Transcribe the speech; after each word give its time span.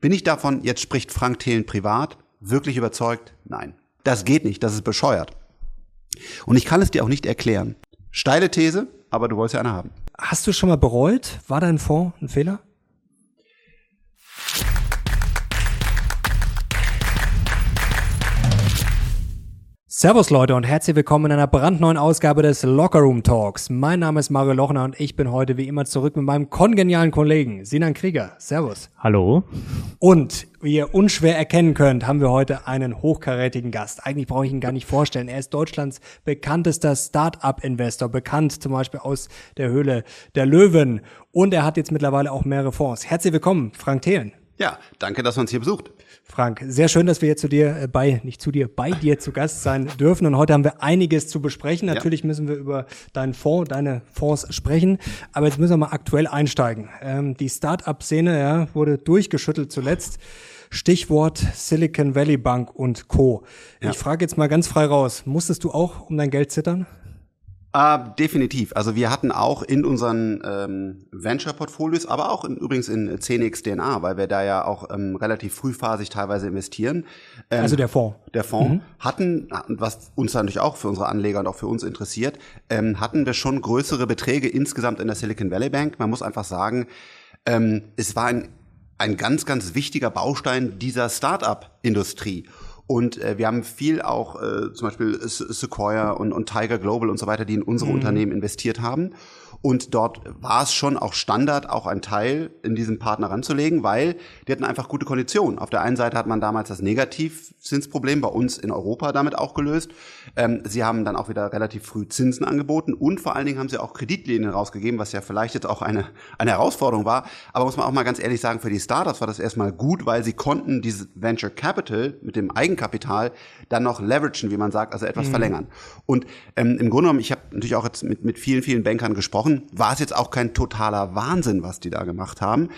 Bin 0.00 0.12
ich 0.12 0.22
davon, 0.22 0.62
jetzt 0.62 0.80
spricht 0.80 1.10
Frank 1.10 1.40
Thelen 1.40 1.66
privat, 1.66 2.18
wirklich 2.38 2.76
überzeugt? 2.76 3.34
Nein. 3.44 3.74
Das 4.04 4.24
geht 4.24 4.44
nicht, 4.44 4.62
das 4.62 4.74
ist 4.74 4.84
bescheuert. 4.84 5.32
Und 6.46 6.56
ich 6.56 6.64
kann 6.64 6.80
es 6.80 6.92
dir 6.92 7.02
auch 7.02 7.08
nicht 7.08 7.26
erklären. 7.26 7.74
Steile 8.12 8.50
These, 8.50 8.86
aber 9.10 9.28
du 9.28 9.36
wolltest 9.36 9.54
ja 9.54 9.60
eine 9.60 9.72
haben. 9.72 9.90
Hast 10.16 10.46
du 10.46 10.52
schon 10.52 10.68
mal 10.68 10.76
bereut? 10.76 11.40
War 11.48 11.60
dein 11.60 11.78
Fonds 11.78 12.16
ein 12.22 12.28
Fehler? 12.28 12.60
Servus 20.00 20.30
Leute 20.30 20.54
und 20.54 20.62
herzlich 20.62 20.94
willkommen 20.94 21.24
in 21.24 21.32
einer 21.32 21.48
brandneuen 21.48 21.96
Ausgabe 21.96 22.42
des 22.42 22.62
Locker 22.62 23.00
Room 23.00 23.24
Talks. 23.24 23.68
Mein 23.68 23.98
Name 23.98 24.20
ist 24.20 24.30
Mario 24.30 24.52
Lochner 24.52 24.84
und 24.84 25.00
ich 25.00 25.16
bin 25.16 25.32
heute 25.32 25.56
wie 25.56 25.66
immer 25.66 25.86
zurück 25.86 26.14
mit 26.14 26.24
meinem 26.24 26.50
kongenialen 26.50 27.10
Kollegen 27.10 27.64
Sinan 27.64 27.94
Krieger. 27.94 28.36
Servus. 28.38 28.90
Hallo. 28.98 29.42
Und 29.98 30.46
wie 30.60 30.76
ihr 30.76 30.94
unschwer 30.94 31.36
erkennen 31.36 31.74
könnt, 31.74 32.06
haben 32.06 32.20
wir 32.20 32.30
heute 32.30 32.68
einen 32.68 33.02
hochkarätigen 33.02 33.72
Gast. 33.72 34.06
Eigentlich 34.06 34.28
brauche 34.28 34.46
ich 34.46 34.52
ihn 34.52 34.60
gar 34.60 34.70
nicht 34.70 34.86
vorstellen. 34.86 35.26
Er 35.26 35.40
ist 35.40 35.52
Deutschlands 35.52 36.00
bekanntester 36.24 36.94
Start-up-Investor, 36.94 38.08
bekannt 38.08 38.62
zum 38.62 38.70
Beispiel 38.70 39.00
aus 39.00 39.28
der 39.56 39.68
Höhle 39.68 40.04
der 40.36 40.46
Löwen. 40.46 41.00
Und 41.32 41.52
er 41.52 41.64
hat 41.64 41.76
jetzt 41.76 41.90
mittlerweile 41.90 42.30
auch 42.30 42.44
mehrere 42.44 42.70
Fonds. 42.70 43.10
Herzlich 43.10 43.32
willkommen, 43.32 43.72
Frank 43.74 44.02
Thelen. 44.02 44.30
Ja, 44.58 44.76
danke, 44.98 45.22
dass 45.22 45.36
du 45.36 45.40
uns 45.40 45.50
hier 45.50 45.60
besucht. 45.60 45.92
Frank, 46.24 46.64
sehr 46.66 46.88
schön, 46.88 47.06
dass 47.06 47.22
wir 47.22 47.28
jetzt 47.28 47.40
zu 47.40 47.48
dir 47.48 47.76
äh, 47.82 47.86
bei, 47.86 48.20
nicht 48.24 48.42
zu 48.42 48.50
dir, 48.50 48.68
bei 48.68 48.90
dir 48.90 49.18
zu 49.20 49.30
Gast 49.30 49.62
sein 49.62 49.88
dürfen. 50.00 50.26
Und 50.26 50.36
heute 50.36 50.52
haben 50.52 50.64
wir 50.64 50.82
einiges 50.82 51.28
zu 51.28 51.40
besprechen. 51.40 51.86
Natürlich 51.86 52.20
ja. 52.20 52.26
müssen 52.26 52.48
wir 52.48 52.56
über 52.56 52.86
deinen 53.12 53.34
Fonds, 53.34 53.68
deine 53.68 54.02
Fonds 54.12 54.52
sprechen. 54.52 54.98
Aber 55.32 55.46
jetzt 55.46 55.58
müssen 55.58 55.74
wir 55.74 55.76
mal 55.76 55.92
aktuell 55.92 56.26
einsteigen. 56.26 56.88
Ähm, 57.00 57.36
die 57.36 57.48
Start-up-Szene 57.48 58.38
ja, 58.38 58.74
wurde 58.74 58.98
durchgeschüttelt 58.98 59.70
zuletzt. 59.70 60.18
Stichwort 60.70 61.38
Silicon 61.54 62.14
Valley 62.16 62.36
Bank 62.36 62.74
und 62.74 63.08
Co. 63.08 63.44
Ja. 63.80 63.90
Ich 63.90 63.96
frage 63.96 64.24
jetzt 64.24 64.36
mal 64.36 64.48
ganz 64.48 64.66
frei 64.66 64.86
raus, 64.86 65.22
musstest 65.24 65.64
du 65.64 65.70
auch 65.70 66.10
um 66.10 66.16
dein 66.16 66.30
Geld 66.30 66.50
zittern? 66.50 66.86
Äh, 67.74 67.98
definitiv. 68.18 68.72
Also 68.74 68.96
wir 68.96 69.10
hatten 69.10 69.30
auch 69.30 69.62
in 69.62 69.84
unseren 69.84 70.40
ähm, 70.42 71.04
Venture-Portfolios, 71.12 72.06
aber 72.06 72.32
auch 72.32 72.44
in, 72.44 72.56
übrigens 72.56 72.88
in 72.88 73.10
10x 73.10 73.62
DNA, 73.62 74.00
weil 74.00 74.16
wir 74.16 74.26
da 74.26 74.42
ja 74.42 74.64
auch 74.64 74.88
ähm, 74.90 75.16
relativ 75.16 75.54
frühphasig 75.54 76.08
teilweise 76.08 76.48
investieren. 76.48 77.04
Ähm, 77.50 77.60
also 77.60 77.76
der 77.76 77.88
Fonds. 77.88 78.16
Der 78.32 78.44
Fonds 78.44 78.82
mhm. 78.82 78.98
hatten, 78.98 79.48
was 79.68 80.12
uns 80.14 80.32
natürlich 80.32 80.60
auch 80.60 80.76
für 80.76 80.88
unsere 80.88 81.08
Anleger 81.08 81.40
und 81.40 81.46
auch 81.46 81.56
für 81.56 81.66
uns 81.66 81.82
interessiert, 81.82 82.38
ähm, 82.70 83.00
hatten 83.00 83.26
wir 83.26 83.34
schon 83.34 83.60
größere 83.60 84.06
Beträge 84.06 84.48
insgesamt 84.48 84.98
in 84.98 85.06
der 85.06 85.16
Silicon 85.16 85.50
Valley 85.50 85.68
Bank. 85.68 85.98
Man 85.98 86.08
muss 86.08 86.22
einfach 86.22 86.44
sagen, 86.44 86.86
ähm, 87.44 87.82
es 87.96 88.16
war 88.16 88.26
ein, 88.26 88.48
ein 88.96 89.18
ganz, 89.18 89.44
ganz 89.44 89.74
wichtiger 89.74 90.08
Baustein 90.08 90.78
dieser 90.78 91.10
Start-up-Industrie. 91.10 92.48
Und 92.88 93.18
äh, 93.18 93.36
wir 93.36 93.46
haben 93.46 93.64
viel 93.64 94.00
auch 94.00 94.42
äh, 94.42 94.72
zum 94.72 94.88
Beispiel 94.88 95.20
Sequoia 95.22 96.10
und, 96.10 96.32
und 96.32 96.48
Tiger 96.48 96.78
Global 96.78 97.10
und 97.10 97.18
so 97.18 97.26
weiter, 97.26 97.44
die 97.44 97.54
in 97.54 97.62
unsere 97.62 97.90
mhm. 97.90 97.96
Unternehmen 97.96 98.32
investiert 98.32 98.80
haben. 98.80 99.12
Und 99.60 99.92
dort 99.92 100.20
war 100.40 100.62
es 100.62 100.72
schon 100.72 100.96
auch 100.96 101.14
Standard, 101.14 101.68
auch 101.68 101.86
ein 101.86 102.00
Teil 102.00 102.50
in 102.62 102.76
diesem 102.76 103.00
Partner 103.00 103.28
ranzulegen, 103.30 103.82
weil 103.82 104.16
die 104.46 104.52
hatten 104.52 104.64
einfach 104.64 104.88
gute 104.88 105.04
Konditionen. 105.04 105.58
Auf 105.58 105.68
der 105.68 105.82
einen 105.82 105.96
Seite 105.96 106.16
hat 106.16 106.28
man 106.28 106.40
damals 106.40 106.68
das 106.68 106.80
Negativzinsproblem 106.80 108.20
bei 108.20 108.28
uns 108.28 108.56
in 108.56 108.70
Europa 108.70 109.10
damit 109.10 109.36
auch 109.36 109.54
gelöst. 109.54 109.90
Ähm, 110.36 110.62
sie 110.64 110.84
haben 110.84 111.04
dann 111.04 111.16
auch 111.16 111.28
wieder 111.28 111.52
relativ 111.52 111.84
früh 111.84 112.06
Zinsen 112.06 112.46
angeboten 112.46 112.94
und 112.94 113.20
vor 113.20 113.34
allen 113.34 113.46
Dingen 113.46 113.58
haben 113.58 113.68
sie 113.68 113.78
auch 113.78 113.94
Kreditlinien 113.94 114.50
rausgegeben, 114.50 115.00
was 115.00 115.10
ja 115.10 115.20
vielleicht 115.20 115.54
jetzt 115.54 115.66
auch 115.66 115.82
eine, 115.82 116.06
eine 116.38 116.52
Herausforderung 116.52 117.04
war. 117.04 117.26
Aber 117.52 117.64
muss 117.64 117.76
man 117.76 117.86
auch 117.86 117.92
mal 117.92 118.04
ganz 118.04 118.20
ehrlich 118.20 118.40
sagen, 118.40 118.60
für 118.60 118.70
die 118.70 118.78
Startups 118.78 119.20
war 119.20 119.26
das 119.26 119.40
erstmal 119.40 119.72
gut, 119.72 120.06
weil 120.06 120.22
sie 120.22 120.34
konnten 120.34 120.82
dieses 120.82 121.08
Venture 121.16 121.50
Capital 121.50 122.14
mit 122.22 122.36
dem 122.36 122.52
Eigenkapital 122.52 123.32
dann 123.68 123.82
noch 123.82 124.00
leveragen, 124.00 124.50
wie 124.50 124.56
man 124.56 124.70
sagt, 124.70 124.92
also 124.92 125.06
etwas 125.06 125.26
mhm. 125.26 125.30
verlängern. 125.30 125.66
Und 126.06 126.26
ähm, 126.54 126.78
im 126.78 126.90
Grunde 126.90 127.08
genommen, 127.08 127.20
ich 127.20 127.32
habe 127.32 127.42
natürlich 127.50 127.74
auch 127.74 127.84
jetzt 127.84 128.04
mit, 128.04 128.24
mit 128.24 128.38
vielen, 128.38 128.62
vielen 128.62 128.82
Bankern 128.82 129.14
gesprochen, 129.14 129.47
gesprochen, 129.48 129.66
war 129.72 129.92
es 129.92 129.98
jetzt 129.98 130.14
auch 130.14 130.30
kein 130.30 130.54
totaler 130.54 131.14
Wahnsinn, 131.14 131.62
was 131.62 131.80
die 131.80 131.90
da 131.90 132.04
gemacht 132.04 132.40
haben. 132.40 132.70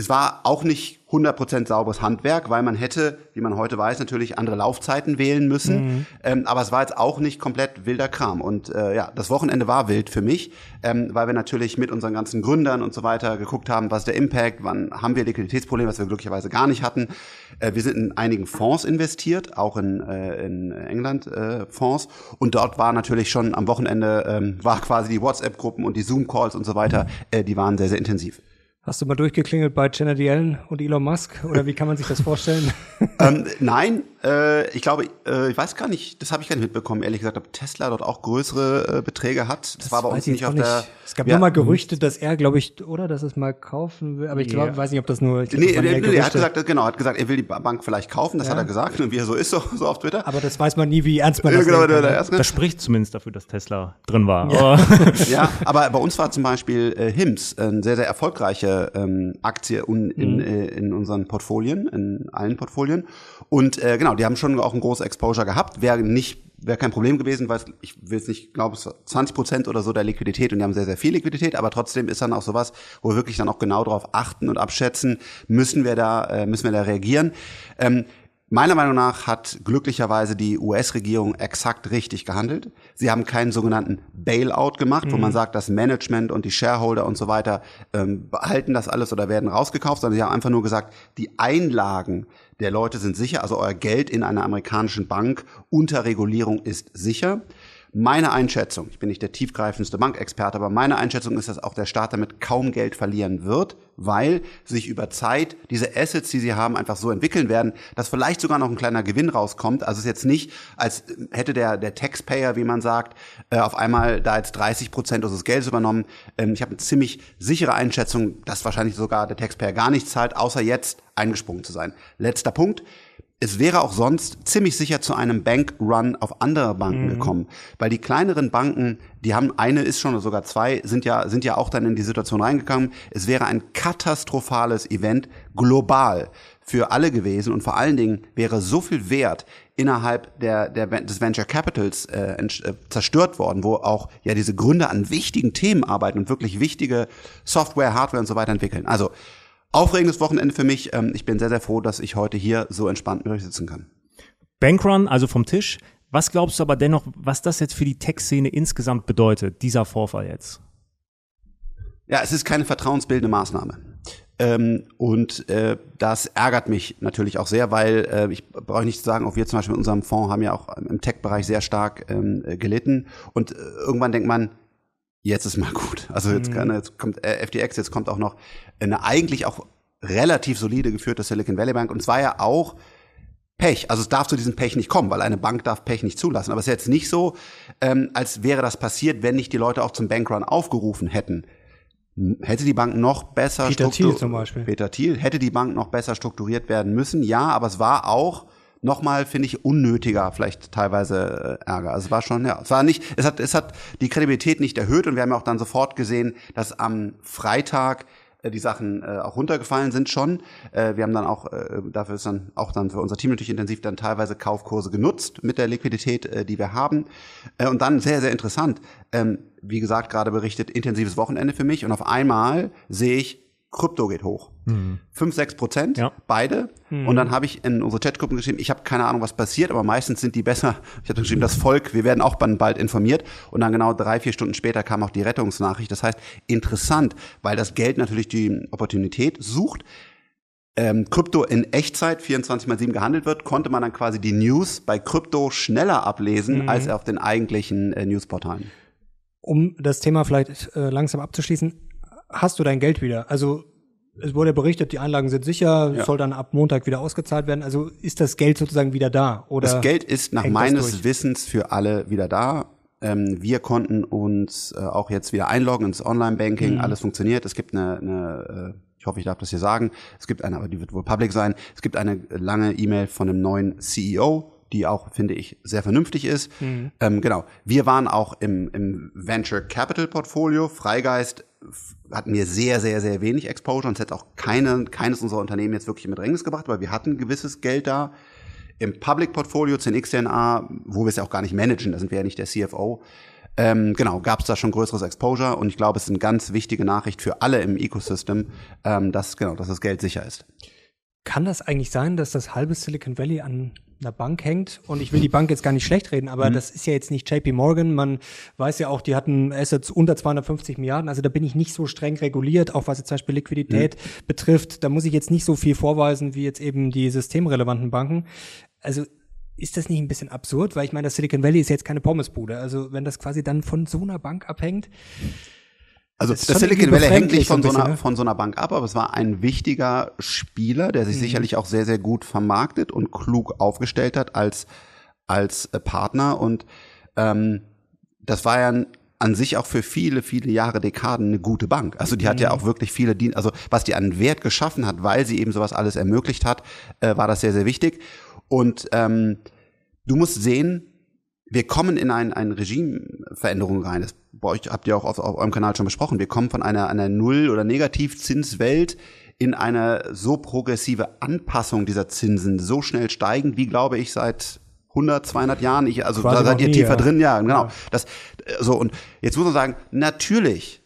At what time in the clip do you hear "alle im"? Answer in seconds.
297.42-297.76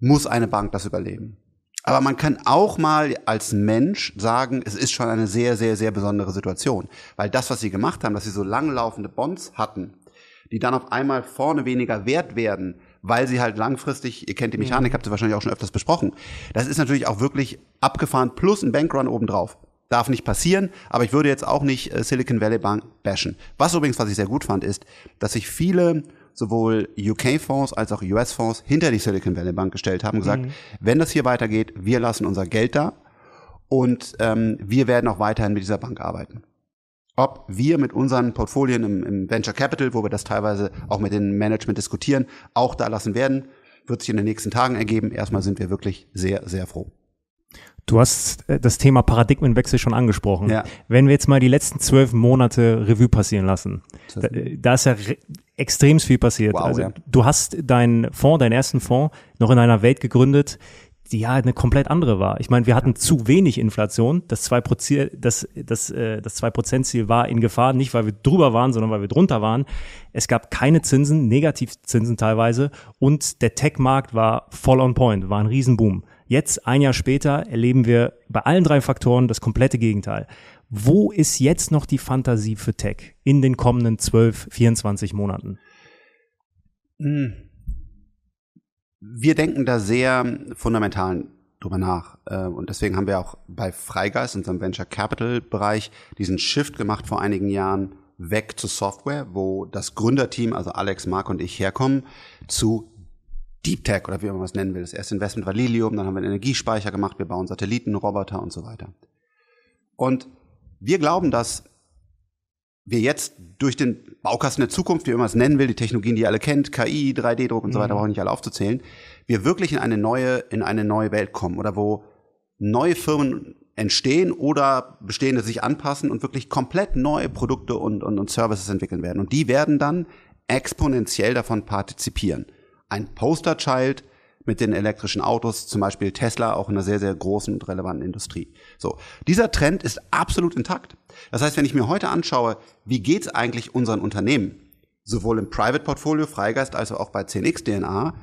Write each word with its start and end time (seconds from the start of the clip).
muss 0.00 0.26
eine 0.26 0.48
Bank 0.48 0.72
das 0.72 0.86
überleben. 0.86 1.38
Aber 1.84 2.02
man 2.02 2.16
kann 2.16 2.38
auch 2.44 2.76
mal 2.76 3.16
als 3.24 3.52
Mensch 3.52 4.12
sagen, 4.18 4.62
es 4.66 4.74
ist 4.74 4.92
schon 4.92 5.08
eine 5.08 5.26
sehr, 5.26 5.56
sehr, 5.56 5.74
sehr 5.74 5.90
besondere 5.90 6.32
Situation. 6.32 6.88
Weil 7.16 7.30
das, 7.30 7.48
was 7.48 7.60
sie 7.60 7.70
gemacht 7.70 8.04
haben, 8.04 8.12
dass 8.12 8.24
sie 8.24 8.30
so 8.30 8.42
langlaufende 8.42 9.08
Bonds 9.08 9.52
hatten, 9.54 9.94
die 10.50 10.58
dann 10.58 10.74
auf 10.74 10.92
einmal 10.92 11.22
vorne 11.22 11.64
weniger 11.64 12.06
wert 12.06 12.36
werden, 12.36 12.76
weil 13.02 13.26
sie 13.26 13.40
halt 13.40 13.56
langfristig, 13.56 14.28
ihr 14.28 14.34
kennt 14.34 14.54
die 14.54 14.58
Mechanik, 14.58 14.92
mhm. 14.92 14.94
habt 14.94 15.06
ihr 15.06 15.10
wahrscheinlich 15.10 15.36
auch 15.36 15.42
schon 15.42 15.52
öfters 15.52 15.70
besprochen. 15.70 16.12
Das 16.52 16.66
ist 16.66 16.78
natürlich 16.78 17.06
auch 17.06 17.20
wirklich 17.20 17.58
abgefahren, 17.80 18.34
plus 18.34 18.62
ein 18.62 18.72
Bankrun 18.72 19.08
obendrauf. 19.08 19.58
Darf 19.88 20.08
nicht 20.08 20.24
passieren, 20.24 20.70
aber 20.90 21.04
ich 21.04 21.12
würde 21.12 21.30
jetzt 21.30 21.46
auch 21.46 21.62
nicht 21.62 21.94
äh, 21.94 22.04
Silicon 22.04 22.40
Valley 22.40 22.58
Bank 22.58 22.84
bashen. 23.02 23.36
Was 23.56 23.74
übrigens, 23.74 23.98
was 23.98 24.10
ich 24.10 24.16
sehr 24.16 24.26
gut 24.26 24.44
fand, 24.44 24.62
ist, 24.62 24.84
dass 25.18 25.32
sich 25.32 25.48
viele 25.48 26.02
sowohl 26.34 26.88
UK-Fonds 26.98 27.72
als 27.72 27.90
auch 27.90 28.02
US-Fonds 28.02 28.62
hinter 28.66 28.90
die 28.90 28.98
Silicon 28.98 29.34
Valley 29.34 29.52
Bank 29.52 29.72
gestellt 29.72 30.04
haben 30.04 30.18
und 30.18 30.22
gesagt, 30.22 30.44
mhm. 30.44 30.50
wenn 30.80 30.98
das 30.98 31.10
hier 31.10 31.24
weitergeht, 31.24 31.72
wir 31.76 32.00
lassen 32.00 32.26
unser 32.26 32.46
Geld 32.46 32.74
da 32.74 32.92
und 33.68 34.14
ähm, 34.20 34.58
wir 34.60 34.86
werden 34.86 35.08
auch 35.08 35.18
weiterhin 35.18 35.54
mit 35.54 35.62
dieser 35.62 35.78
Bank 35.78 36.00
arbeiten 36.00 36.42
ob 37.18 37.44
wir 37.48 37.78
mit 37.78 37.92
unseren 37.92 38.32
Portfolien 38.32 38.84
im, 38.84 39.02
im, 39.02 39.30
Venture 39.30 39.52
Capital, 39.52 39.92
wo 39.92 40.04
wir 40.04 40.08
das 40.08 40.22
teilweise 40.22 40.70
auch 40.88 41.00
mit 41.00 41.12
dem 41.12 41.36
Management 41.36 41.76
diskutieren, 41.76 42.26
auch 42.54 42.76
da 42.76 42.86
lassen 42.86 43.16
werden, 43.16 43.48
wird 43.86 44.02
sich 44.02 44.10
in 44.10 44.16
den 44.16 44.24
nächsten 44.24 44.52
Tagen 44.52 44.76
ergeben. 44.76 45.10
Erstmal 45.10 45.42
sind 45.42 45.58
wir 45.58 45.68
wirklich 45.68 46.06
sehr, 46.14 46.48
sehr 46.48 46.68
froh. 46.68 46.92
Du 47.86 47.98
hast 47.98 48.48
äh, 48.48 48.60
das 48.60 48.78
Thema 48.78 49.02
Paradigmenwechsel 49.02 49.80
schon 49.80 49.94
angesprochen. 49.94 50.48
Ja. 50.48 50.62
Wenn 50.86 51.06
wir 51.06 51.12
jetzt 51.12 51.26
mal 51.26 51.40
die 51.40 51.48
letzten 51.48 51.80
zwölf 51.80 52.12
Monate 52.12 52.86
Revue 52.86 53.08
passieren 53.08 53.46
lassen, 53.46 53.82
da, 54.14 54.28
da 54.56 54.74
ist 54.74 54.86
ja 54.86 54.94
extrem 55.56 55.98
viel 55.98 56.18
passiert. 56.18 56.54
Wow, 56.54 56.62
also, 56.62 56.82
ja. 56.82 56.92
Du 57.06 57.24
hast 57.24 57.56
deinen 57.64 58.12
Fonds, 58.12 58.38
deinen 58.38 58.52
ersten 58.52 58.78
Fonds, 58.78 59.16
noch 59.40 59.50
in 59.50 59.58
einer 59.58 59.82
Welt 59.82 60.00
gegründet, 60.00 60.58
die 61.08 61.20
ja 61.20 61.32
eine 61.32 61.52
komplett 61.52 61.88
andere 61.88 62.18
war. 62.18 62.40
Ich 62.40 62.50
meine, 62.50 62.66
wir 62.66 62.74
hatten 62.74 62.94
zu 62.94 63.26
wenig 63.26 63.58
Inflation. 63.58 64.22
Das 64.28 64.50
2%, 64.50 65.10
das, 65.16 65.48
das, 65.54 65.90
äh, 65.90 66.20
das 66.20 66.42
2%-Ziel 66.42 67.08
war 67.08 67.28
in 67.28 67.40
Gefahr, 67.40 67.72
nicht 67.72 67.94
weil 67.94 68.06
wir 68.06 68.12
drüber 68.12 68.52
waren, 68.52 68.72
sondern 68.72 68.90
weil 68.90 69.00
wir 69.00 69.08
drunter 69.08 69.40
waren. 69.42 69.64
Es 70.12 70.28
gab 70.28 70.50
keine 70.50 70.82
Zinsen, 70.82 71.28
Negativzinsen 71.28 72.16
teilweise 72.16 72.70
und 72.98 73.42
der 73.42 73.54
Tech-Markt 73.54 74.14
war 74.14 74.46
voll 74.50 74.80
on 74.80 74.94
point, 74.94 75.28
war 75.28 75.40
ein 75.40 75.46
Riesenboom. 75.46 76.04
Jetzt, 76.26 76.66
ein 76.66 76.82
Jahr 76.82 76.92
später, 76.92 77.46
erleben 77.48 77.86
wir 77.86 78.12
bei 78.28 78.40
allen 78.40 78.64
drei 78.64 78.80
Faktoren 78.80 79.28
das 79.28 79.40
komplette 79.40 79.78
Gegenteil. 79.78 80.26
Wo 80.68 81.10
ist 81.10 81.38
jetzt 81.38 81.70
noch 81.70 81.86
die 81.86 81.96
Fantasie 81.96 82.56
für 82.56 82.74
Tech 82.74 83.14
in 83.24 83.40
den 83.40 83.56
kommenden 83.56 83.98
12, 83.98 84.48
24 84.50 85.14
Monaten? 85.14 85.58
Hm 86.98 87.47
wir 89.00 89.34
denken 89.34 89.64
da 89.64 89.78
sehr 89.78 90.38
fundamental 90.54 91.24
drüber 91.60 91.78
nach. 91.78 92.18
Äh, 92.26 92.46
und 92.46 92.68
deswegen 92.68 92.96
haben 92.96 93.06
wir 93.06 93.18
auch 93.18 93.36
bei 93.46 93.72
Freigeist, 93.72 94.36
unserem 94.36 94.60
Venture 94.60 94.86
Capital 94.86 95.40
Bereich, 95.40 95.90
diesen 96.18 96.38
Shift 96.38 96.76
gemacht 96.76 97.06
vor 97.06 97.20
einigen 97.20 97.48
Jahren 97.48 97.94
weg 98.18 98.58
zu 98.58 98.66
Software, 98.66 99.28
wo 99.32 99.64
das 99.64 99.94
Gründerteam, 99.94 100.52
also 100.52 100.70
Alex, 100.70 101.06
Mark 101.06 101.30
und 101.30 101.40
ich 101.40 101.58
herkommen, 101.58 102.04
zu 102.48 102.90
Deep 103.64 103.84
Tech 103.84 104.08
oder 104.08 104.22
wie 104.22 104.26
man 104.26 104.42
es 104.42 104.54
nennen 104.54 104.74
will. 104.74 104.82
Das 104.82 104.92
erste 104.92 105.14
Investment 105.14 105.46
war 105.46 105.54
Lilium, 105.54 105.96
dann 105.96 106.06
haben 106.06 106.14
wir 106.14 106.18
einen 106.18 106.28
Energiespeicher 106.28 106.90
gemacht, 106.90 107.18
wir 107.18 107.26
bauen 107.26 107.46
Satelliten, 107.46 107.94
Roboter 107.94 108.42
und 108.42 108.52
so 108.52 108.64
weiter. 108.64 108.88
Und 109.96 110.28
wir 110.80 110.98
glauben, 110.98 111.30
dass 111.30 111.64
wir 112.90 113.00
jetzt 113.00 113.34
durch 113.58 113.76
den 113.76 114.16
Baukasten 114.22 114.62
der 114.62 114.68
Zukunft, 114.68 115.06
wie 115.06 115.14
man 115.14 115.26
es 115.26 115.34
nennen 115.34 115.58
will, 115.58 115.66
die 115.66 115.74
Technologien, 115.74 116.16
die 116.16 116.22
ihr 116.22 116.28
alle 116.28 116.38
kennt, 116.38 116.72
KI, 116.72 117.12
3D-Druck 117.12 117.64
und 117.64 117.72
so 117.72 117.78
weiter, 117.78 117.94
mhm. 117.94 117.98
brauche 117.98 118.06
ich 118.06 118.10
nicht 118.10 118.20
alle 118.20 118.30
aufzuzählen, 118.30 118.82
wir 119.26 119.44
wirklich 119.44 119.72
in 119.72 119.78
eine 119.78 119.98
neue, 119.98 120.38
in 120.50 120.62
eine 120.62 120.84
neue 120.84 121.12
Welt 121.12 121.32
kommen 121.32 121.58
oder 121.58 121.76
wo 121.76 122.04
neue 122.58 122.94
Firmen 122.94 123.56
entstehen 123.76 124.32
oder 124.32 124.98
bestehende 125.00 125.42
sich 125.42 125.62
anpassen 125.62 126.10
und 126.10 126.22
wirklich 126.22 126.48
komplett 126.48 126.96
neue 126.96 127.28
Produkte 127.28 127.76
und, 127.76 128.02
und, 128.02 128.18
und 128.18 128.30
Services 128.30 128.68
entwickeln 128.68 129.02
werden. 129.02 129.20
Und 129.20 129.32
die 129.32 129.46
werden 129.46 129.78
dann 129.78 130.06
exponentiell 130.48 131.34
davon 131.34 131.64
partizipieren. 131.64 132.46
Ein 132.88 133.14
Posterchild 133.14 134.02
mit 134.48 134.60
den 134.60 134.72
elektrischen 134.72 135.20
Autos, 135.20 135.68
zum 135.68 135.80
Beispiel 135.80 136.10
Tesla, 136.10 136.54
auch 136.54 136.68
in 136.68 136.74
einer 136.74 136.82
sehr, 136.82 136.98
sehr 136.98 137.14
großen 137.14 137.54
und 137.54 137.68
relevanten 137.68 138.04
Industrie. 138.04 138.52
So. 138.78 138.98
Dieser 139.28 139.52
Trend 139.52 139.84
ist 139.84 140.00
absolut 140.10 140.56
intakt. 140.56 140.96
Das 141.30 141.42
heißt, 141.42 141.56
wenn 141.56 141.66
ich 141.66 141.74
mir 141.74 141.86
heute 141.86 142.08
anschaue, 142.08 142.56
wie 142.84 143.00
geht's 143.00 143.28
eigentlich 143.28 143.74
unseren 143.74 144.00
Unternehmen, 144.00 144.56
sowohl 145.04 145.38
im 145.38 145.50
Private 145.50 145.84
Portfolio 145.84 146.26
Freigeist 146.26 146.74
als 146.74 146.90
auch 146.90 147.10
bei 147.10 147.20
10x 147.20 147.64
DNA, 147.64 148.14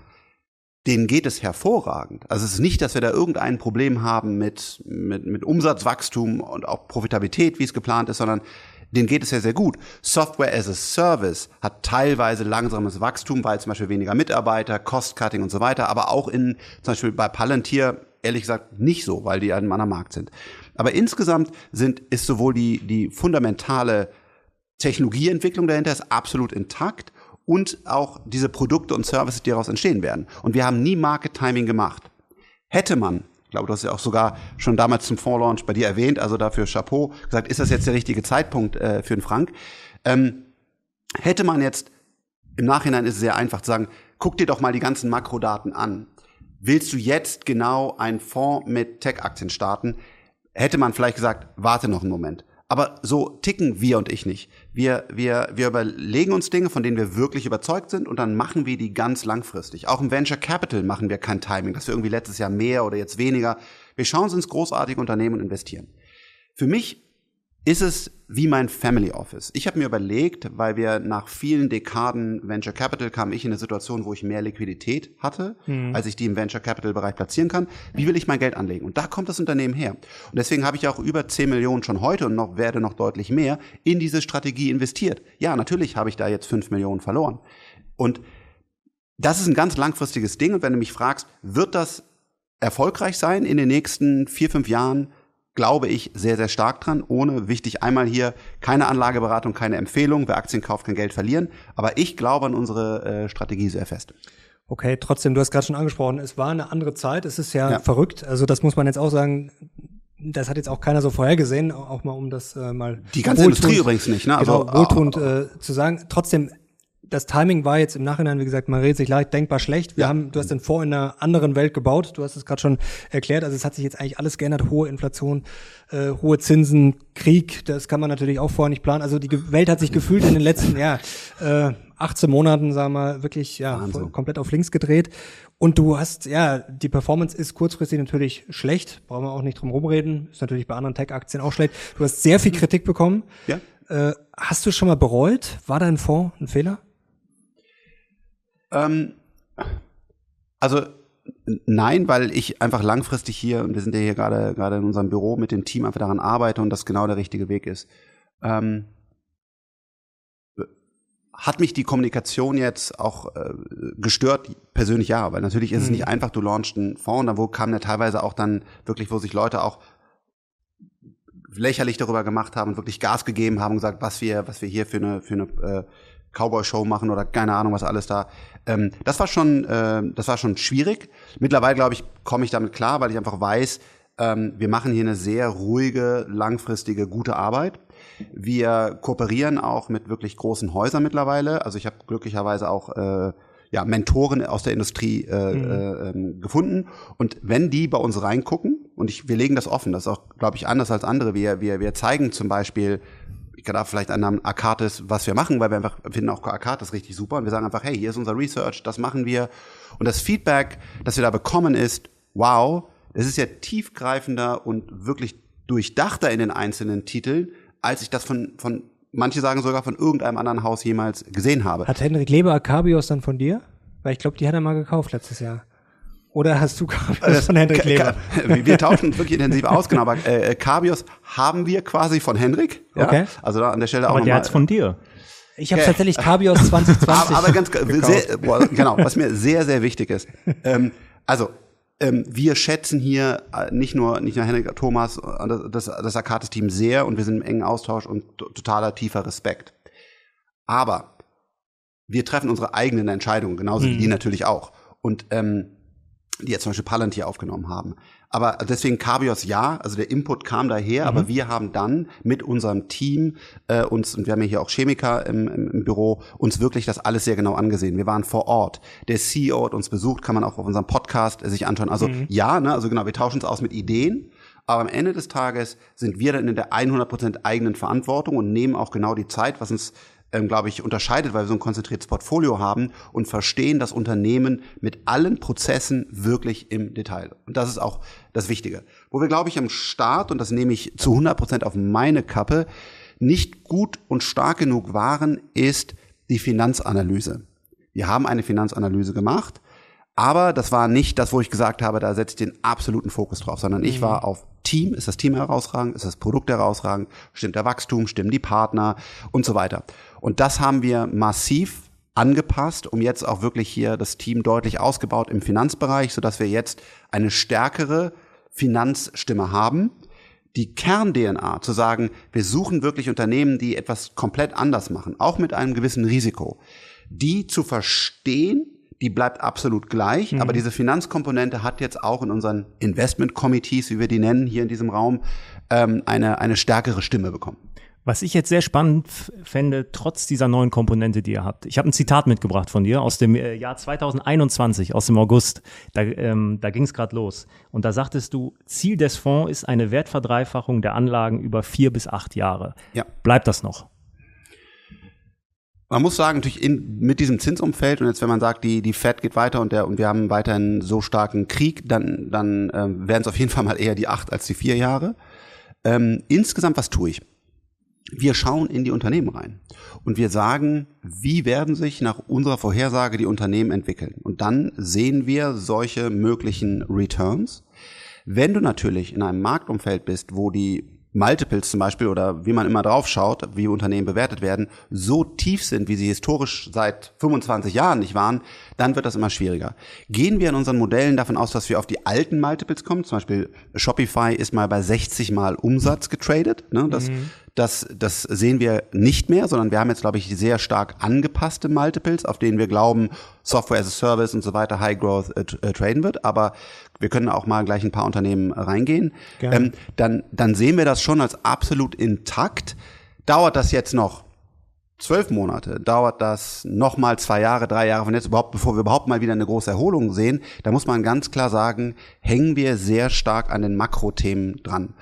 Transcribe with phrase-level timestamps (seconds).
[0.88, 2.29] denen geht es hervorragend.
[2.29, 6.67] Also es ist nicht, dass wir da irgendein Problem haben mit, mit, mit Umsatzwachstum und
[6.67, 8.41] auch Profitabilität, wie es geplant ist, sondern
[8.95, 9.77] denen geht es ja sehr gut.
[10.01, 15.51] Software as a Service hat teilweise langsames Wachstum, weil zum Beispiel weniger Mitarbeiter, Cost-Cutting und
[15.51, 19.53] so weiter, aber auch in, zum Beispiel bei Palantir, ehrlich gesagt, nicht so, weil die
[19.53, 20.31] einem anderen Markt sind.
[20.75, 24.09] Aber insgesamt sind, ist sowohl die, die fundamentale
[24.77, 27.13] Technologieentwicklung dahinter ist absolut intakt
[27.45, 30.27] und auch diese Produkte und Services, die daraus entstehen werden.
[30.41, 32.03] Und wir haben nie Market Timing gemacht.
[32.67, 33.23] Hätte man,
[33.55, 36.65] glaube, du hast ja auch sogar schon damals zum Fondslaunch bei dir erwähnt, also dafür
[36.65, 39.51] Chapeau, gesagt, ist das jetzt der richtige Zeitpunkt äh, für den Frank?
[40.03, 40.45] Ähm,
[41.17, 41.91] hätte man jetzt,
[42.57, 43.88] im Nachhinein ist es sehr einfach zu sagen,
[44.19, 46.07] guck dir doch mal die ganzen Makrodaten an.
[46.59, 49.95] Willst du jetzt genau einen Fonds mit Tech-Aktien starten?
[50.53, 52.43] Hätte man vielleicht gesagt, warte noch einen Moment.
[52.67, 54.50] Aber so ticken wir und ich nicht.
[54.75, 58.65] Wir, wir, wir überlegen uns Dinge, von denen wir wirklich überzeugt sind und dann machen
[58.65, 59.88] wir die ganz langfristig.
[59.88, 62.98] Auch im Venture Capital machen wir kein Timing, dass wir irgendwie letztes Jahr mehr oder
[62.98, 63.58] jetzt weniger.
[63.96, 65.88] Wir schauen uns ins großartige Unternehmen und investieren.
[66.55, 67.04] Für mich
[67.65, 69.51] ist es wie mein Family Office.
[69.53, 73.60] Ich habe mir überlegt, weil wir nach vielen Dekaden Venture Capital kam ich in eine
[73.60, 75.95] Situation, wo ich mehr Liquidität hatte, mhm.
[75.95, 77.67] als ich die im Venture Capital Bereich platzieren kann.
[77.93, 78.86] Wie will ich mein Geld anlegen?
[78.86, 79.91] Und da kommt das Unternehmen her.
[79.91, 83.29] Und deswegen habe ich auch über 10 Millionen schon heute und noch werde noch deutlich
[83.29, 85.22] mehr in diese Strategie investiert.
[85.39, 87.39] Ja, natürlich habe ich da jetzt 5 Millionen verloren.
[87.95, 88.22] Und
[89.17, 90.53] das ist ein ganz langfristiges Ding.
[90.53, 92.03] Und wenn du mich fragst, wird das
[92.60, 95.12] erfolgreich sein in den nächsten vier, fünf Jahren?
[95.55, 97.03] Glaube ich sehr, sehr stark dran.
[97.07, 100.27] Ohne, wichtig einmal hier, keine Anlageberatung, keine Empfehlung.
[100.27, 101.50] Wer Aktien kauft, kann Geld verlieren.
[101.75, 104.13] Aber ich glaube an unsere äh, Strategie sehr fest.
[104.67, 107.25] Okay, trotzdem, du hast gerade schon angesprochen, es war eine andere Zeit.
[107.25, 108.24] Es ist ja, ja, verrückt.
[108.24, 109.51] Also das muss man jetzt auch sagen.
[110.17, 113.01] Das hat jetzt auch keiner so vorhergesehen, auch mal um das äh, mal.
[113.13, 114.38] Die ganze Industrie übrigens nicht, ne?
[114.38, 116.03] Also genau, wohltuend äh, zu sagen.
[116.09, 116.50] Trotzdem,
[117.09, 119.97] das Timing war jetzt im Nachhinein, wie gesagt, man redet sich leicht denkbar schlecht.
[119.97, 120.07] Wir ja.
[120.07, 122.13] haben, du hast den Fonds in einer anderen Welt gebaut.
[122.15, 122.77] Du hast es gerade schon
[123.09, 123.43] erklärt.
[123.43, 124.69] Also es hat sich jetzt eigentlich alles geändert.
[124.69, 125.43] Hohe Inflation,
[125.91, 127.65] äh, hohe Zinsen, Krieg.
[127.65, 129.01] Das kann man natürlich auch vorher nicht planen.
[129.01, 131.00] Also die Welt hat sich gefühlt in den letzten, ja,
[131.39, 134.12] äh, 18 Monaten, sagen wir mal, wirklich, ja, Wahnsinn.
[134.12, 135.09] komplett auf links gedreht.
[135.57, 139.01] Und du hast, ja, die Performance ist kurzfristig natürlich schlecht.
[139.07, 140.27] Brauchen wir auch nicht drum rumreden.
[140.31, 141.74] Ist natürlich bei anderen Tech-Aktien auch schlecht.
[141.97, 143.24] Du hast sehr viel Kritik bekommen.
[143.47, 143.59] Ja.
[143.88, 145.59] Äh, hast du schon mal bereut?
[145.67, 146.79] War dein Fonds ein Fehler?
[148.72, 149.13] Ähm,
[150.60, 150.81] also
[151.65, 155.10] nein, weil ich einfach langfristig hier, und wir sind ja hier gerade gerade in unserem
[155.10, 157.89] Büro mit dem Team einfach daran arbeite und das genau der richtige Weg ist.
[158.41, 158.86] Ähm,
[161.38, 163.53] hat mich die Kommunikation jetzt auch äh,
[163.98, 164.50] gestört?
[164.74, 165.86] Persönlich ja, weil natürlich ist mhm.
[165.86, 168.63] es nicht einfach, du launchst einen Fonds, und da wo kamen ja teilweise auch dann
[168.86, 169.79] wirklich, wo sich Leute auch
[171.53, 174.69] lächerlich darüber gemacht haben und wirklich Gas gegeben haben und gesagt, was wir, was wir
[174.69, 175.84] hier für eine, für eine äh,
[176.35, 178.27] Cowboy-Show machen oder keine Ahnung, was alles da.
[178.65, 181.09] Ähm, das war schon, äh, das war schon schwierig.
[181.39, 183.79] Mittlerweile, glaube ich, komme ich damit klar, weil ich einfach weiß,
[184.17, 187.79] ähm, wir machen hier eine sehr ruhige, langfristige, gute Arbeit.
[188.33, 191.65] Wir kooperieren auch mit wirklich großen Häusern mittlerweile.
[191.65, 193.33] Also ich habe glücklicherweise auch äh,
[193.71, 196.37] ja, Mentoren aus der Industrie äh, mhm.
[196.37, 196.87] äh, gefunden.
[197.17, 200.29] Und wenn die bei uns reingucken, und ich, wir legen das offen, das ist auch,
[200.37, 201.33] glaube ich, anders als andere.
[201.33, 203.01] Wir, wir, wir zeigen zum Beispiel
[203.74, 207.15] darf vielleicht einen Namen Akatis, was wir machen, weil wir einfach finden auch Akatis richtig
[207.15, 209.50] super und wir sagen einfach, hey, hier ist unser Research, das machen wir.
[210.00, 215.36] Und das Feedback, das wir da bekommen, ist, wow, es ist ja tiefgreifender und wirklich
[215.67, 217.50] durchdachter in den einzelnen Titeln,
[217.81, 221.88] als ich das von, von manche sagen sogar von irgendeinem anderen Haus jemals gesehen habe.
[221.88, 223.62] Hat Henrik Leber Akabios dann von dir?
[224.03, 225.63] Weil ich glaube, die hat er mal gekauft letztes Jahr.
[226.35, 228.13] Oder hast du Cabios äh, von Hendrik Leber?
[228.45, 230.01] Wir tauschen uns wirklich intensiv aus, genau.
[230.01, 232.83] Aber äh, Cabios haben wir quasi von Hendrik.
[232.93, 233.05] Ja?
[233.05, 233.25] Okay.
[233.41, 234.97] Also da an der Stelle auch Aber der hat's von dir.
[235.55, 237.09] Ich habe tatsächlich Cabios 2020.
[237.09, 240.27] aber, aber ganz sehr, boah, genau, was mir sehr, sehr wichtig ist.
[240.65, 240.91] Ähm,
[241.25, 241.51] also
[242.01, 246.69] ähm, wir schätzen hier äh, nicht nur nicht nur Henrik Thomas, äh, das, das Akates-Team
[246.69, 249.73] sehr und wir sind im engen Austausch und totaler tiefer Respekt.
[250.65, 251.15] Aber
[252.07, 253.91] wir treffen unsere eigenen Entscheidungen, genauso mhm.
[253.91, 254.73] wie die natürlich auch.
[255.01, 255.75] Und ähm,
[256.41, 257.95] die jetzt zum Beispiel Palantir aufgenommen haben.
[258.29, 261.07] Aber deswegen Cabios ja, also der Input kam daher, mhm.
[261.07, 263.37] aber wir haben dann mit unserem Team
[263.67, 266.99] äh, uns, und wir haben ja hier auch Chemiker im, im, Büro, uns wirklich das
[266.99, 267.95] alles sehr genau angesehen.
[267.95, 268.81] Wir waren vor Ort.
[269.07, 271.89] Der CEO hat uns besucht, kann man auch auf unserem Podcast sich anschauen.
[271.89, 272.25] Also mhm.
[272.27, 274.31] ja, ne, also genau, wir tauschen uns aus mit Ideen.
[274.67, 278.75] Aber am Ende des Tages sind wir dann in der 100% eigenen Verantwortung und nehmen
[278.75, 279.93] auch genau die Zeit, was uns
[280.35, 284.61] ähm, glaube ich, unterscheidet, weil wir so ein konzentriertes Portfolio haben und verstehen das Unternehmen
[284.81, 287.31] mit allen Prozessen wirklich im Detail.
[287.47, 288.01] Und das ist auch
[288.33, 288.83] das Wichtige.
[289.09, 292.21] Wo wir, glaube ich, am Start, und das nehme ich zu 100 Prozent auf meine
[292.21, 292.67] Kappe,
[293.19, 295.95] nicht gut und stark genug waren, ist
[296.29, 297.45] die Finanzanalyse.
[297.93, 299.61] Wir haben eine Finanzanalyse gemacht,
[300.17, 303.39] aber das war nicht das, wo ich gesagt habe, da setze ich den absoluten Fokus
[303.39, 304.03] drauf, sondern ich mhm.
[304.03, 308.31] war auf Team, ist das Team herausragend, ist das Produkt herausragend, stimmt der Wachstum, stimmen
[308.31, 308.98] die Partner
[309.31, 309.86] und so weiter.
[310.19, 311.84] Und das haben wir massiv
[312.15, 316.81] angepasst, um jetzt auch wirklich hier das Team deutlich ausgebaut im Finanzbereich, sodass wir jetzt
[317.12, 318.13] eine stärkere
[318.50, 319.91] Finanzstimme haben.
[320.55, 325.53] Die Kern-DNA zu sagen, wir suchen wirklich Unternehmen, die etwas komplett anders machen, auch mit
[325.53, 326.60] einem gewissen Risiko.
[327.10, 330.41] Die zu verstehen, die bleibt absolut gleich, mhm.
[330.41, 334.61] aber diese Finanzkomponente hat jetzt auch in unseren Investment Committees, wie wir die nennen, hier
[334.61, 335.21] in diesem Raum,
[335.69, 337.57] ähm, eine, eine stärkere Stimme bekommen.
[338.07, 339.07] Was ich jetzt sehr spannend
[339.43, 341.65] fände, trotz dieser neuen Komponente, die ihr habt.
[341.65, 345.63] Ich habe ein Zitat mitgebracht von dir aus dem äh, Jahr 2021, aus dem August.
[345.93, 347.47] Da, ähm, da ging es gerade los.
[347.71, 352.07] Und da sagtest du, Ziel des Fonds ist eine Wertverdreifachung der Anlagen über vier bis
[352.07, 352.75] acht Jahre.
[352.93, 353.07] Ja.
[353.23, 353.87] Bleibt das noch?
[355.89, 358.93] Man muss sagen, natürlich in, mit diesem Zinsumfeld und jetzt, wenn man sagt, die, die
[358.93, 363.07] Fed geht weiter und, der, und wir haben weiterhin so starken Krieg, dann, dann ähm,
[363.07, 365.15] wären es auf jeden Fall mal eher die acht als die vier Jahre.
[365.83, 367.21] Ähm, insgesamt, was tue ich?
[368.11, 369.61] Wir schauen in die Unternehmen rein
[370.03, 374.15] und wir sagen, wie werden sich nach unserer Vorhersage die Unternehmen entwickeln?
[374.21, 377.63] Und dann sehen wir solche möglichen Returns.
[378.25, 382.67] Wenn du natürlich in einem Marktumfeld bist, wo die Multiples zum Beispiel oder wie man
[382.67, 387.73] immer drauf schaut, wie Unternehmen bewertet werden, so tief sind, wie sie historisch seit 25
[387.73, 388.41] Jahren nicht waren,
[388.77, 389.75] dann wird das immer schwieriger.
[390.09, 393.18] Gehen wir in unseren Modellen davon aus, dass wir auf die alten Multiples kommen, zum
[393.18, 396.88] Beispiel Shopify ist mal bei 60 Mal Umsatz getradet, ne?
[396.90, 397.29] das, mhm.
[397.55, 401.70] das, das sehen wir nicht mehr, sondern wir haben jetzt, glaube ich, sehr stark angepasste
[401.70, 403.09] Multiples, auf denen wir glauben,
[403.44, 406.53] Software as a Service und so weiter, High Growth äh, äh traden wird, aber
[407.00, 411.01] wir können auch mal gleich ein paar Unternehmen reingehen, ähm, dann, dann sehen wir das
[411.01, 412.75] schon als absolut intakt.
[413.25, 414.25] Dauert das jetzt noch
[415.05, 418.81] zwölf Monate, dauert das noch mal zwei Jahre, drei Jahre von jetzt überhaupt, bevor wir
[418.81, 422.77] überhaupt mal wieder eine große Erholung sehen, da muss man ganz klar sagen, hängen wir
[422.77, 424.94] sehr stark an den Makrothemen dran.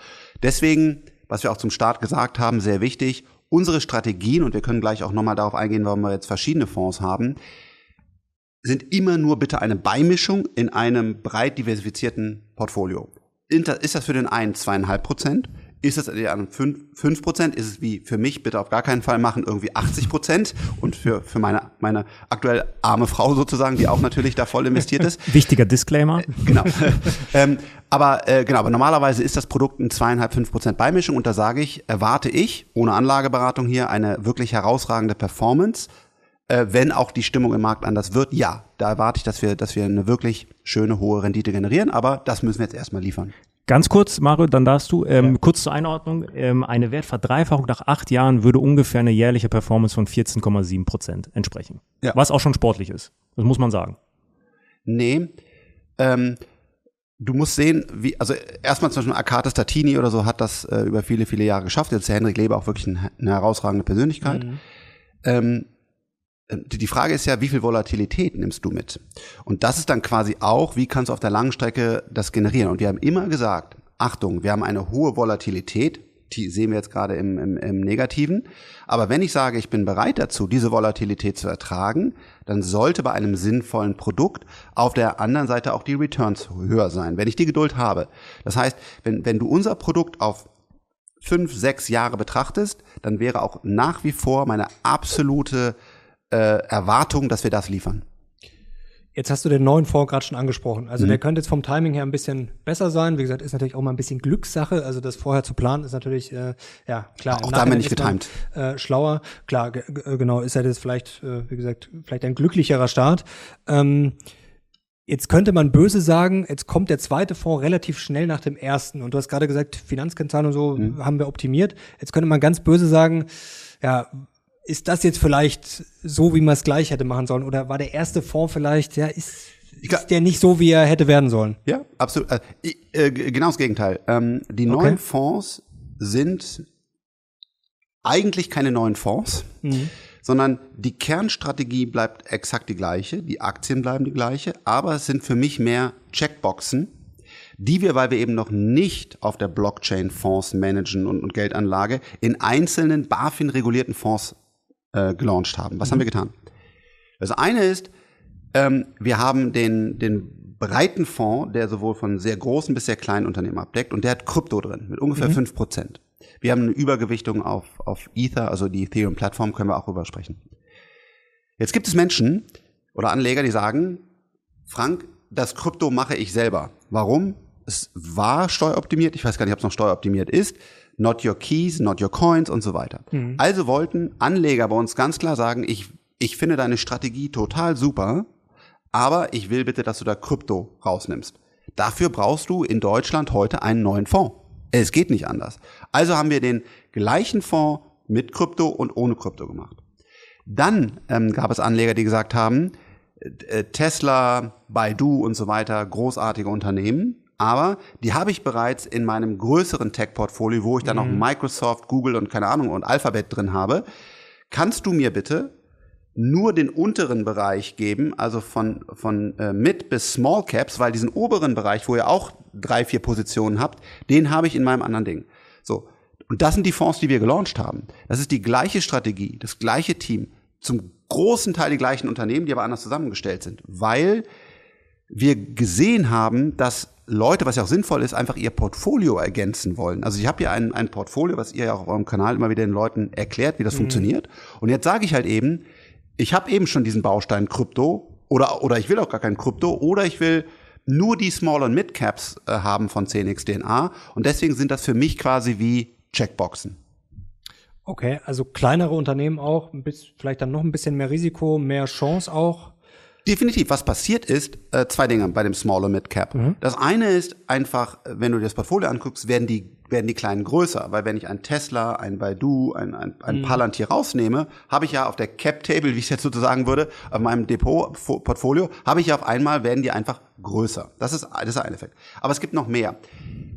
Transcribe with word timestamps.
Deswegen, 0.42 1.04
was 1.28 1.44
wir 1.44 1.52
auch 1.52 1.58
zum 1.58 1.72
Start 1.72 2.02
gesagt 2.02 2.38
haben, 2.38 2.60
sehr 2.60 2.82
wichtig, 2.82 3.26
unsere 3.50 3.82
Strategien, 3.82 4.44
und 4.44 4.54
wir 4.54 4.62
können 4.62 4.82
gleich 4.82 5.04
auch 5.04 5.12
nochmal 5.12 5.36
darauf 5.36 5.56
eingehen, 5.56 5.86
warum 5.86 6.02
wir 6.02 6.12
jetzt 6.12 6.28
verschiedene 6.28 6.68
Fonds 6.68 7.02
haben, 7.02 7.36
sind 8.62 8.94
immer 8.94 9.18
nur 9.18 9.40
bitte 9.40 9.62
eine 9.62 9.76
Beimischung 9.76 10.48
in 10.56 10.70
einem 10.70 11.22
breit 11.22 11.58
diversifizierten 11.58 12.52
Portfolio. 12.56 13.10
Ist 13.50 13.96
das 13.96 14.06
für 14.06 14.14
den 14.14 14.28
einen 14.28 14.56
zweieinhalb 14.56 15.04
Prozent? 15.04 15.50
Ist 15.84 15.98
es 15.98 16.06
der 16.06 16.32
anderen 16.32 16.50
fünf 16.94 17.22
Prozent? 17.22 17.56
Ist 17.56 17.68
es 17.68 17.82
wie 17.82 18.00
für 18.00 18.18
mich 18.18 18.42
bitte 18.42 18.58
auf 18.58 18.70
gar 18.70 18.82
keinen 18.82 19.02
Fall 19.02 19.20
machen 19.20 19.44
irgendwie 19.46 19.76
80 19.76 20.08
Prozent 20.08 20.56
und 20.80 20.96
für, 20.96 21.22
für 21.22 21.40
meine, 21.40 21.72
meine 21.82 22.06
aktuell 22.30 22.64
arme 22.82 23.06
Frau 23.06 23.36
sozusagen, 23.36 23.76
die 23.76 23.90
auch 23.90 24.00
natürlich 24.00 24.34
da 24.34 24.46
voll 24.46 24.66
investiert 24.66 25.04
ist. 25.04 25.20
Wichtiger 25.34 25.66
Disclaimer. 25.66 26.22
Äh, 26.22 26.24
genau. 26.46 26.64
ähm, 27.34 27.58
aber 27.90 28.30
äh, 28.30 28.46
genau, 28.46 28.60
aber 28.60 28.70
normalerweise 28.70 29.24
ist 29.24 29.36
das 29.36 29.46
Produkt 29.46 29.82
ein 29.82 29.90
zweieinhalb, 29.90 30.34
fünf 30.34 30.54
Prozent 30.54 30.78
Beimischung 30.78 31.18
und 31.18 31.28
da 31.28 31.34
sage 31.34 31.60
ich, 31.60 31.84
erwarte 31.88 32.30
ich, 32.30 32.66
ohne 32.74 32.94
Anlageberatung 32.94 33.68
hier, 33.68 33.90
eine 33.90 34.24
wirklich 34.24 34.54
herausragende 34.54 35.16
Performance 35.16 35.90
äh, 36.48 36.68
wenn 36.70 36.92
auch 36.92 37.12
die 37.12 37.24
Stimmung 37.24 37.54
im 37.54 37.62
Markt 37.62 37.86
anders 37.86 38.14
wird, 38.14 38.34
ja, 38.34 38.66
da 38.78 38.90
erwarte 38.90 39.18
ich, 39.18 39.24
dass 39.24 39.42
wir, 39.42 39.56
dass 39.56 39.76
wir 39.76 39.86
eine 39.86 40.08
wirklich 40.08 40.48
schöne 40.64 41.00
hohe 41.00 41.24
Rendite 41.24 41.52
generieren, 41.52 41.90
aber 41.90 42.22
das 42.26 42.44
müssen 42.44 42.60
wir 42.60 42.66
jetzt 42.66 42.76
erstmal 42.76 43.02
liefern. 43.02 43.34
Ganz 43.66 43.88
kurz, 43.88 44.20
Mario, 44.20 44.48
dann 44.48 44.66
darfst 44.66 44.92
du, 44.92 45.06
ähm, 45.06 45.34
ja. 45.34 45.38
kurz 45.40 45.64
zur 45.64 45.72
Einordnung, 45.72 46.26
ähm, 46.36 46.66
eine 46.66 46.92
Wertverdreifachung 46.92 47.66
nach 47.66 47.82
acht 47.88 48.12
Jahren 48.12 48.44
würde 48.44 48.60
ungefähr 48.60 49.00
eine 49.00 49.12
jährliche 49.12 49.48
Performance 49.48 49.96
von 49.96 50.06
14,7 50.06 50.86
Prozent 50.86 51.30
entsprechen. 51.34 51.80
Ja. 52.02 52.12
Was 52.16 52.30
auch 52.30 52.42
schon 52.42 52.54
sportlich 52.54 52.90
ist. 52.90 53.14
Das 53.38 53.46
muss 53.46 53.60
man 53.60 53.72
sagen. 53.72 53.96
Nee, 54.84 55.30
ähm, 55.98 56.36
du 57.20 57.34
musst 57.34 57.56
sehen, 57.56 57.86
wie, 57.94 58.20
also 58.20 58.34
erstmal 58.62 58.92
zum 58.92 59.02
Beispiel 59.02 59.18
Akate 59.18 59.50
Statini 59.50 59.98
oder 59.98 60.12
so 60.12 60.26
hat 60.26 60.42
das 60.42 60.66
äh, 60.66 60.82
über 60.82 61.02
viele, 61.02 61.26
viele 61.26 61.46
Jahre 61.46 61.64
geschafft. 61.64 61.94
Jetzt 61.94 62.02
ist 62.02 62.10
der 62.10 62.18
Henrik 62.18 62.38
Leber 62.38 62.58
auch 62.58 62.68
wirklich 62.68 62.88
ein, 62.88 63.10
eine 63.18 63.32
herausragende 63.32 63.86
Persönlichkeit. 63.86 64.44
Mhm. 64.44 64.60
Ähm, 65.24 65.66
die 66.58 66.88
Frage 66.88 67.14
ist 67.14 67.26
ja, 67.26 67.42
wie 67.42 67.48
viel 67.48 67.62
Volatilität 67.62 68.36
nimmst 68.36 68.66
du 68.66 68.70
mit? 68.70 69.00
Und 69.46 69.64
das 69.64 69.78
ist 69.78 69.90
dann 69.90 70.02
quasi 70.02 70.38
auch, 70.40 70.76
wie 70.76 70.88
kannst 70.88 71.10
du 71.10 71.14
auf 71.14 71.20
der 71.20 71.30
langen 71.30 71.52
Strecke 71.52 72.04
das 72.12 72.32
generieren? 72.32 72.70
Und 72.70 72.80
wir 72.80 72.88
haben 72.88 72.98
immer 72.98 73.28
gesagt, 73.28 73.78
Achtung, 73.98 74.44
wir 74.44 74.52
haben 74.52 74.64
eine 74.64 74.92
hohe 74.92 75.16
Volatilität, 75.16 76.02
die 76.36 76.50
sehen 76.50 76.72
wir 76.72 76.78
jetzt 76.78 76.92
gerade 76.92 77.16
im, 77.16 77.38
im, 77.38 77.58
im 77.58 77.82
Negativen. 77.82 78.44
Aber 78.88 79.10
wenn 79.10 79.22
ich 79.22 79.32
sage, 79.32 79.58
ich 79.58 79.70
bin 79.70 79.86
bereit 79.86 80.20
dazu, 80.20 80.48
diese 80.48 80.72
Volatilität 80.72 81.38
zu 81.38 81.48
ertragen, 81.48 82.16
dann 82.46 82.62
sollte 82.62 83.04
bei 83.04 83.12
einem 83.12 83.36
sinnvollen 83.36 83.98
Produkt 83.98 84.46
auf 84.76 84.94
der 84.94 85.20
anderen 85.20 85.48
Seite 85.48 85.74
auch 85.74 85.84
die 85.84 85.94
Returns 85.94 86.50
höher 86.50 86.90
sein, 86.90 87.18
wenn 87.18 87.28
ich 87.28 87.36
die 87.36 87.46
Geduld 87.46 87.78
habe. 87.78 88.08
Das 88.44 88.58
heißt, 88.58 88.78
wenn, 89.04 89.26
wenn 89.26 89.40
du 89.40 89.48
unser 89.48 89.76
Produkt 89.76 90.22
auf 90.22 90.50
fünf, 91.24 91.54
sechs 91.54 91.88
Jahre 91.88 92.18
betrachtest, 92.18 92.84
dann 93.02 93.20
wäre 93.20 93.42
auch 93.42 93.62
nach 93.64 94.04
wie 94.04 94.12
vor 94.12 94.46
meine 94.46 94.68
absolute 94.84 95.76
äh, 96.34 96.58
Erwartung, 96.68 97.30
dass 97.30 97.44
wir 97.44 97.52
das 97.52 97.70
liefern. 97.70 98.04
Jetzt 99.16 99.30
hast 99.30 99.46
du 99.46 99.50
den 99.50 99.64
neuen 99.64 99.86
Fonds 99.86 100.10
gerade 100.10 100.26
schon 100.26 100.36
angesprochen. 100.36 100.90
Also 100.90 101.06
mhm. 101.06 101.10
der 101.10 101.18
könnte 101.20 101.40
jetzt 101.40 101.48
vom 101.48 101.62
Timing 101.62 101.94
her 101.94 102.02
ein 102.02 102.10
bisschen 102.10 102.50
besser 102.66 102.90
sein. 102.90 103.20
Wie 103.20 103.22
gesagt, 103.22 103.44
ist 103.44 103.54
natürlich 103.54 103.76
auch 103.76 103.82
mal 103.82 103.92
ein 103.92 103.96
bisschen 103.96 104.18
Glückssache. 104.18 104.84
Also 104.84 105.02
das 105.02 105.16
vorher 105.16 105.44
zu 105.44 105.54
planen 105.54 105.84
ist 105.84 105.92
natürlich, 105.92 106.34
äh, 106.34 106.56
ja 106.88 107.10
klar. 107.20 107.40
Auch 107.44 107.52
da 107.52 107.62
haben 107.62 107.70
wir 107.70 107.78
nicht 107.78 107.90
getimt. 107.90 108.28
Äh, 108.56 108.80
schlauer. 108.80 109.22
Klar, 109.46 109.72
genau, 109.72 110.42
ist 110.42 110.56
halt 110.56 110.66
jetzt 110.66 110.80
vielleicht, 110.80 111.22
äh, 111.22 111.48
wie 111.50 111.58
gesagt, 111.58 111.92
vielleicht 112.04 112.26
ein 112.26 112.34
glücklicherer 112.34 112.88
Start. 112.88 113.24
Ähm, 113.68 114.14
Jetzt 115.06 115.28
könnte 115.28 115.52
man 115.52 115.74
böse 115.74 116.00
sagen, 116.00 116.46
jetzt 116.48 116.66
kommt 116.66 116.90
der 116.90 116.98
zweite 116.98 117.36
Fonds 117.36 117.62
relativ 117.62 118.00
schnell 118.00 118.26
nach 118.26 118.40
dem 118.40 118.56
ersten. 118.56 119.02
Und 119.02 119.14
du 119.14 119.18
hast 119.18 119.28
gerade 119.28 119.48
gesagt, 119.48 119.76
Finanzkennzahlen 119.76 120.46
und 120.46 120.54
so 120.54 120.78
mhm. 120.78 121.04
haben 121.04 121.20
wir 121.20 121.28
optimiert. 121.28 121.76
Jetzt 122.00 122.14
könnte 122.14 122.28
man 122.28 122.40
ganz 122.40 122.62
böse 122.62 122.88
sagen, 122.88 123.26
ja, 123.82 124.08
ist 124.66 124.88
das 124.88 125.04
jetzt 125.04 125.20
vielleicht 125.20 125.84
so, 126.04 126.34
wie 126.34 126.42
man 126.42 126.54
es 126.54 126.64
gleich 126.64 126.92
hätte 126.92 127.04
machen 127.04 127.28
sollen? 127.28 127.44
Oder 127.44 127.70
war 127.70 127.78
der 127.78 127.94
erste 127.94 128.22
Fonds 128.22 128.54
vielleicht, 128.54 128.96
ja, 128.96 129.08
ist, 129.08 129.34
ist 129.82 130.10
der 130.10 130.22
nicht 130.22 130.40
so, 130.40 130.60
wie 130.60 130.72
er 130.72 130.86
hätte 130.86 131.08
werden 131.08 131.30
sollen? 131.30 131.58
Ja, 131.66 131.86
absolut. 131.98 132.30
Äh, 132.32 132.40
äh, 132.94 133.12
genau 133.12 133.48
das 133.48 133.58
Gegenteil. 133.58 134.00
Ähm, 134.08 134.42
die 134.50 134.70
okay. 134.70 134.82
neuen 134.82 134.98
Fonds 134.98 135.64
sind 136.00 136.66
eigentlich 138.04 138.50
keine 138.50 138.72
neuen 138.72 138.96
Fonds. 138.96 139.46
Mhm 139.62 139.90
sondern 140.24 140.60
die 140.76 140.98
Kernstrategie 140.98 141.86
bleibt 141.86 142.32
exakt 142.32 142.70
die 142.70 142.76
gleiche, 142.76 143.22
die 143.22 143.42
Aktien 143.42 143.82
bleiben 143.82 144.06
die 144.06 144.14
gleiche, 144.14 144.54
aber 144.64 144.96
es 144.96 145.06
sind 145.06 145.22
für 145.22 145.36
mich 145.36 145.60
mehr 145.60 145.94
Checkboxen, 146.14 146.88
die 147.58 147.82
wir, 147.82 147.94
weil 147.94 148.10
wir 148.10 148.18
eben 148.18 148.34
noch 148.34 148.50
nicht 148.50 149.22
auf 149.22 149.38
der 149.38 149.50
Blockchain 149.50 150.10
Fonds 150.10 150.54
managen 150.54 151.06
und, 151.06 151.22
und 151.22 151.34
Geldanlage, 151.34 152.00
in 152.22 152.40
einzelnen 152.40 153.08
BaFin-regulierten 153.08 153.94
Fonds 153.94 154.36
äh, 154.94 155.14
gelauncht 155.14 155.58
haben. 155.58 155.80
Was 155.80 155.90
mhm. 155.90 155.94
haben 155.94 156.00
wir 156.00 156.06
getan? 156.06 156.30
Das 157.20 157.32
eine 157.32 157.64
ist, 157.64 157.90
ähm, 158.54 158.88
wir 159.00 159.18
haben 159.18 159.52
den, 159.54 160.00
den 160.00 160.58
breiten 160.60 161.06
Fonds, 161.06 161.54
der 161.54 161.68
sowohl 161.68 161.96
von 161.96 162.20
sehr 162.20 162.38
großen 162.38 162.74
bis 162.74 162.86
sehr 162.86 162.96
kleinen 162.96 163.26
Unternehmen 163.26 163.58
abdeckt 163.58 163.94
und 163.94 164.04
der 164.04 164.12
hat 164.12 164.26
Krypto 164.26 164.62
drin 164.62 164.88
mit 164.90 165.00
ungefähr 165.00 165.30
fünf 165.30 165.52
mhm. 165.52 165.56
Prozent. 165.56 166.02
Wir 166.40 166.52
haben 166.52 166.64
eine 166.64 166.72
Übergewichtung 166.72 167.42
auf, 167.42 167.66
auf 167.80 168.10
Ether, 168.16 168.50
also 168.50 168.70
die 168.70 168.84
Ethereum-Plattform, 168.84 169.54
können 169.54 169.70
wir 169.70 169.78
auch 169.78 169.88
rüber 169.88 170.06
sprechen. 170.06 170.42
Jetzt 171.58 171.74
gibt 171.74 171.88
es 171.88 171.96
Menschen 171.96 172.46
oder 172.94 173.12
Anleger, 173.12 173.44
die 173.44 173.52
sagen, 173.52 174.00
Frank, 174.66 175.06
das 175.30 175.56
Krypto 175.56 175.90
mache 175.92 176.16
ich 176.16 176.32
selber. 176.32 176.72
Warum? 176.90 177.36
Es 177.66 177.92
war 177.94 178.50
steueroptimiert, 178.50 179.16
ich 179.16 179.24
weiß 179.24 179.38
gar 179.38 179.46
nicht, 179.46 179.54
ob 179.54 179.60
es 179.60 179.64
noch 179.64 179.72
steueroptimiert 179.72 180.30
ist. 180.30 180.58
Not 180.98 181.26
your 181.26 181.36
keys, 181.36 181.80
not 181.80 182.02
your 182.02 182.12
coins 182.12 182.50
und 182.50 182.62
so 182.62 182.74
weiter. 182.74 183.02
Mhm. 183.12 183.36
Also 183.38 183.68
wollten 183.68 184.14
Anleger 184.20 184.68
bei 184.68 184.76
uns 184.76 184.96
ganz 184.96 185.20
klar 185.20 185.36
sagen, 185.36 185.64
ich, 185.68 185.90
ich 186.20 186.38
finde 186.38 186.56
deine 186.56 186.78
Strategie 186.78 187.30
total 187.30 187.76
super, 187.76 188.26
aber 188.92 189.34
ich 189.34 189.50
will 189.50 189.66
bitte, 189.66 189.84
dass 189.84 190.00
du 190.00 190.06
da 190.06 190.16
Krypto 190.16 190.78
rausnimmst. 190.86 191.40
Dafür 191.76 192.10
brauchst 192.10 192.50
du 192.50 192.64
in 192.64 192.80
Deutschland 192.80 193.34
heute 193.34 193.64
einen 193.64 193.82
neuen 193.82 194.06
Fonds. 194.06 194.36
Es 194.72 194.92
geht 194.92 195.10
nicht 195.10 195.28
anders. 195.28 195.60
Also 195.92 196.16
haben 196.16 196.30
wir 196.30 196.42
den 196.42 196.64
gleichen 196.92 197.42
Fonds 197.42 197.84
mit 198.08 198.32
Krypto 198.32 198.68
und 198.68 198.92
ohne 198.96 199.16
Krypto 199.16 199.48
gemacht. 199.48 199.78
Dann 200.46 201.00
ähm, 201.10 201.32
gab 201.32 201.52
es 201.52 201.60
Anleger, 201.60 201.94
die 201.94 202.04
gesagt 202.04 202.34
haben, 202.34 202.74
äh, 203.20 203.64
Tesla, 203.66 204.54
Baidu 204.68 205.24
und 205.24 205.36
so 205.36 205.48
weiter, 205.48 205.86
großartige 205.86 206.50
Unternehmen, 206.50 207.23
aber 207.44 207.78
die 208.02 208.14
habe 208.14 208.32
ich 208.32 208.42
bereits 208.42 208.86
in 208.86 209.04
meinem 209.04 209.38
größeren 209.38 209.92
Tech-Portfolio, 209.92 210.64
wo 210.64 210.78
ich 210.78 210.86
dann 210.86 210.96
mhm. 210.96 211.20
noch 211.20 211.28
Microsoft, 211.28 211.90
Google 211.90 212.16
und 212.16 212.30
keine 212.30 212.48
Ahnung 212.48 212.70
und 212.70 212.86
Alphabet 212.86 213.26
drin 213.30 213.52
habe. 213.52 213.84
Kannst 214.50 214.86
du 214.86 214.94
mir 214.94 215.12
bitte 215.12 215.52
nur 216.16 216.54
den 216.54 216.70
unteren 216.70 217.26
Bereich 217.26 217.76
geben, 217.76 218.14
also 218.18 218.40
von, 218.40 218.86
von 218.94 219.38
äh, 219.40 219.52
Mid 219.52 219.90
bis 219.90 220.14
Small 220.14 220.46
Caps, 220.46 220.80
weil 220.80 220.94
diesen 220.94 221.10
oberen 221.10 221.54
Bereich, 221.54 221.90
wo 221.90 221.98
ihr 221.98 222.08
auch 222.08 222.32
drei, 222.54 222.86
vier 222.86 223.00
Positionen 223.00 223.60
habt, 223.60 223.84
den 224.10 224.30
habe 224.30 224.48
ich 224.48 224.56
in 224.56 224.64
meinem 224.64 224.84
anderen 224.84 225.04
Ding. 225.04 225.26
So. 225.64 225.90
Und 226.30 226.42
das 226.42 226.54
sind 226.54 226.66
die 226.66 226.72
Fonds, 226.72 227.00
die 227.00 227.10
wir 227.10 227.20
gelauncht 227.20 227.60
haben. 227.60 227.88
Das 228.08 228.20
ist 228.20 228.32
die 228.32 228.42
gleiche 228.42 228.82
Strategie, 228.82 229.38
das 229.38 229.60
gleiche 229.60 229.96
Team, 229.96 230.32
zum 230.62 230.92
großen 231.10 231.54
Teil 231.54 231.72
die 231.72 231.78
gleichen 231.78 232.08
Unternehmen, 232.08 232.46
die 232.46 232.54
aber 232.54 232.64
anders 232.64 232.84
zusammengestellt 232.84 233.44
sind, 233.44 233.62
weil 233.68 234.24
wir 235.16 235.36
gesehen 235.36 236.10
haben, 236.10 236.58
dass 236.58 236.90
Leute, 237.06 237.46
was 237.46 237.58
ja 237.58 237.64
auch 237.64 237.68
sinnvoll 237.68 238.02
ist, 238.02 238.14
einfach 238.14 238.38
ihr 238.38 238.50
Portfolio 238.50 239.18
ergänzen 239.18 239.78
wollen. 239.78 240.04
Also 240.04 240.20
ich 240.20 240.28
habe 240.28 240.38
hier 240.40 240.52
ein, 240.52 240.74
ein 240.74 240.90
Portfolio, 240.90 241.38
was 241.38 241.54
ihr 241.54 241.66
ja 241.66 241.74
auch 241.74 241.82
auf 241.82 241.88
eurem 241.88 242.06
Kanal 242.06 242.36
immer 242.36 242.50
wieder 242.50 242.66
den 242.66 242.74
Leuten 242.74 243.12
erklärt, 243.14 243.60
wie 243.60 243.64
das 243.64 243.74
mhm. 243.74 243.80
funktioniert. 243.80 244.30
Und 244.62 244.70
jetzt 244.70 244.86
sage 244.86 245.06
ich 245.06 245.14
halt 245.14 245.26
eben, 245.26 245.66
ich 246.16 246.34
habe 246.34 246.50
eben 246.50 246.68
schon 246.68 246.84
diesen 246.84 247.02
Baustein 247.02 247.50
Krypto 247.50 248.10
oder, 248.30 248.64
oder 248.64 248.80
ich 248.80 248.90
will 248.90 249.00
auch 249.00 249.10
gar 249.10 249.20
kein 249.20 249.38
Krypto 249.38 249.74
oder 249.74 250.06
ich 250.06 250.20
will 250.20 250.46
nur 250.86 251.18
die 251.18 251.30
Small- 251.30 251.64
und 251.64 251.74
Mid-Caps 251.74 252.38
äh, 252.48 252.52
haben 252.52 252.90
von 252.90 253.08
10x 253.08 253.46
DNA 253.46 253.92
und 254.16 254.26
deswegen 254.26 254.54
sind 254.54 254.72
das 254.72 254.84
für 254.84 254.94
mich 254.94 255.18
quasi 255.18 255.60
wie 255.60 255.96
Checkboxen. 256.14 256.78
Okay, 257.86 258.20
also 258.26 258.46
kleinere 258.46 258.92
Unternehmen 258.92 259.40
auch, 259.40 259.72
vielleicht 260.18 260.42
dann 260.42 260.52
noch 260.52 260.62
ein 260.62 260.72
bisschen 260.72 260.96
mehr 260.96 261.10
Risiko, 261.10 261.58
mehr 261.58 261.86
Chance 261.86 262.32
auch. 262.32 262.73
Definitiv. 263.28 263.70
Was 263.70 263.86
passiert 263.86 264.26
ist, 264.26 264.58
äh, 264.72 264.86
zwei 264.88 265.08
Dinge 265.08 265.28
bei 265.30 265.44
dem 265.44 265.54
Small 265.54 265.86
und 265.86 265.94
Mid 265.94 266.10
Cap. 266.10 266.36
Mhm. 266.36 266.56
Das 266.60 266.78
eine 266.78 267.10
ist 267.10 267.38
einfach, 267.48 268.00
wenn 268.06 268.34
du 268.34 268.38
dir 268.38 268.44
das 268.44 268.54
Portfolio 268.54 268.90
anguckst, 268.90 269.30
werden 269.30 269.48
die, 269.48 269.72
werden 269.90 270.08
die 270.08 270.14
kleinen 270.14 270.44
größer. 270.44 270.88
Weil 270.90 271.06
wenn 271.06 271.16
ich 271.16 271.30
ein 271.30 271.42
Tesla, 271.42 271.94
ein 271.94 272.18
Baidu, 272.18 272.74
ein, 272.74 272.94
ein, 272.94 273.16
ein 273.24 273.40
mhm. 273.40 273.42
Palantir 273.44 273.88
rausnehme, 273.88 274.48
habe 274.68 274.86
ich 274.86 274.92
ja 274.92 275.08
auf 275.08 275.16
der 275.16 275.28
Cap 275.28 275.64
Table, 275.64 275.94
wie 275.94 276.00
ich 276.00 276.06
es 276.06 276.10
jetzt 276.10 276.24
sozusagen 276.24 276.68
würde, 276.68 276.90
auf 277.12 277.22
meinem 277.22 277.48
Depot-Portfolio, 277.48 278.70
habe 278.86 279.00
ich 279.00 279.08
ja 279.08 279.16
auf 279.16 279.24
einmal, 279.24 279.64
werden 279.64 279.84
die 279.84 279.92
einfach 279.92 280.20
größer. 280.42 280.92
Das 281.00 281.14
ist, 281.14 281.26
das 281.32 281.48
ist 281.48 281.58
ein 281.58 281.74
Effekt. 281.74 281.96
Aber 282.20 282.34
es 282.34 282.42
gibt 282.42 282.54
noch 282.54 282.68
mehr. 282.68 282.98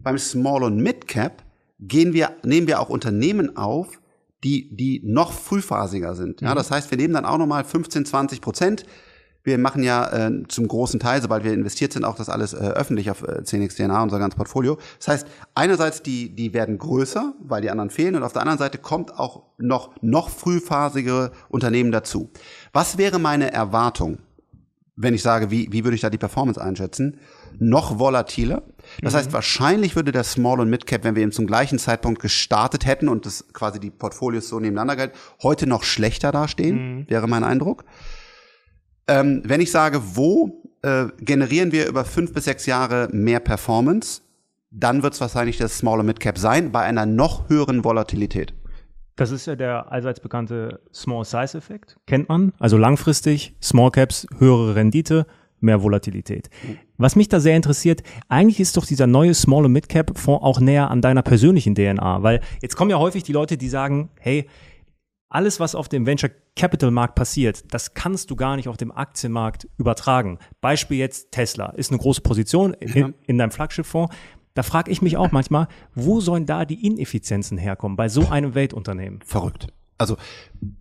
Beim 0.03 0.19
Small 0.19 0.63
und 0.63 0.77
Mid 0.77 1.09
Cap 1.09 1.43
gehen 1.81 2.13
wir, 2.13 2.37
nehmen 2.45 2.69
wir 2.69 2.81
auch 2.81 2.89
Unternehmen 2.89 3.57
auf, 3.57 4.01
die, 4.45 4.69
die 4.77 5.03
noch 5.05 5.33
frühphasiger 5.33 6.15
sind. 6.15 6.41
Ja, 6.41 6.53
mhm. 6.53 6.57
das 6.57 6.71
heißt, 6.71 6.91
wir 6.91 6.99
nehmen 6.99 7.15
dann 7.15 7.25
auch 7.25 7.39
nochmal 7.39 7.65
15, 7.65 8.07
20 8.07 8.41
Prozent 8.41 8.85
wir 9.47 9.59
machen 9.59 9.85
ja 9.85 10.27
äh, 10.27 10.43
zum 10.49 10.67
großen 10.67 10.99
Teil, 10.99 11.23
sobald 11.23 11.45
wir 11.45 11.53
investiert 11.53 11.93
sind, 11.93 12.05
auch 12.05 12.17
das 12.17 12.29
alles 12.29 12.53
äh, 12.53 12.57
öffentlich 12.57 13.11
auf 13.11 13.23
äh, 13.23 13.43
10xDNA, 13.43 14.03
unser 14.03 14.19
ganzes 14.19 14.37
Portfolio. 14.37 14.77
Das 14.99 15.09
heißt, 15.09 15.27
einerseits 15.55 16.03
die, 16.03 16.35
die 16.35 16.53
werden 16.53 16.79
größer, 16.79 17.33
weil 17.39 17.63
die 17.63 17.71
anderen 17.71 17.91
fehlen, 17.91 18.17
und 18.17 18.25
auf 18.25 18.33
der 18.33 18.43
anderen 18.43 18.59
Seite 18.59 18.79
kommt 18.79 19.17
auch 19.17 19.45
noch, 19.57 19.91
noch 20.03 20.31
frühphasige 20.31 21.31
Unternehmen 21.49 21.93
dazu. 21.93 22.31
Was 22.73 22.99
wäre 22.99 23.21
meine 23.21 23.53
Erwartung, 23.53 24.19
wenn 24.97 25.15
ich 25.15 25.23
sage, 25.23 25.51
wie, 25.51 25.69
wie 25.71 25.85
würde 25.85 25.95
ich 25.95 26.01
da 26.01 26.11
die 26.11 26.19
Performance 26.19 26.61
einschätzen? 26.61 27.21
Noch 27.59 28.01
volatiler. 28.01 28.63
Das 29.03 29.13
mhm. 29.13 29.19
heißt, 29.19 29.33
wahrscheinlich 29.33 29.95
würde 29.95 30.11
der 30.11 30.25
Small 30.25 30.59
und 30.59 30.71
Mid 30.71 30.87
Cap, 30.87 31.05
wenn 31.05 31.15
wir 31.15 31.23
eben 31.23 31.33
zum 31.33 31.47
gleichen 31.47 31.79
Zeitpunkt 31.79 32.21
gestartet 32.21 32.85
hätten 32.85 33.09
und 33.09 33.27
das 33.27 33.47
quasi 33.53 33.79
die 33.79 33.91
Portfolios 33.91 34.49
so 34.49 34.59
nebeneinander 34.59 34.97
galt, 34.97 35.13
heute 35.41 35.69
noch 35.69 35.85
schlechter 35.85 36.33
dastehen, 36.33 36.97
mhm. 36.97 37.11
wäre 37.11 37.29
mein 37.29 37.45
Eindruck. 37.45 37.85
Ähm, 39.09 39.43
wenn 39.45 39.61
ich 39.61 39.71
sage, 39.71 40.01
wo 40.15 40.63
äh, 40.83 41.07
generieren 41.21 41.73
wir 41.73 41.87
über 41.87 42.05
fünf 42.05 42.33
bis 42.33 42.45
sechs 42.45 42.67
Jahre 42.67 43.09
mehr 43.13 43.41
Performance, 43.41 44.23
dann 44.71 45.03
wird 45.03 45.15
es 45.15 45.21
wahrscheinlich 45.21 45.59
das 45.59 45.79
Small 45.79 46.01
und 46.01 46.07
Mid 46.07 46.21
Cap 46.21 46.39
sein, 46.39 46.73
bei 46.73 46.83
einer 46.83 47.07
noch 47.07 47.49
höheren 47.49 47.85
Volatilität. 47.85 48.55
Das 49.17 49.31
ist 49.31 49.47
ja 49.47 49.57
der 49.57 49.91
allseits 49.91 50.21
bekannte 50.21 50.81
Small 50.93 51.25
Size 51.25 51.57
Effekt, 51.57 51.97
kennt 52.07 52.29
man. 52.29 52.53
Also 52.59 52.77
langfristig, 52.77 53.55
Small 53.63 53.91
Caps, 53.91 54.27
höhere 54.39 54.75
Rendite, 54.75 55.27
mehr 55.61 55.83
Volatilität. 55.83 56.51
Was 56.99 57.17
mich 57.17 57.29
da 57.29 57.41
sehr 57.41 57.57
interessiert, 57.57 58.03
eigentlich 58.29 58.61
ist 58.61 58.77
doch 58.77 58.85
dieser 58.85 59.07
neue 59.07 59.33
Small 59.33 59.65
und 59.65 59.73
Mid 59.73 59.89
Cap 59.89 60.19
Fonds 60.19 60.45
auch 60.45 60.61
näher 60.61 60.91
an 60.91 61.01
deiner 61.01 61.23
persönlichen 61.23 61.75
DNA, 61.75 62.23
weil 62.23 62.41
jetzt 62.61 62.77
kommen 62.77 62.91
ja 62.91 62.99
häufig 62.99 63.23
die 63.23 63.33
Leute, 63.33 63.57
die 63.57 63.69
sagen, 63.69 64.11
hey, 64.19 64.47
alles, 65.37 65.61
was 65.61 65.75
auf 65.75 65.91
dem 65.91 66.07
Venture 66.07 66.31
Capital 66.57 66.91
Markt 66.91 67.15
passiert, 67.15 67.63
das 67.75 67.93
kannst 67.93 68.31
du 68.31 68.37
gar 68.37 68.57
nicht 68.57 68.69
auf 68.69 68.79
dem 68.79 68.91
Aktienmarkt 68.91 69.69
übertragen. 69.77 70.39
Beispiel 70.63 70.97
jetzt 70.97 71.31
Tesla 71.31 71.67
ist 71.77 71.91
eine 71.91 72.01
große 72.01 72.23
Position 72.23 72.73
in, 72.73 73.15
in 73.27 73.37
deinem 73.37 73.51
Flaggschifffonds. 73.51 74.15
Da 74.55 74.63
frage 74.63 74.91
ich 74.91 75.03
mich 75.03 75.19
auch 75.19 75.33
manchmal, 75.33 75.69
wo 75.95 76.21
sollen 76.21 76.47
da 76.47 76.65
die 76.65 76.87
Ineffizienzen 76.87 77.59
herkommen 77.59 77.97
bei 77.97 78.09
so 78.09 78.29
einem 78.31 78.55
Weltunternehmen? 78.55 79.21
Verrückt. 79.27 79.67
Also 79.99 80.17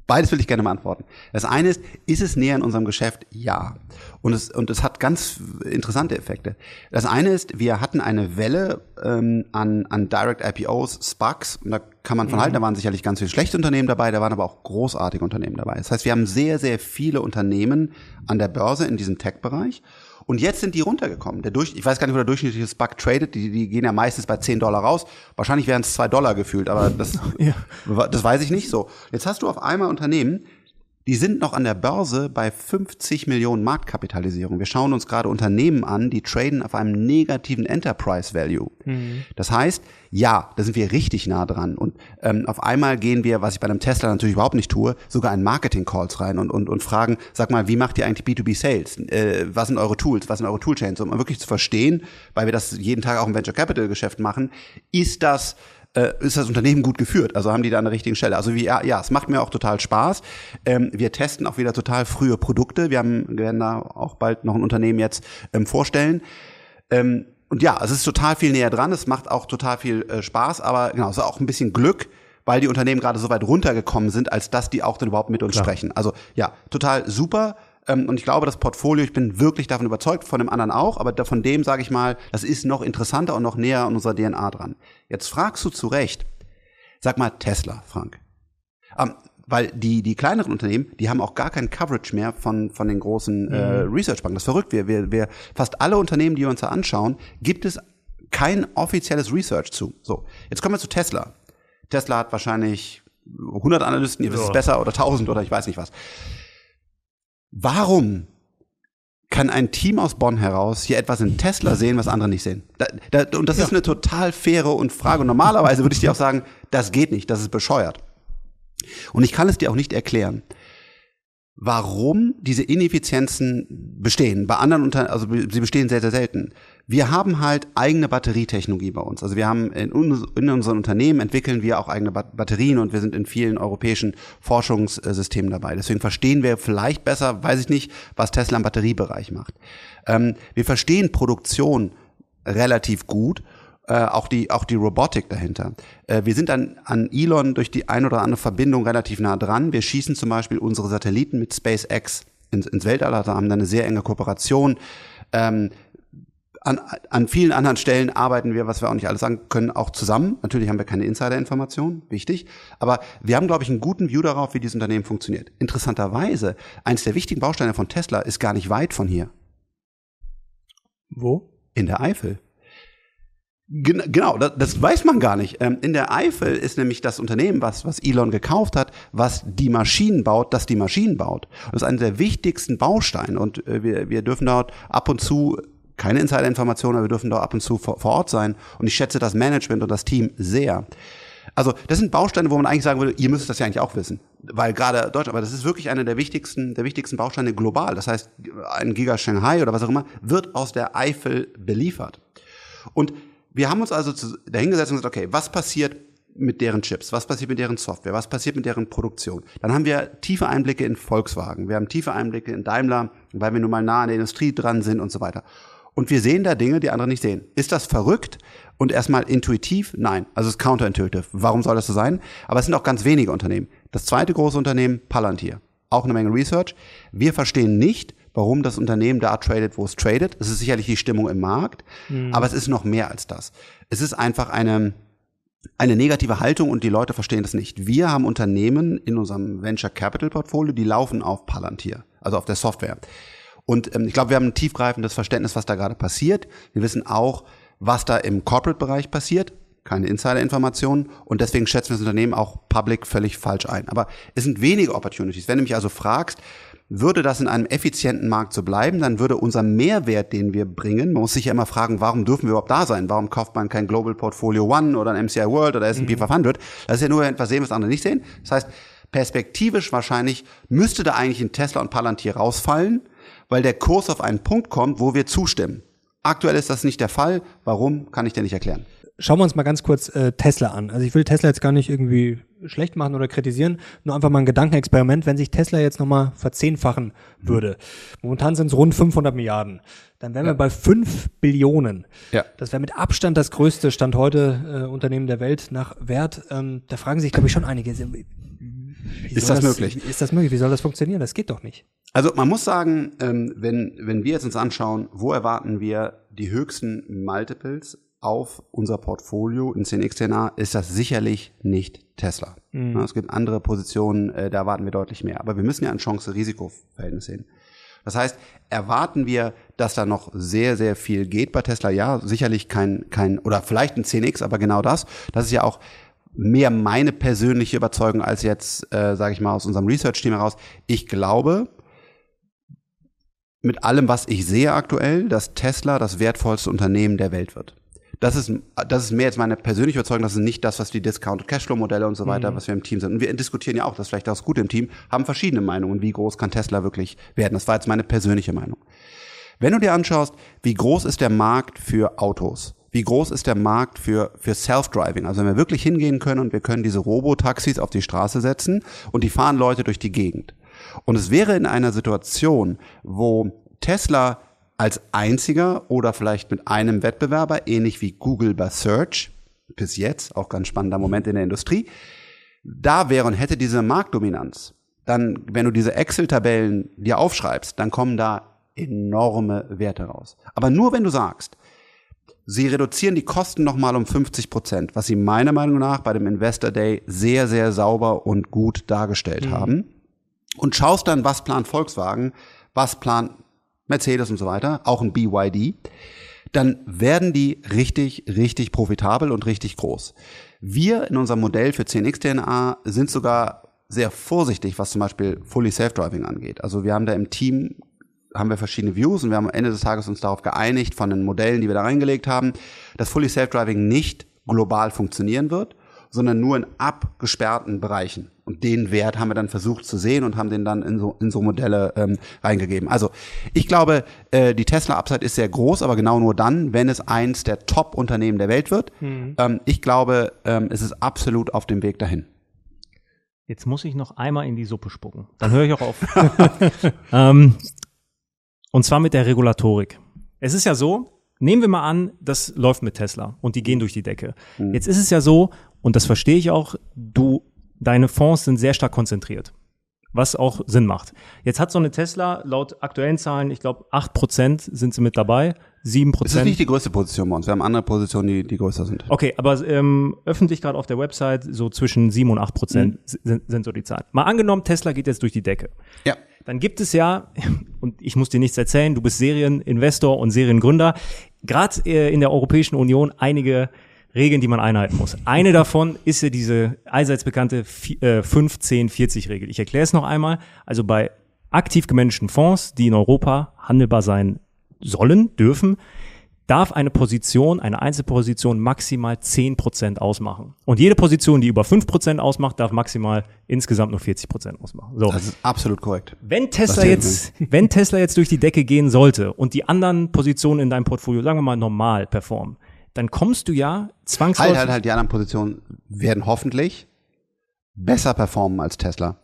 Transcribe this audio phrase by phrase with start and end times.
[0.08, 1.06] beides will ich gerne mal antworten.
[1.32, 3.26] Das eine ist, ist es näher in unserem Geschäft?
[3.32, 3.78] Ja.
[4.22, 6.56] Und es, und es hat ganz interessante Effekte.
[6.92, 11.80] Das eine ist, wir hatten eine Welle ähm, an, an Direct IPOs, SPACs, und da
[12.04, 12.42] kann man von mhm.
[12.44, 15.56] halten, da waren sicherlich ganz viele schlechte Unternehmen dabei, da waren aber auch großartige Unternehmen
[15.56, 15.76] dabei.
[15.76, 17.94] Das heißt, wir haben sehr, sehr viele Unternehmen
[18.28, 19.82] an der Börse in diesem Tech-Bereich.
[20.28, 21.44] Und jetzt sind die runtergekommen.
[21.44, 23.36] Der Durch, ich weiß gar nicht, wo der durchschnittliche SPAC tradet.
[23.36, 25.06] Die, die gehen ja meistens bei 10 Dollar raus.
[25.36, 27.54] Wahrscheinlich wären es 2 Dollar gefühlt, aber das, ja.
[28.08, 28.90] das weiß ich nicht so.
[29.12, 30.46] Jetzt hast du auf einmal Unternehmen,
[31.08, 34.58] Die sind noch an der Börse bei 50 Millionen Marktkapitalisierung.
[34.58, 38.72] Wir schauen uns gerade Unternehmen an, die traden auf einem negativen Enterprise Value.
[38.86, 39.24] Mhm.
[39.36, 41.78] Das heißt, ja, da sind wir richtig nah dran.
[41.78, 44.96] Und ähm, auf einmal gehen wir, was ich bei einem Tesla natürlich überhaupt nicht tue,
[45.08, 48.98] sogar in Marketing-Calls rein und, und, und fragen, sag mal, wie macht ihr eigentlich B2B-Sales?
[49.10, 50.28] Äh, was sind eure Tools?
[50.28, 51.00] Was sind eure Toolchains?
[51.02, 54.50] Um wirklich zu verstehen, weil wir das jeden Tag auch im Venture Capital-Geschäft machen,
[54.92, 55.56] ist das
[55.96, 57.36] äh, ist das Unternehmen gut geführt?
[57.36, 58.38] Also haben die da an der richtigen Stelle?
[58.38, 60.22] Also wie, ja, ja es macht mir auch total Spaß.
[60.66, 62.90] Ähm, wir testen auch wieder total frühe Produkte.
[62.90, 66.22] Wir haben, werden da auch bald noch ein Unternehmen jetzt ähm, vorstellen.
[66.90, 68.92] Ähm, und ja, es ist total viel näher dran.
[68.92, 72.10] Es macht auch total viel äh, Spaß, aber genau, es ist auch ein bisschen Glück,
[72.44, 75.44] weil die Unternehmen gerade so weit runtergekommen sind, als dass die auch dann überhaupt mit
[75.44, 75.66] uns Klar.
[75.66, 75.92] sprechen.
[75.92, 77.56] Also ja, total super.
[77.88, 80.98] Ähm, und ich glaube, das Portfolio, ich bin wirklich davon überzeugt, von dem anderen auch,
[80.98, 84.16] aber von dem sage ich mal, das ist noch interessanter und noch näher an unserer
[84.16, 84.76] DNA dran.
[85.10, 86.26] Jetzt fragst du zu Recht,
[87.00, 88.20] sag mal Tesla, Frank.
[88.98, 89.14] Ähm,
[89.48, 93.00] weil die, die kleineren Unternehmen, die haben auch gar kein Coverage mehr von, von den
[93.00, 93.94] großen äh, mhm.
[93.94, 94.36] Research-Banken.
[94.36, 94.72] Das ist verrückt.
[94.72, 97.80] Wir, wir, wir, fast alle Unternehmen, die wir uns da anschauen, gibt es
[98.32, 99.94] kein offizielles Research zu.
[100.02, 101.34] So, jetzt kommen wir zu Tesla.
[101.90, 105.78] Tesla hat wahrscheinlich 100 Analysten, ihr wisst es besser, oder 1000 oder ich weiß nicht
[105.78, 105.92] was.
[107.58, 108.28] Warum
[109.30, 112.64] kann ein Team aus Bonn heraus hier etwas in Tesla sehen, was andere nicht sehen?
[112.78, 113.64] Da, da, und das ja.
[113.64, 115.22] ist eine total faire und Frage.
[115.22, 118.00] Und normalerweise würde ich dir auch sagen, das geht nicht, das ist bescheuert.
[119.14, 120.44] Und ich kann es dir auch nicht erklären
[121.56, 124.48] warum diese Ineffizienzen bestehen.
[124.48, 126.54] Bei anderen Unternehmen, also sie bestehen sehr, sehr selten.
[126.88, 129.24] Wir haben halt eigene Batterietechnologie bei uns.
[129.24, 129.92] Also wir haben in,
[130.36, 135.50] in unseren Unternehmen entwickeln wir auch eigene Batterien und wir sind in vielen europäischen Forschungssystemen
[135.50, 135.76] dabei.
[135.76, 139.56] Deswegen verstehen wir vielleicht besser, weiß ich nicht, was Tesla im Batteriebereich macht.
[140.06, 141.92] Ähm, wir verstehen Produktion
[142.46, 143.42] relativ gut
[143.88, 145.74] äh, auch die auch die Robotik dahinter.
[146.08, 149.74] Äh, wir sind an, an Elon durch die ein oder andere Verbindung relativ nah dran.
[149.74, 153.66] Wir schießen zum Beispiel unsere Satelliten mit SpaceX ins, ins Weltall, da haben da eine
[153.68, 154.78] sehr enge Kooperation.
[155.34, 155.70] Ähm,
[156.66, 159.92] an, an vielen anderen Stellen arbeiten wir, was wir auch nicht alles sagen können, auch
[159.92, 160.38] zusammen.
[160.42, 162.48] Natürlich haben wir keine Insider-Informationen, wichtig.
[162.80, 165.52] Aber wir haben, glaube ich, einen guten View darauf, wie dieses Unternehmen funktioniert.
[165.60, 169.30] Interessanterweise, eines der wichtigen Bausteine von Tesla ist gar nicht weit von hier.
[171.10, 171.54] Wo?
[171.76, 172.40] In der Eifel.
[173.68, 175.58] Genau, das, das, weiß man gar nicht.
[175.60, 179.70] Ähm, in der Eifel ist nämlich das Unternehmen, was, was Elon gekauft hat, was die
[179.70, 181.48] Maschinen baut, das die Maschinen baut.
[181.72, 185.58] Das ist einer der wichtigsten Bausteine und äh, wir, wir dürfen dort ab und zu
[185.98, 188.96] keine Insider-Informationen, aber wir dürfen dort ab und zu vor, vor Ort sein und ich
[188.96, 190.86] schätze das Management und das Team sehr.
[191.54, 193.96] Also das sind Bausteine, wo man eigentlich sagen würde, ihr müsst das ja eigentlich auch
[193.96, 197.96] wissen, weil gerade Deutschland, aber das ist wirklich einer der wichtigsten, der wichtigsten Bausteine global.
[197.96, 198.30] Das heißt,
[198.72, 202.20] ein Giga Shanghai oder was auch immer wird aus der Eifel beliefert.
[202.94, 203.14] Und
[203.54, 204.12] wir haben uns also
[204.48, 205.96] dahingesetzt und gesagt, okay, was passiert
[206.36, 207.14] mit deren Chips?
[207.14, 208.12] Was passiert mit deren Software?
[208.12, 209.44] Was passiert mit deren Produktion?
[209.62, 211.70] Dann haben wir tiefe Einblicke in Volkswagen.
[211.70, 214.82] Wir haben tiefe Einblicke in Daimler, weil wir nun mal nah an der Industrie dran
[214.82, 215.44] sind und so weiter.
[215.96, 217.46] Und wir sehen da Dinge, die andere nicht sehen.
[217.56, 218.38] Ist das verrückt?
[218.78, 219.94] Und erstmal intuitiv?
[219.98, 220.26] Nein.
[220.36, 221.24] Also es ist counterintuitive.
[221.32, 222.20] Warum soll das so sein?
[222.48, 223.70] Aber es sind auch ganz wenige Unternehmen.
[223.92, 225.62] Das zweite große Unternehmen, Palantir.
[225.90, 226.76] Auch eine Menge Research.
[227.14, 230.36] Wir verstehen nicht, warum das Unternehmen da tradet, wo es tradet.
[230.40, 232.34] Es ist sicherlich die Stimmung im Markt, mhm.
[232.34, 233.54] aber es ist noch mehr als das.
[233.90, 234.94] Es ist einfach eine,
[235.78, 237.88] eine negative Haltung und die Leute verstehen das nicht.
[237.88, 242.56] Wir haben Unternehmen in unserem Venture Capital Portfolio, die laufen auf Palantir, also auf der
[242.56, 242.98] Software.
[243.66, 246.48] Und ähm, ich glaube, wir haben ein tiefgreifendes Verständnis, was da gerade passiert.
[246.74, 247.44] Wir wissen auch,
[247.80, 249.54] was da im Corporate-Bereich passiert.
[249.84, 253.88] Keine Insider-Informationen und deswegen schätzen wir das Unternehmen auch public völlig falsch ein.
[253.88, 255.48] Aber es sind wenige Opportunities.
[255.48, 256.40] Wenn du mich also fragst,
[256.90, 261.14] würde das in einem effizienten Markt so bleiben, dann würde unser Mehrwert, den wir bringen,
[261.14, 263.10] man muss sich ja immer fragen, warum dürfen wir überhaupt da sein?
[263.10, 266.20] Warum kauft man kein Global Portfolio One oder ein MCI World oder S&P mhm.
[266.20, 266.58] 500?
[266.88, 268.24] Das ist ja nur etwas sehen, was andere nicht sehen.
[268.42, 268.68] Das heißt,
[269.12, 273.02] perspektivisch wahrscheinlich müsste da eigentlich ein Tesla und Palantir rausfallen,
[273.50, 275.84] weil der Kurs auf einen Punkt kommt, wo wir zustimmen.
[276.24, 277.42] Aktuell ist das nicht der Fall.
[277.64, 278.86] Warum, kann ich dir nicht erklären
[279.18, 280.90] schauen wir uns mal ganz kurz äh, Tesla an.
[280.90, 284.40] Also ich will Tesla jetzt gar nicht irgendwie schlecht machen oder kritisieren, nur einfach mal
[284.40, 285.26] ein Gedankenexperiment.
[285.26, 287.78] Wenn sich Tesla jetzt nochmal verzehnfachen würde,
[288.22, 289.82] momentan sind es rund 500 Milliarden,
[290.20, 290.54] dann wären ja.
[290.54, 292.08] wir bei 5 Billionen.
[292.32, 292.46] Ja.
[292.58, 296.44] Das wäre mit Abstand das größte Stand heute äh, Unternehmen der Welt nach Wert.
[296.50, 297.94] Ähm, da fragen sich, glaube ich, schon einige.
[299.30, 299.98] Ist das, das, möglich?
[300.10, 300.52] Ist das möglich?
[300.52, 301.20] Wie soll das funktionieren?
[301.20, 301.86] Das geht doch nicht.
[302.14, 306.50] Also man muss sagen, ähm, wenn, wenn wir jetzt uns anschauen, wo erwarten wir die
[306.50, 312.56] höchsten Multiples auf unser Portfolio in 10x10a ist das sicherlich nicht Tesla.
[312.72, 312.98] Mhm.
[312.98, 315.40] Es gibt andere Positionen, äh, da erwarten wir deutlich mehr.
[315.40, 317.46] Aber wir müssen ja ein Chance-Risiko-Verhältnis sehen.
[318.06, 318.38] Das heißt,
[318.70, 321.90] erwarten wir, dass da noch sehr, sehr viel geht bei Tesla?
[321.90, 325.06] Ja, sicherlich kein, kein, oder vielleicht ein 10x, aber genau das.
[325.34, 325.80] Das ist ja auch
[326.38, 330.56] mehr meine persönliche Überzeugung als jetzt, äh, sage ich mal, aus unserem Research-Team heraus.
[330.88, 331.70] Ich glaube,
[333.62, 337.76] mit allem, was ich sehe aktuell, dass Tesla das wertvollste Unternehmen der Welt wird.
[338.20, 338.52] Das ist,
[338.88, 342.08] das ist mehr jetzt meine persönliche Überzeugung, das ist nicht das, was die Discounted Cashflow-Modelle
[342.08, 342.56] und so weiter, mhm.
[342.56, 343.14] was wir im Team sind.
[343.14, 346.02] Und wir diskutieren ja auch, das ist vielleicht auch gut im Team, haben verschiedene Meinungen,
[346.02, 347.54] wie groß kann Tesla wirklich werden.
[347.54, 348.78] Das war jetzt meine persönliche Meinung.
[349.60, 352.75] Wenn du dir anschaust, wie groß ist der Markt für Autos?
[352.96, 355.26] Wie groß ist der Markt für, für Self-Driving?
[355.26, 358.86] Also wenn wir wirklich hingehen können und wir können diese Robotaxis auf die Straße setzen
[359.12, 360.54] und die fahren Leute durch die Gegend.
[361.04, 364.40] Und es wäre in einer Situation, wo Tesla
[364.78, 369.30] als einziger oder vielleicht mit einem Wettbewerber, ähnlich wie Google bei Search,
[369.76, 371.88] bis jetzt, auch ganz spannender Moment in der Industrie,
[372.64, 378.16] da wäre und hätte diese Marktdominanz, dann, wenn du diese Excel-Tabellen dir aufschreibst, dann kommen
[378.16, 380.38] da enorme Werte raus.
[380.54, 381.58] Aber nur wenn du sagst,
[382.46, 386.28] sie reduzieren die Kosten nochmal um 50 Prozent, was sie meiner Meinung nach bei dem
[386.28, 389.52] Investor Day sehr, sehr sauber und gut dargestellt mhm.
[389.52, 389.96] haben,
[390.58, 392.34] und schaust dann, was plant Volkswagen,
[392.74, 393.32] was plant
[393.88, 395.76] Mercedes und so weiter, auch ein BYD,
[396.52, 400.14] dann werden die richtig, richtig profitabel und richtig groß.
[400.62, 405.72] Wir in unserem Modell für 10x DNA sind sogar sehr vorsichtig, was zum Beispiel Fully
[405.72, 406.64] Self-Driving angeht.
[406.64, 407.76] Also wir haben da im Team
[408.36, 411.10] haben wir verschiedene Views und wir haben am Ende des Tages uns darauf geeinigt von
[411.10, 412.54] den Modellen, die wir da reingelegt haben,
[412.98, 415.76] dass Fully Self-Driving nicht global funktionieren wird,
[416.10, 418.32] sondern nur in abgesperrten Bereichen.
[418.46, 421.18] Und den Wert haben wir dann versucht zu sehen und haben den dann in so,
[421.20, 422.88] in so Modelle ähm, reingegeben.
[422.88, 423.10] Also
[423.54, 427.44] ich glaube, äh, die Tesla-Upside ist sehr groß, aber genau nur dann, wenn es eins
[427.44, 428.92] der Top-Unternehmen der Welt wird.
[429.02, 429.36] Mhm.
[429.40, 432.28] Ähm, ich glaube, ähm, es ist absolut auf dem Weg dahin.
[433.48, 435.28] Jetzt muss ich noch einmal in die Suppe spucken.
[435.38, 435.96] Dann höre ich auch auf.
[437.12, 437.56] ähm,
[438.76, 440.02] und zwar mit der Regulatorik.
[440.42, 443.80] Es ist ja so, nehmen wir mal an, das läuft mit Tesla und die gehen
[443.80, 444.36] durch die Decke.
[444.58, 444.74] Mhm.
[444.74, 447.42] Jetzt ist es ja so, und das verstehe ich auch, du
[447.80, 449.54] deine Fonds sind sehr stark konzentriert.
[450.12, 451.14] Was auch Sinn macht.
[451.44, 455.16] Jetzt hat so eine Tesla laut aktuellen Zahlen, ich glaube, acht Prozent sind sie mit
[455.16, 456.36] dabei, sieben Prozent.
[456.36, 457.48] Das ist nicht die größte Position bei uns.
[457.48, 459.06] Wir haben andere Positionen, die, die größer sind.
[459.08, 463.20] Okay, aber ähm, öffentlich gerade auf der Website so zwischen sieben und acht Prozent mhm.
[463.24, 464.04] sind, sind so die Zahlen.
[464.12, 465.70] Mal angenommen, Tesla geht jetzt durch die Decke.
[466.04, 466.16] Ja.
[466.46, 467.32] Dann gibt es ja,
[467.82, 470.94] und ich muss dir nichts erzählen, du bist Serieninvestor und Seriengründer,
[471.44, 473.70] gerade äh, in der Europäischen Union einige
[474.14, 475.18] Regeln, die man einhalten muss.
[475.26, 479.50] Eine davon ist ja diese allseits bekannte 15-40-Regel.
[479.50, 480.40] Äh, ich erkläre es noch einmal.
[480.66, 481.12] Also bei
[481.50, 484.40] aktiv gemanagten Fonds, die in Europa handelbar sein
[484.80, 485.78] sollen, dürfen,
[486.48, 490.54] darf eine Position, eine Einzelposition maximal 10% ausmachen.
[490.66, 494.94] Und jede Position, die über 5% ausmacht, darf maximal insgesamt nur 40% ausmachen.
[494.98, 495.12] So.
[495.12, 496.16] Das ist absolut korrekt.
[496.22, 500.60] Wenn Tesla jetzt, wenn Tesla jetzt durch die Decke gehen sollte und die anderen Positionen
[500.60, 502.58] in deinem Portfolio, sagen wir mal, normal performen,
[502.94, 504.52] dann kommst du ja zwangsläufig.
[504.52, 506.88] Halt, halt, halt, die anderen Positionen werden hoffentlich
[507.76, 509.18] besser performen als Tesla.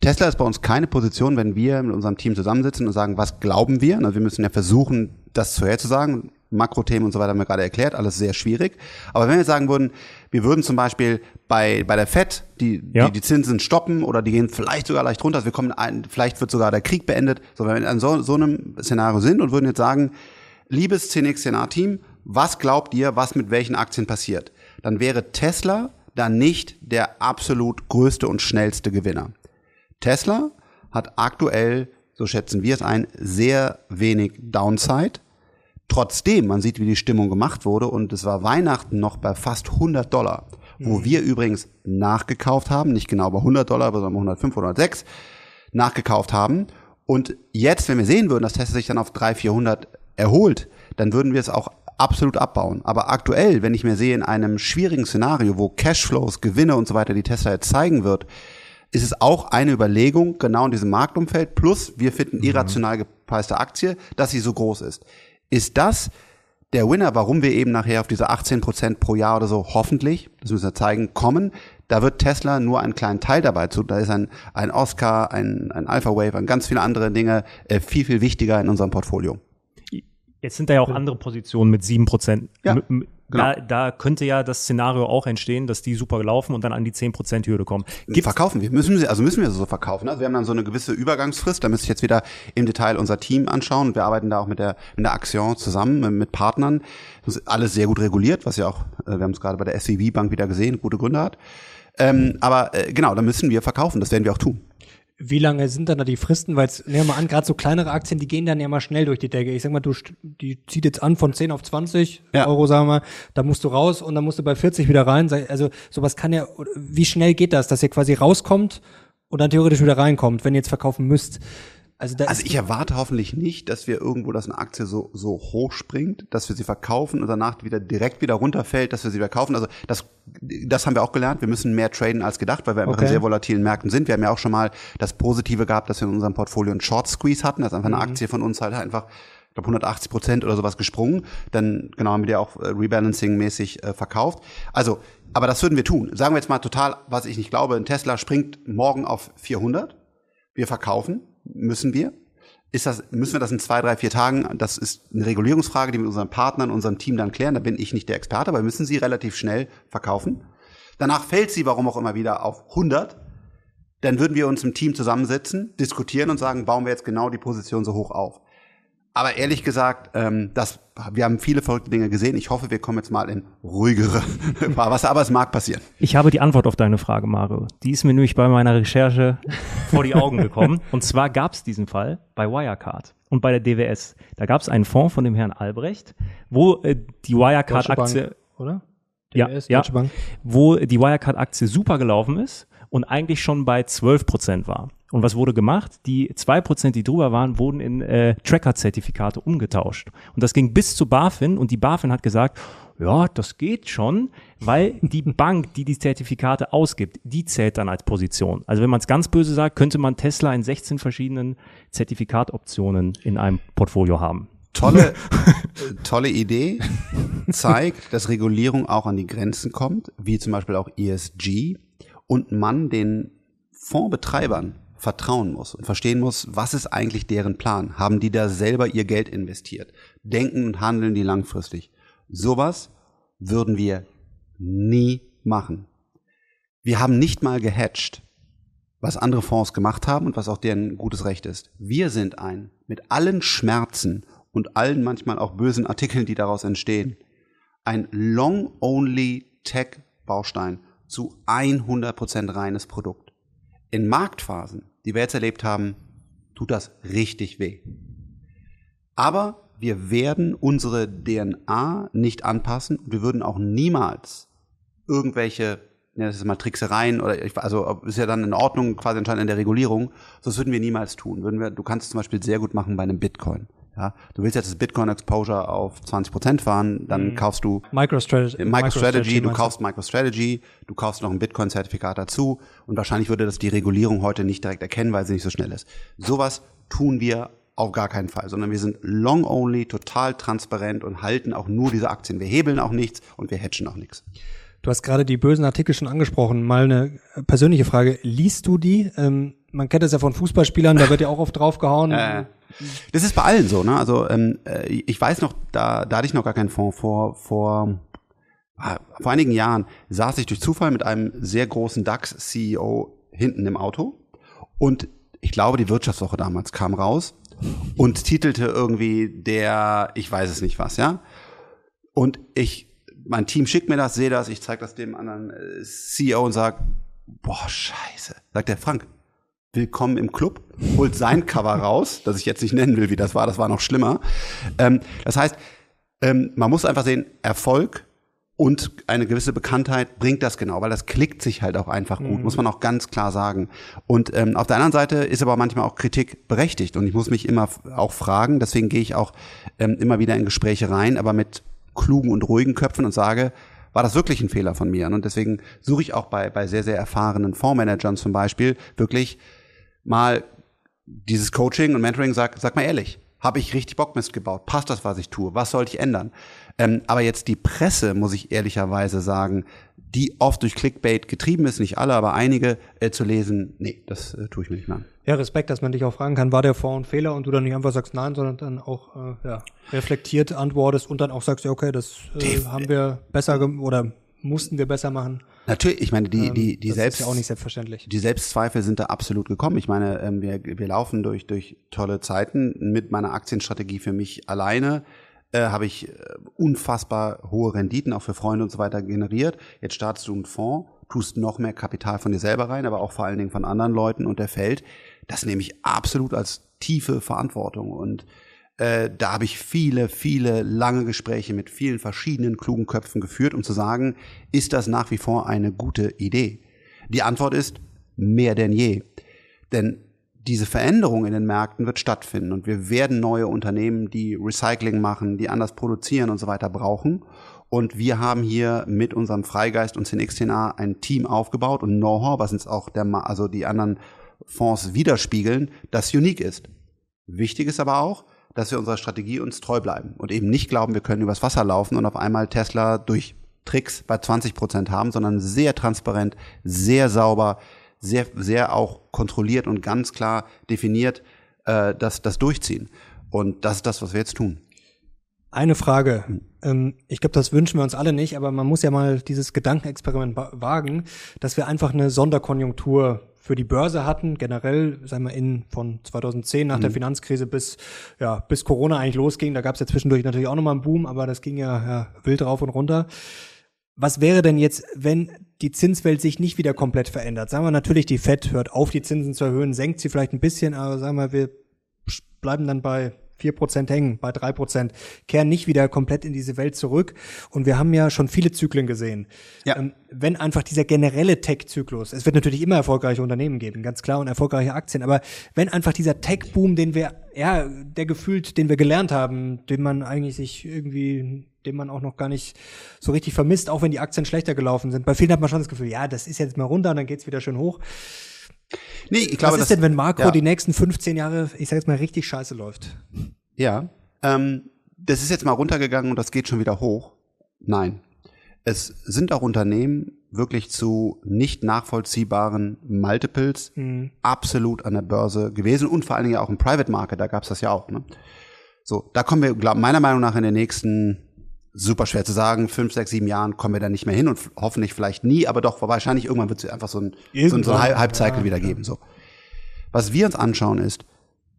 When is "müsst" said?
121.06-121.40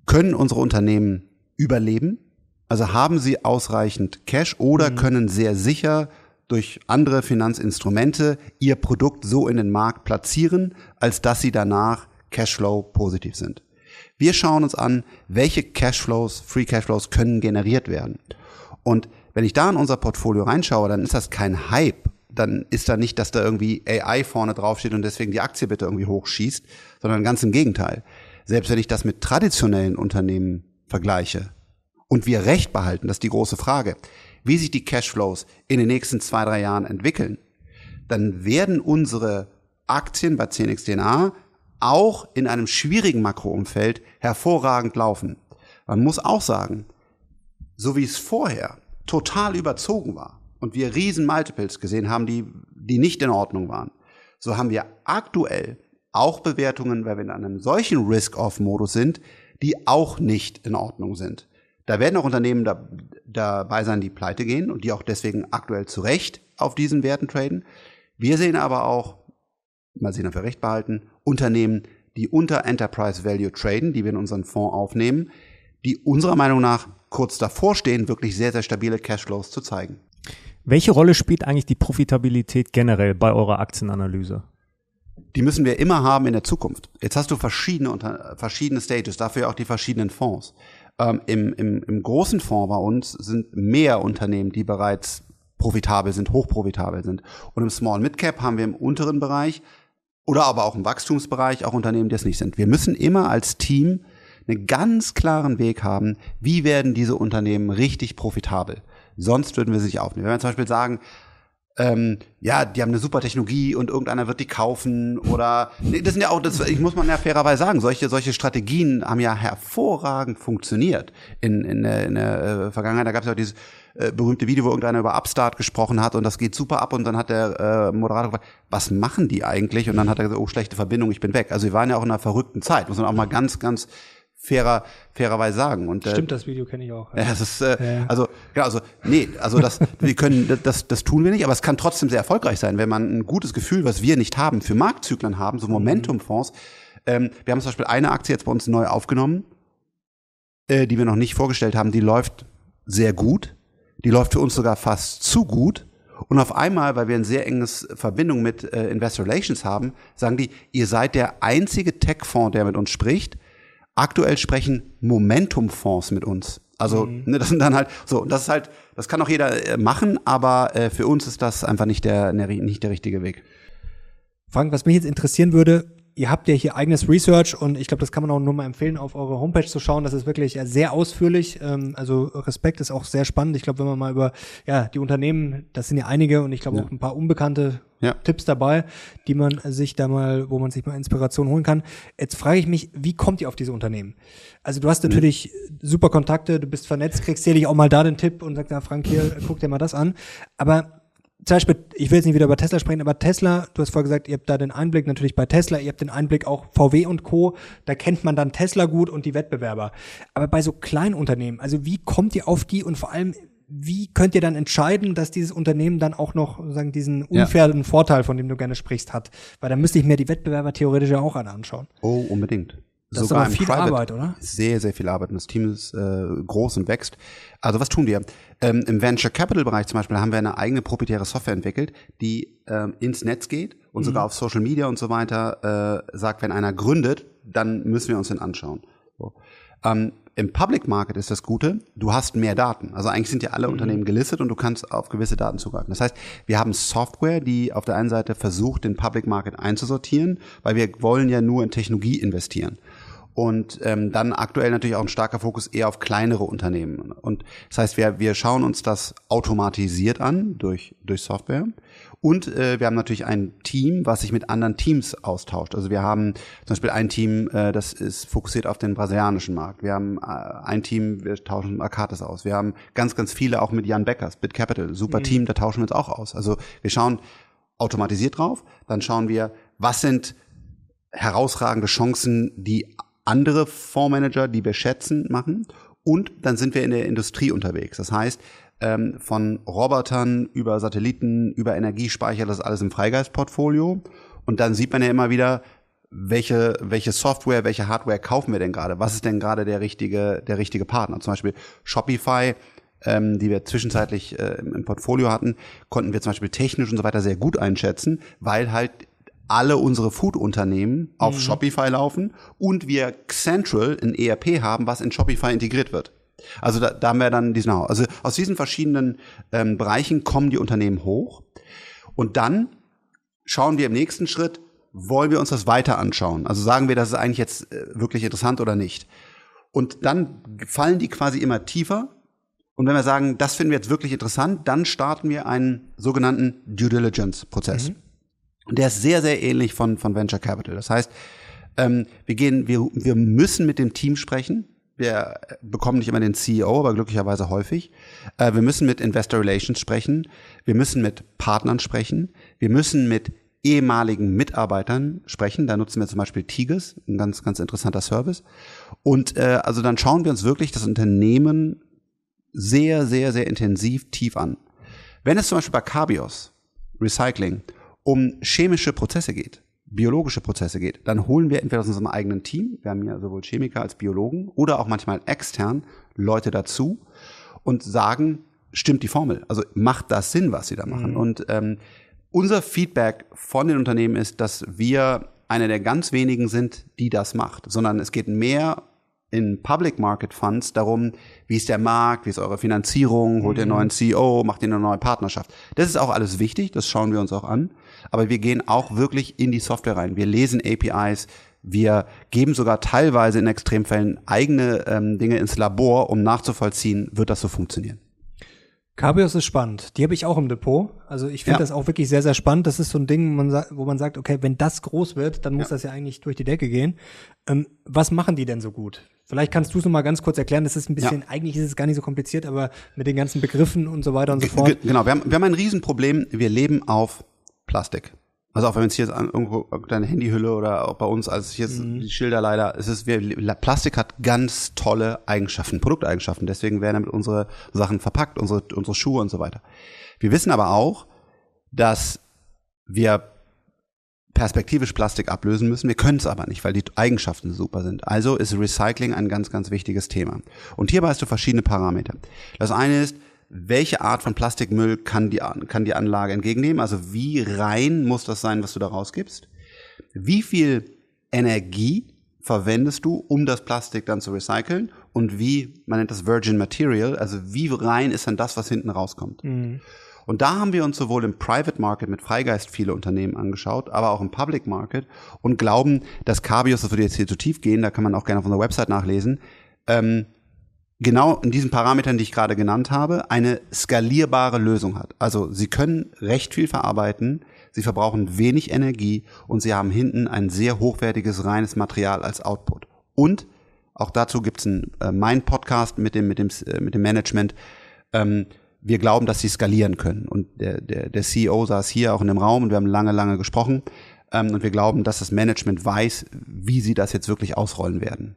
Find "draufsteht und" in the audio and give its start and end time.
24.54-25.04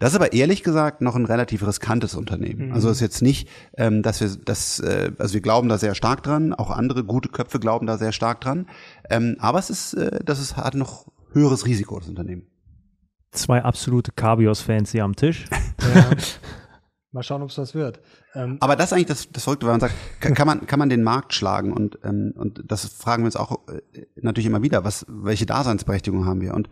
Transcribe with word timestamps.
Das 0.00 0.10
ist 0.10 0.16
aber 0.16 0.32
ehrlich 0.32 0.64
gesagt 0.64 1.02
noch 1.02 1.14
ein 1.14 1.24
relativ 1.24 1.64
riskantes 1.64 2.16
Unternehmen. 2.16 2.68
Mhm. 2.68 2.72
Also 2.72 2.90
ist 2.90 3.00
jetzt 3.00 3.22
nicht, 3.22 3.48
ähm, 3.76 4.02
dass 4.02 4.20
wir 4.20 4.28
das, 4.44 4.80
äh, 4.80 5.12
also 5.18 5.34
wir 5.34 5.40
glauben 5.40 5.68
da 5.68 5.78
sehr 5.78 5.94
stark 5.94 6.24
dran, 6.24 6.52
auch 6.52 6.70
andere 6.70 7.04
gute 7.04 7.28
Köpfe 7.28 7.60
glauben 7.60 7.86
da 7.86 7.96
sehr 7.96 8.12
stark 8.12 8.40
dran. 8.40 8.66
Ähm, 9.08 9.36
aber 9.38 9.60
es 9.60 9.70
ist, 9.70 9.94
äh, 9.94 10.18
das 10.24 10.40
ist, 10.40 10.56
hat 10.56 10.74
noch 10.74 11.06
höheres 11.32 11.64
Risiko, 11.64 11.98
das 12.00 12.08
Unternehmen. 12.08 12.46
Zwei 13.30 13.62
absolute 13.62 14.12
Cabios-Fans 14.12 14.90
hier 14.90 15.04
am 15.04 15.14
Tisch. 15.14 15.46
Ja. 15.94 16.10
Mal 17.16 17.22
schauen, 17.22 17.42
ob 17.42 17.50
es 17.50 17.56
das 17.56 17.74
wird. 17.74 18.00
Ähm, 18.34 18.58
Aber 18.60 18.76
das 18.76 18.86
ist 18.86 18.92
eigentlich 18.92 19.06
das, 19.06 19.32
das 19.32 19.44
Verrückte, 19.44 19.66
weil 19.66 19.72
man 19.72 19.80
sagt, 19.80 19.94
kann, 20.20 20.46
man, 20.46 20.66
kann 20.66 20.78
man 20.78 20.88
den 20.88 21.02
Markt 21.02 21.34
schlagen? 21.34 21.72
Und, 21.72 21.98
ähm, 22.04 22.32
und 22.36 22.62
das 22.64 22.86
fragen 22.86 23.24
wir 23.24 23.26
uns 23.26 23.36
auch 23.36 23.66
äh, 23.68 24.06
natürlich 24.16 24.46
immer 24.46 24.62
wieder, 24.62 24.84
was, 24.84 25.04
welche 25.08 25.46
Daseinsberechtigung 25.46 26.26
haben 26.26 26.40
wir? 26.40 26.54
Und 26.54 26.70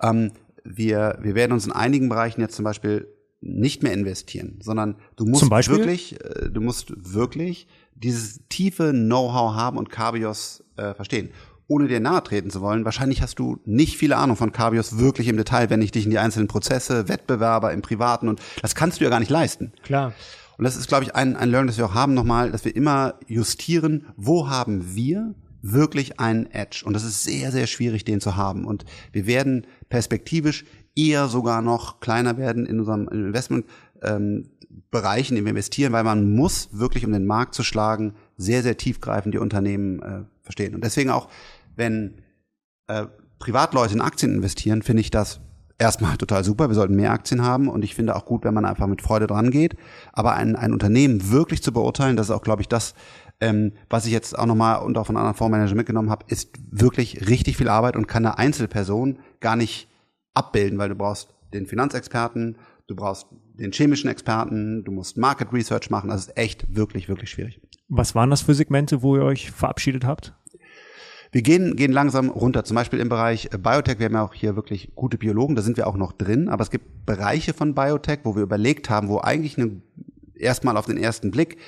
ähm, 0.00 0.32
wir, 0.64 1.18
wir 1.20 1.34
werden 1.34 1.52
uns 1.52 1.66
in 1.66 1.72
einigen 1.72 2.08
Bereichen 2.08 2.40
jetzt 2.40 2.54
zum 2.54 2.64
Beispiel 2.64 3.08
nicht 3.40 3.82
mehr 3.82 3.92
investieren, 3.92 4.58
sondern 4.62 4.96
du 5.16 5.24
musst 5.26 5.50
wirklich, 5.50 6.20
äh, 6.24 6.50
du 6.50 6.60
musst 6.60 6.92
wirklich 6.96 7.68
dieses 7.94 8.40
tiefe 8.48 8.92
Know-how 8.92 9.54
haben 9.54 9.78
und 9.78 9.90
Cabios 9.90 10.64
äh, 10.76 10.94
verstehen 10.94 11.30
ohne 11.68 11.88
dir 11.88 12.00
nahe 12.00 12.22
treten 12.22 12.50
zu 12.50 12.60
wollen, 12.60 12.84
wahrscheinlich 12.84 13.22
hast 13.22 13.38
du 13.38 13.58
nicht 13.64 13.96
viele 13.96 14.16
Ahnung 14.16 14.36
von 14.36 14.52
Cabios 14.52 14.98
wirklich 14.98 15.28
im 15.28 15.36
Detail, 15.36 15.70
wenn 15.70 15.82
ich 15.82 15.90
dich 15.90 16.04
in 16.04 16.10
die 16.10 16.18
einzelnen 16.18 16.48
Prozesse, 16.48 17.08
Wettbewerber 17.08 17.72
im 17.72 17.82
Privaten 17.82 18.28
und 18.28 18.40
das 18.62 18.74
kannst 18.74 19.00
du 19.00 19.04
ja 19.04 19.10
gar 19.10 19.20
nicht 19.20 19.30
leisten. 19.30 19.72
Klar. 19.82 20.12
Und 20.58 20.64
das 20.64 20.76
ist, 20.76 20.88
glaube 20.88 21.04
ich, 21.04 21.14
ein, 21.14 21.36
ein 21.36 21.50
Learning, 21.50 21.66
das 21.66 21.76
wir 21.76 21.86
auch 21.86 21.94
haben 21.94 22.14
nochmal, 22.14 22.50
dass 22.50 22.64
wir 22.64 22.74
immer 22.74 23.14
justieren, 23.26 24.06
wo 24.16 24.48
haben 24.48 24.94
wir 24.94 25.34
wirklich 25.60 26.18
einen 26.20 26.46
Edge. 26.50 26.82
Und 26.84 26.94
das 26.94 27.04
ist 27.04 27.24
sehr, 27.24 27.52
sehr 27.52 27.66
schwierig, 27.66 28.04
den 28.04 28.20
zu 28.20 28.36
haben. 28.36 28.64
Und 28.64 28.84
wir 29.12 29.26
werden 29.26 29.66
perspektivisch 29.88 30.64
eher 30.94 31.28
sogar 31.28 31.60
noch 31.60 32.00
kleiner 32.00 32.38
werden 32.38 32.64
in 32.64 32.78
unserem 32.78 33.08
Investment. 33.08 33.66
Ähm, 34.02 34.48
Bereichen, 34.90 35.36
in 35.36 35.44
wir 35.44 35.50
investieren, 35.50 35.92
weil 35.92 36.04
man 36.04 36.34
muss 36.34 36.68
wirklich, 36.72 37.04
um 37.04 37.12
den 37.12 37.26
Markt 37.26 37.54
zu 37.54 37.62
schlagen, 37.62 38.14
sehr, 38.36 38.62
sehr 38.62 38.76
tiefgreifend 38.76 39.34
die 39.34 39.38
Unternehmen 39.38 40.00
äh, 40.02 40.22
verstehen. 40.42 40.74
Und 40.74 40.84
deswegen 40.84 41.10
auch 41.10 41.28
wenn 41.76 42.22
äh, 42.88 43.06
Privatleute 43.38 43.94
in 43.94 44.00
Aktien 44.00 44.34
investieren, 44.34 44.82
finde 44.82 45.02
ich 45.02 45.10
das 45.10 45.40
erstmal 45.78 46.16
total 46.18 46.44
super. 46.44 46.68
Wir 46.68 46.74
sollten 46.74 46.96
mehr 46.96 47.12
Aktien 47.12 47.42
haben 47.42 47.68
und 47.68 47.84
ich 47.84 47.94
finde 47.94 48.16
auch 48.16 48.24
gut, 48.24 48.44
wenn 48.44 48.54
man 48.54 48.64
einfach 48.64 48.86
mit 48.86 49.02
Freude 49.02 49.26
dran 49.26 49.50
geht. 49.50 49.76
Aber 50.12 50.34
ein, 50.34 50.56
ein 50.56 50.72
Unternehmen 50.72 51.30
wirklich 51.30 51.62
zu 51.62 51.72
beurteilen, 51.72 52.16
das 52.16 52.28
ist 52.28 52.34
auch, 52.34 52.42
glaube 52.42 52.62
ich, 52.62 52.68
das, 52.68 52.94
ähm, 53.40 53.72
was 53.90 54.06
ich 54.06 54.12
jetzt 54.12 54.38
auch 54.38 54.46
nochmal 54.46 54.82
und 54.82 54.96
auch 54.98 55.06
von 55.06 55.16
anderen 55.16 55.36
Fondsmanagern 55.36 55.76
mitgenommen 55.76 56.10
habe, 56.10 56.24
ist 56.28 56.56
wirklich 56.70 57.28
richtig 57.28 57.56
viel 57.56 57.68
Arbeit 57.68 57.96
und 57.96 58.08
kann 58.08 58.24
eine 58.24 58.38
Einzelperson 58.38 59.18
gar 59.40 59.56
nicht 59.56 59.88
abbilden, 60.34 60.78
weil 60.78 60.88
du 60.88 60.94
brauchst 60.94 61.34
den 61.52 61.66
Finanzexperten, 61.66 62.56
du 62.86 62.96
brauchst 62.96 63.26
den 63.54 63.72
chemischen 63.72 64.10
Experten, 64.10 64.84
du 64.84 64.92
musst 64.92 65.16
Market 65.16 65.52
Research 65.52 65.90
machen. 65.90 66.10
Das 66.10 66.26
ist 66.26 66.36
echt 66.36 66.74
wirklich, 66.74 67.08
wirklich 67.08 67.30
schwierig. 67.30 67.60
Was 67.88 68.14
waren 68.14 68.30
das 68.30 68.42
für 68.42 68.54
Segmente, 68.54 69.02
wo 69.02 69.16
ihr 69.16 69.22
euch 69.22 69.50
verabschiedet 69.50 70.04
habt? 70.04 70.34
Wir 71.36 71.42
gehen, 71.42 71.76
gehen 71.76 71.92
langsam 71.92 72.30
runter, 72.30 72.64
zum 72.64 72.76
Beispiel 72.76 72.98
im 72.98 73.10
Bereich 73.10 73.50
äh, 73.52 73.58
Biotech. 73.58 73.98
Wir 73.98 74.06
haben 74.06 74.14
ja 74.14 74.24
auch 74.24 74.32
hier 74.32 74.56
wirklich 74.56 74.92
gute 74.94 75.18
Biologen, 75.18 75.54
da 75.54 75.60
sind 75.60 75.76
wir 75.76 75.86
auch 75.86 75.98
noch 75.98 76.12
drin. 76.12 76.48
Aber 76.48 76.62
es 76.62 76.70
gibt 76.70 77.04
Bereiche 77.04 77.52
von 77.52 77.74
Biotech, 77.74 78.20
wo 78.22 78.36
wir 78.36 78.42
überlegt 78.42 78.88
haben, 78.88 79.08
wo 79.08 79.18
eigentlich 79.18 79.58
eine, 79.58 79.82
erstmal 80.34 80.78
auf 80.78 80.86
den 80.86 80.96
ersten 80.96 81.30
Blick 81.30 81.58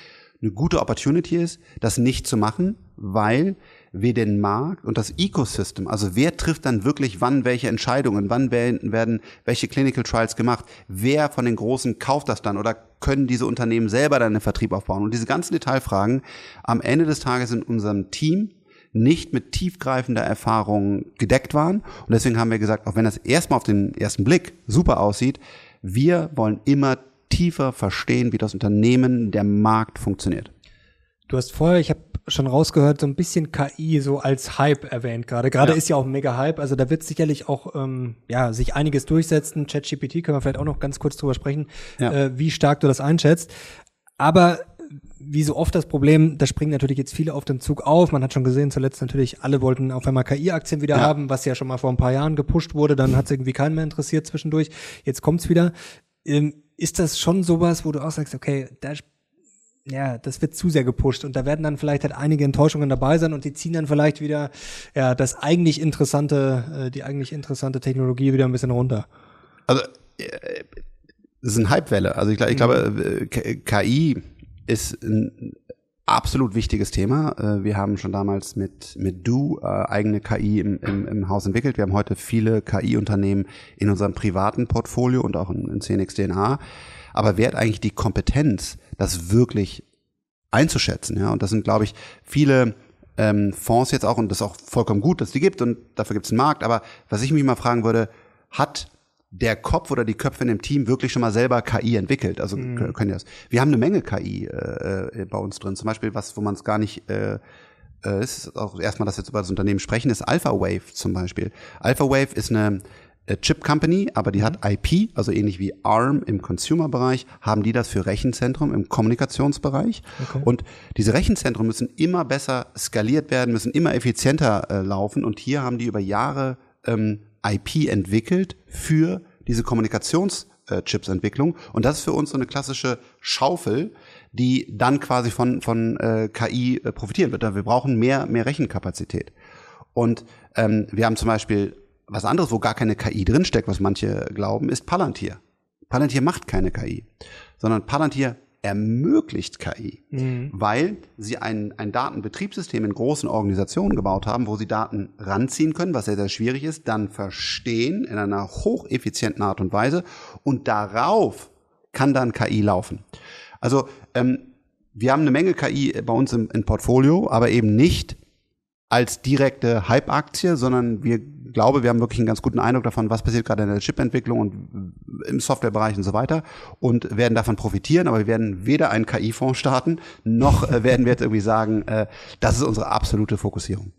eine 0.41 0.53
gute 0.53 0.81
Opportunity 0.81 1.37
ist, 1.37 1.61
das 1.81 1.99
nicht 1.99 2.27
zu 2.27 2.39
machen, 2.39 2.77
weil 2.97 3.57
wir 3.93 4.15
den 4.15 4.41
Markt 4.41 4.87
und 4.87 4.97
das 4.97 5.13
Ecosystem, 5.19 5.87
also 5.87 6.17
wer 6.17 6.39
trifft 6.39 6.65
dann 6.65 6.85
wirklich 6.85 7.21
wann 7.21 7.45
welche 7.45 7.69
Entscheidungen, 7.69 8.31
wann 8.31 8.51
werden 8.51 9.21
welche 9.45 9.69
Clinical 9.69 10.03
Trials 10.03 10.35
gemacht, 10.35 10.65
wer 10.89 11.29
von 11.29 11.45
den 11.45 11.57
Großen 11.57 11.99
kauft 11.99 12.31
das 12.31 12.41
dann 12.41 12.57
oder 12.57 12.75
können 13.01 13.27
diese 13.27 13.45
Unternehmen 13.45 13.91
selber 13.91 14.19
dann 14.19 14.33
einen 14.33 14.41
Vertrieb 14.41 14.73
aufbauen? 14.73 15.03
Und 15.03 15.13
diese 15.13 15.27
ganzen 15.27 15.53
Detailfragen 15.53 16.23
am 16.63 16.81
Ende 16.81 17.05
des 17.05 17.21
Tages 17.21 17.51
in 17.51 17.63
unserem 17.63 18.11
Team 18.11 18.53
nicht 18.93 19.33
mit 19.33 19.53
tiefgreifender 19.53 20.23
Erfahrung 20.23 21.07
gedeckt 21.19 21.55
waren. 21.55 21.81
Und 22.07 22.13
deswegen 22.13 22.39
haben 22.39 22.51
wir 22.51 22.59
gesagt, 22.59 22.87
auch 22.87 22.97
wenn 22.97 23.05
das 23.05 23.17
erstmal 23.17 23.59
auf 23.59 23.65
den 23.65 23.95
ersten 23.95 24.25
Blick 24.25 24.55
super 24.67 25.01
aussieht, 25.01 25.39
wir 25.83 26.31
wollen 26.35 26.61
immer 26.65 26.99
tiefer 27.29 27.73
verstehen, 27.73 28.33
wie 28.33 28.39
das 28.39 28.55
Unternehmen, 28.55 29.31
der 29.31 29.45
Markt 29.45 29.99
funktioniert. 29.99 30.51
Du 31.29 31.37
hast 31.37 31.53
vorher, 31.53 31.79
ich 31.79 31.91
habe 31.91 32.01
schon 32.27 32.47
rausgehört, 32.47 33.01
so 33.01 33.07
ein 33.07 33.15
bisschen 33.15 33.53
KI 33.53 34.01
so 34.01 34.19
als 34.19 34.59
Hype 34.59 34.91
erwähnt 34.91 35.27
gerade. 35.27 35.51
Gerade 35.51 35.73
ja. 35.73 35.79
ist 35.79 35.89
ja 35.89 35.97
auch 35.97 36.05
ein 36.05 36.11
mega 36.11 36.37
Hype, 36.37 36.59
also 36.59 36.77
da 36.77 36.91
wird 36.91 37.03
sicherlich 37.03 37.49
auch 37.49 37.75
ähm, 37.75 38.17
ja 38.29 38.53
sich 38.53 38.75
einiges 38.75 39.07
durchsetzen. 39.07 39.67
ChatGPT 39.67 40.25
können 40.25 40.37
wir 40.37 40.41
vielleicht 40.41 40.59
auch 40.59 40.65
noch 40.65 40.81
ganz 40.81 40.99
kurz 40.99 41.17
drüber 41.17 41.35
sprechen, 41.35 41.67
ja. 41.99 42.13
äh, 42.13 42.39
wie 42.39 42.51
stark 42.51 42.81
du 42.81 42.87
das 42.87 43.01
einschätzt. 43.01 43.53
Aber 44.17 44.59
wie 45.19 45.43
so 45.43 45.57
oft 45.57 45.75
das 45.75 45.87
Problem, 45.87 46.39
da 46.39 46.47
springen 46.47 46.73
natürlich 46.73 46.99
jetzt 46.99 47.15
viele 47.15 47.35
auf 47.35 47.45
den 47.45 47.61
Zug 47.61 47.83
auf. 47.83 48.13
Man 48.13 48.23
hat 48.23 48.33
schon 48.33 48.45
gesehen, 48.45 48.71
zuletzt 48.71 49.01
natürlich, 49.01 49.43
alle 49.43 49.61
wollten 49.61 49.93
auf 49.93 50.07
einmal 50.07 50.25
KI-Aktien 50.25 50.81
wieder 50.81 50.97
ja. 50.97 51.03
haben, 51.03 51.29
was 51.29 51.45
ja 51.45 51.55
schon 51.55 51.69
mal 51.69 51.79
vor 51.79 51.91
ein 51.91 51.97
paar 51.97 52.13
Jahren 52.13 52.37
gepusht 52.37 52.75
wurde. 52.75 52.97
Dann 52.97 53.17
hat 53.17 53.27
es 53.27 53.31
irgendwie 53.31 53.53
keinen 53.53 53.75
mehr 53.75 53.85
interessiert 53.85 54.27
zwischendurch. 54.27 54.71
Jetzt 55.05 55.23
kommt's 55.23 55.49
wieder. 55.49 55.73
Ähm, 56.25 56.55
ist 56.77 56.99
das 56.99 57.19
schon 57.19 57.43
sowas, 57.43 57.85
wo 57.85 57.93
du 57.93 58.01
auch 58.01 58.11
sagst, 58.11 58.35
okay, 58.35 58.69
da 58.81 58.93
ja, 59.91 60.19
das 60.19 60.43
wird 60.43 60.55
zu 60.55 60.69
sehr 60.69 60.85
gepusht 60.85 61.25
und 61.25 61.35
da 61.35 61.47
werden 61.47 61.63
dann 61.63 61.79
vielleicht 61.79 62.03
halt 62.03 62.15
einige 62.15 62.45
Enttäuschungen 62.45 62.91
dabei 62.91 63.17
sein 63.17 63.33
und 63.33 63.45
die 63.45 63.55
ziehen 63.55 63.73
dann 63.73 63.87
vielleicht 63.87 64.21
wieder 64.21 64.51
ja 64.95 65.15
das 65.15 65.35
eigentlich 65.37 65.81
interessante, 65.81 66.87
äh, 66.87 66.91
die 66.91 67.05
eigentlich 67.05 67.33
interessante 67.33 67.81
Technologie 67.81 68.35
wieder 68.35 68.45
ein 68.45 68.53
bisschen 68.53 68.71
runter. 68.71 69.07
Also 69.67 69.83
äh, 70.19 70.29
das 71.41 71.53
ist 71.53 71.59
eine 71.59 71.71
Hypewelle. 71.71 72.17
Also 72.17 72.33
ich, 72.33 72.41
ich 72.41 72.57
glaube, 72.57 73.29
äh, 73.31 73.57
KI 73.57 74.23
ist 74.69 75.03
ein 75.03 75.53
absolut 76.07 76.55
wichtiges 76.55 76.91
Thema. 76.91 77.33
Äh, 77.39 77.65
wir 77.65 77.77
haben 77.77 77.97
schon 77.99 78.13
damals 78.13 78.57
mit, 78.57 78.97
mit 78.97 79.27
Du 79.27 79.59
äh, 79.63 79.67
eigene 79.67 80.21
KI 80.21 80.61
im, 80.61 80.79
im, 80.81 81.07
im 81.07 81.29
Haus 81.29 81.47
entwickelt. 81.47 81.77
Wir 81.77 81.83
haben 81.83 81.93
heute 81.93 82.17
viele 82.17 82.63
KI-Unternehmen 82.63 83.47
in 83.77 83.91
unserem 83.91 84.15
privaten 84.15 84.67
Portfolio 84.67 85.21
und 85.21 85.37
auch 85.37 85.51
in, 85.51 85.69
in 85.69 85.81
CNX. 85.81 86.17
Aber 87.13 87.37
wer 87.37 87.49
hat 87.49 87.55
eigentlich 87.55 87.81
die 87.81 87.91
Kompetenz, 87.91 88.79
das 88.97 89.31
wirklich 89.31 89.85
einzuschätzen? 90.51 91.19
Ja, 91.19 91.31
und 91.31 91.43
das 91.43 91.51
sind, 91.51 91.65
glaube 91.65 91.85
ich, 91.85 91.95
viele 92.23 92.75
ähm, 93.17 93.53
Fonds 93.53 93.91
jetzt 93.91 94.05
auch, 94.05 94.17
und 94.17 94.31
das 94.31 94.39
ist 94.39 94.43
auch 94.43 94.57
vollkommen 94.57 95.01
gut, 95.01 95.21
dass 95.21 95.33
die 95.33 95.41
gibt 95.41 95.61
und 95.61 95.79
dafür 95.95 96.15
gibt 96.15 96.27
es 96.27 96.33
einen 96.33 96.39
Markt. 96.39 96.65
Aber 96.65 96.83
was 97.09 97.23
ich 97.23 97.33
mich 97.33 97.45
mal 97.45 97.57
fragen 97.57 97.85
würde, 97.85 98.09
hat 98.51 98.91
der 99.31 99.57
Kopf 99.57 99.91
oder 99.91 100.05
die 100.05 100.15
Köpfe 100.15 100.43
in 100.43 100.49
dem 100.49 100.63
Team 100.63 100.87
wirklich 100.87 101.13
schon 101.13 101.21
mal 101.21 101.33
selber 101.33 101.61
KI 101.63 101.97
entwickelt. 101.97 102.41
Also 102.41 102.57
mhm. 102.57 102.93
können 102.95 103.11
das. 103.11 103.25
Wir 103.51 103.61
haben 103.61 103.69
eine 103.69 103.77
Menge 103.77 104.01
KI 104.01 104.47
äh, 104.47 105.21
äh, 105.21 105.25
bei 105.27 105.39
uns 105.39 105.59
drin. 105.59 105.77
Zum 105.77 105.87
Beispiel 105.87 106.15
was, 106.15 106.37
wo 106.37 106.41
man 106.41 106.55
es 106.55 106.65
gar 106.65 106.79
nicht 106.79 107.09
äh, 107.11 107.39
äh, 108.05 108.23
ist 108.23 108.57
auch 108.57 108.79
erstmal, 108.81 109.07
dass 109.07 109.17
wir 109.17 109.23
jetzt 109.23 109.29
über 109.29 109.41
das 109.41 109.51
Unternehmen 109.51 109.81
sprechen, 109.81 110.11
ist 110.11 110.23
Alpha 110.23 110.51
Wave 110.53 110.93
zum 110.93 111.13
Beispiel. 111.13 111.51
Alpha 111.81 112.05
Wave 112.05 112.35
ist 112.35 112.51
eine 112.51 112.81
äh, 113.27 113.37
Chip 113.37 113.63
Company, 113.63 114.09
aber 114.15 114.33
die 114.33 114.41
mhm. 114.41 114.45
hat 114.45 114.59
IP, 114.65 115.11
also 115.15 115.33
ähnlich 115.33 115.59
wie 115.59 115.75
ARM 115.83 116.23
im 116.23 116.41
Consumer-Bereich, 116.41 117.27
haben 117.41 117.63
die 117.63 117.73
das 117.73 117.89
für 117.89 118.07
Rechenzentrum 118.07 118.73
im 118.73 118.89
Kommunikationsbereich. 118.89 120.03
Okay. 120.23 120.43
Und 120.45 120.65
diese 120.97 121.13
Rechenzentren 121.13 121.67
müssen 121.67 121.89
immer 121.97 122.25
besser 122.25 122.69
skaliert 122.77 123.31
werden, 123.31 123.53
müssen 123.53 123.73
immer 123.73 123.95
effizienter 123.95 124.71
äh, 124.71 124.83
laufen. 124.83 125.25
Und 125.25 125.39
hier 125.39 125.63
haben 125.63 125.79
die 125.79 125.87
über 125.87 126.01
Jahre 126.01 126.57
ähm, 126.87 127.21
IP 127.53 127.89
entwickelt 127.89 128.57
für 128.67 129.23
diese 129.47 129.63
Kommunikationschips-Entwicklung. 129.63 131.57
Und 131.73 131.85
das 131.85 131.99
ist 131.99 132.05
für 132.05 132.13
uns 132.13 132.31
so 132.31 132.37
eine 132.37 132.47
klassische 132.47 132.99
Schaufel, 133.21 133.93
die 134.33 134.73
dann 134.77 135.01
quasi 135.01 135.31
von, 135.31 135.63
von 135.63 135.97
äh, 135.99 136.29
KI 136.33 136.81
äh, 136.85 136.93
profitieren 136.93 137.33
wird. 137.33 137.43
Wir 137.43 137.63
brauchen 137.63 137.99
mehr, 137.99 138.27
mehr 138.27 138.47
Rechenkapazität. 138.47 139.33
Und 139.95 140.25
ähm, 140.55 140.87
wir 140.93 141.07
haben 141.07 141.17
zum 141.17 141.29
Beispiel 141.29 141.77
was 142.07 142.25
anderes, 142.25 142.51
wo 142.51 142.59
gar 142.59 142.75
keine 142.75 142.97
KI 142.97 143.25
drinsteckt, 143.25 143.69
was 143.69 143.81
manche 143.81 144.27
glauben, 144.35 144.69
ist 144.69 144.87
Palantir. 144.87 145.41
Palantir 145.89 146.23
macht 146.23 146.47
keine 146.47 146.71
KI, 146.71 147.07
sondern 147.57 147.87
Palantir 147.87 148.37
ermöglicht 148.63 149.59
KI, 149.59 150.03
mhm. 150.11 150.51
weil 150.53 150.97
sie 151.17 151.39
ein, 151.39 151.75
ein 151.79 151.93
Datenbetriebssystem 151.93 152.85
in 152.85 152.93
großen 152.93 153.29
Organisationen 153.29 153.95
gebaut 153.95 154.27
haben, 154.27 154.47
wo 154.47 154.57
sie 154.57 154.67
Daten 154.67 155.11
ranziehen 155.19 155.75
können, 155.75 155.95
was 155.95 156.07
sehr, 156.07 156.17
sehr 156.17 156.29
schwierig 156.29 156.65
ist, 156.65 156.89
dann 156.89 157.09
verstehen 157.09 158.05
in 158.05 158.19
einer 158.19 158.49
hocheffizienten 158.49 159.43
Art 159.43 159.61
und 159.61 159.73
Weise 159.73 160.03
und 160.43 160.67
darauf 160.67 161.51
kann 161.93 162.15
dann 162.15 162.33
KI 162.33 162.61
laufen. 162.61 163.05
Also 163.61 163.89
ähm, 164.15 164.39
wir 164.93 165.13
haben 165.13 165.23
eine 165.23 165.31
Menge 165.31 165.55
KI 165.55 165.93
bei 166.03 166.13
uns 166.13 166.33
im, 166.33 166.49
im 166.53 166.65
Portfolio, 166.65 167.31
aber 167.31 167.51
eben 167.51 167.77
nicht 167.77 168.17
als 168.89 169.23
direkte 169.23 169.89
Hype-Aktie, 169.89 170.57
sondern 170.57 171.05
wir 171.05 171.21
glaube, 171.59 171.83
wir 171.83 171.91
haben 171.91 171.99
wirklich 171.99 172.21
einen 172.21 172.29
ganz 172.29 172.41
guten 172.41 172.61
Eindruck 172.61 172.85
davon, 172.85 173.11
was 173.11 173.25
passiert 173.25 173.45
gerade 173.45 173.65
in 173.65 173.69
der 173.69 173.81
Chip-Entwicklung 173.81 174.39
und 174.39 174.55
im 175.27 175.41
Softwarebereich 175.41 175.97
und 175.97 176.05
so 176.05 176.13
weiter 176.13 176.45
und 176.79 177.17
werden 177.17 177.35
davon 177.35 177.57
profitieren, 177.57 178.07
aber 178.07 178.19
wir 178.19 178.27
werden 178.29 178.65
weder 178.65 178.93
einen 178.93 179.07
KI-Fonds 179.07 179.59
starten, 179.59 180.01
noch 180.23 180.71
äh, 180.71 180.85
werden 180.85 181.05
wir 181.05 181.11
jetzt 181.11 181.23
irgendwie 181.23 181.41
sagen, 181.41 181.83
äh, 181.89 182.07
das 182.39 182.59
ist 182.59 182.63
unsere 182.63 182.87
absolute 182.87 183.37
Fokussierung 183.37 183.91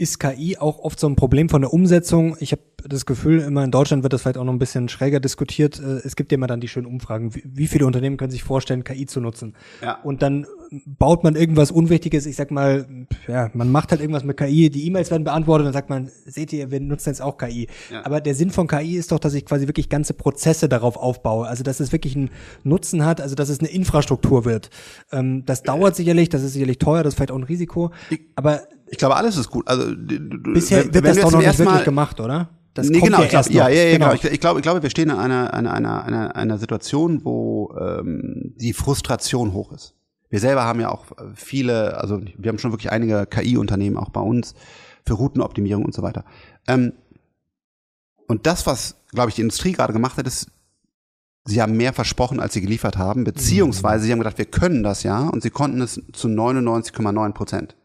ist 0.00 0.18
KI 0.18 0.56
auch 0.56 0.78
oft 0.78 0.98
so 0.98 1.06
ein 1.06 1.14
Problem 1.14 1.50
von 1.50 1.60
der 1.60 1.74
Umsetzung. 1.74 2.34
Ich 2.40 2.52
habe 2.52 2.62
das 2.88 3.04
Gefühl, 3.04 3.40
immer 3.40 3.62
in 3.62 3.70
Deutschland 3.70 4.02
wird 4.02 4.14
das 4.14 4.22
vielleicht 4.22 4.38
auch 4.38 4.44
noch 4.44 4.52
ein 4.54 4.58
bisschen 4.58 4.88
schräger 4.88 5.20
diskutiert. 5.20 5.78
Äh, 5.78 6.00
es 6.06 6.16
gibt 6.16 6.32
ja 6.32 6.36
immer 6.36 6.46
dann 6.46 6.60
die 6.60 6.68
schönen 6.68 6.86
Umfragen. 6.86 7.34
Wie 7.34 7.66
viele 7.66 7.84
Unternehmen 7.84 8.16
können 8.16 8.30
sich 8.30 8.42
vorstellen, 8.42 8.82
KI 8.82 9.04
zu 9.04 9.20
nutzen? 9.20 9.54
Ja. 9.82 10.00
Und 10.02 10.22
dann 10.22 10.46
baut 10.86 11.22
man 11.22 11.36
irgendwas 11.36 11.70
Unwichtiges. 11.70 12.24
Ich 12.24 12.36
sag 12.36 12.50
mal, 12.50 12.86
ja, 13.28 13.50
man 13.52 13.70
macht 13.70 13.90
halt 13.90 14.00
irgendwas 14.00 14.24
mit 14.24 14.38
KI. 14.38 14.70
Die 14.70 14.86
E-Mails 14.86 15.10
werden 15.10 15.24
beantwortet. 15.24 15.66
Dann 15.66 15.74
sagt 15.74 15.90
man, 15.90 16.10
seht 16.24 16.50
ihr, 16.54 16.70
wir 16.70 16.80
nutzen 16.80 17.10
jetzt 17.10 17.20
auch 17.20 17.36
KI. 17.36 17.66
Ja. 17.92 18.06
Aber 18.06 18.22
der 18.22 18.34
Sinn 18.34 18.48
von 18.48 18.68
KI 18.68 18.96
ist 18.96 19.12
doch, 19.12 19.18
dass 19.18 19.34
ich 19.34 19.44
quasi 19.44 19.66
wirklich 19.66 19.90
ganze 19.90 20.14
Prozesse 20.14 20.70
darauf 20.70 20.96
aufbaue. 20.96 21.46
Also, 21.46 21.62
dass 21.62 21.78
es 21.80 21.92
wirklich 21.92 22.16
einen 22.16 22.30
Nutzen 22.64 23.04
hat. 23.04 23.20
Also, 23.20 23.34
dass 23.34 23.50
es 23.50 23.60
eine 23.60 23.68
Infrastruktur 23.68 24.46
wird. 24.46 24.70
Ähm, 25.12 25.44
das 25.44 25.62
dauert 25.62 25.94
sicherlich. 25.94 26.30
Das 26.30 26.42
ist 26.42 26.54
sicherlich 26.54 26.78
teuer. 26.78 27.02
Das 27.02 27.12
ist 27.12 27.16
vielleicht 27.16 27.32
auch 27.32 27.38
ein 27.38 27.42
Risiko. 27.42 27.90
Aber 28.34 28.62
ich 28.90 28.98
glaube, 28.98 29.16
alles 29.16 29.36
ist 29.36 29.50
gut. 29.50 29.66
Also 29.68 29.92
bisher 29.96 30.84
wenn, 30.84 30.94
wird 30.94 30.94
wenn 30.94 31.14
das 31.14 31.20
doch 31.20 31.32
noch 31.32 31.38
nicht 31.38 31.58
wirklich 31.58 31.84
gemacht, 31.84 32.20
oder? 32.20 32.48
Das 32.74 32.88
nee, 32.88 33.00
genau, 33.00 33.22
ja, 33.22 33.40
ich 33.40 33.48
ja, 33.48 33.68
ja, 33.68 33.82
ja, 33.82 33.98
genau. 33.98 34.12
Ich, 34.12 34.24
ich 34.24 34.40
glaube, 34.40 34.60
ich 34.60 34.62
glaube, 34.62 34.82
wir 34.82 34.90
stehen 34.90 35.10
in 35.10 35.16
einer, 35.16 35.52
einer, 35.52 35.72
einer, 35.74 36.04
einer, 36.04 36.36
einer 36.36 36.58
Situation, 36.58 37.24
wo 37.24 37.74
ähm, 37.80 38.54
die 38.56 38.72
Frustration 38.72 39.52
hoch 39.52 39.72
ist. 39.72 39.94
Wir 40.28 40.38
selber 40.38 40.64
haben 40.64 40.80
ja 40.80 40.90
auch 40.90 41.06
viele, 41.34 41.98
also 41.98 42.20
wir 42.38 42.48
haben 42.48 42.58
schon 42.58 42.70
wirklich 42.70 42.92
einige 42.92 43.26
KI-Unternehmen 43.26 43.96
auch 43.96 44.10
bei 44.10 44.20
uns 44.20 44.54
für 45.04 45.14
Routenoptimierung 45.14 45.84
und 45.84 45.94
so 45.94 46.02
weiter. 46.02 46.24
Ähm, 46.68 46.92
und 48.28 48.46
das, 48.46 48.66
was, 48.66 48.96
glaube 49.10 49.30
ich, 49.30 49.34
die 49.34 49.42
Industrie 49.42 49.72
gerade 49.72 49.92
gemacht 49.92 50.16
hat, 50.16 50.26
ist, 50.28 50.46
sie 51.44 51.60
haben 51.60 51.76
mehr 51.76 51.92
versprochen, 51.92 52.38
als 52.38 52.54
sie 52.54 52.60
geliefert 52.60 52.96
haben, 52.96 53.24
beziehungsweise 53.24 54.04
sie 54.04 54.12
haben 54.12 54.20
gedacht, 54.20 54.38
wir 54.38 54.44
können 54.44 54.84
das 54.84 55.02
ja 55.02 55.26
und 55.26 55.42
sie 55.42 55.50
konnten 55.50 55.80
es 55.80 56.00
zu 56.12 56.28
99,9 56.28 57.32
Prozent. 57.32 57.76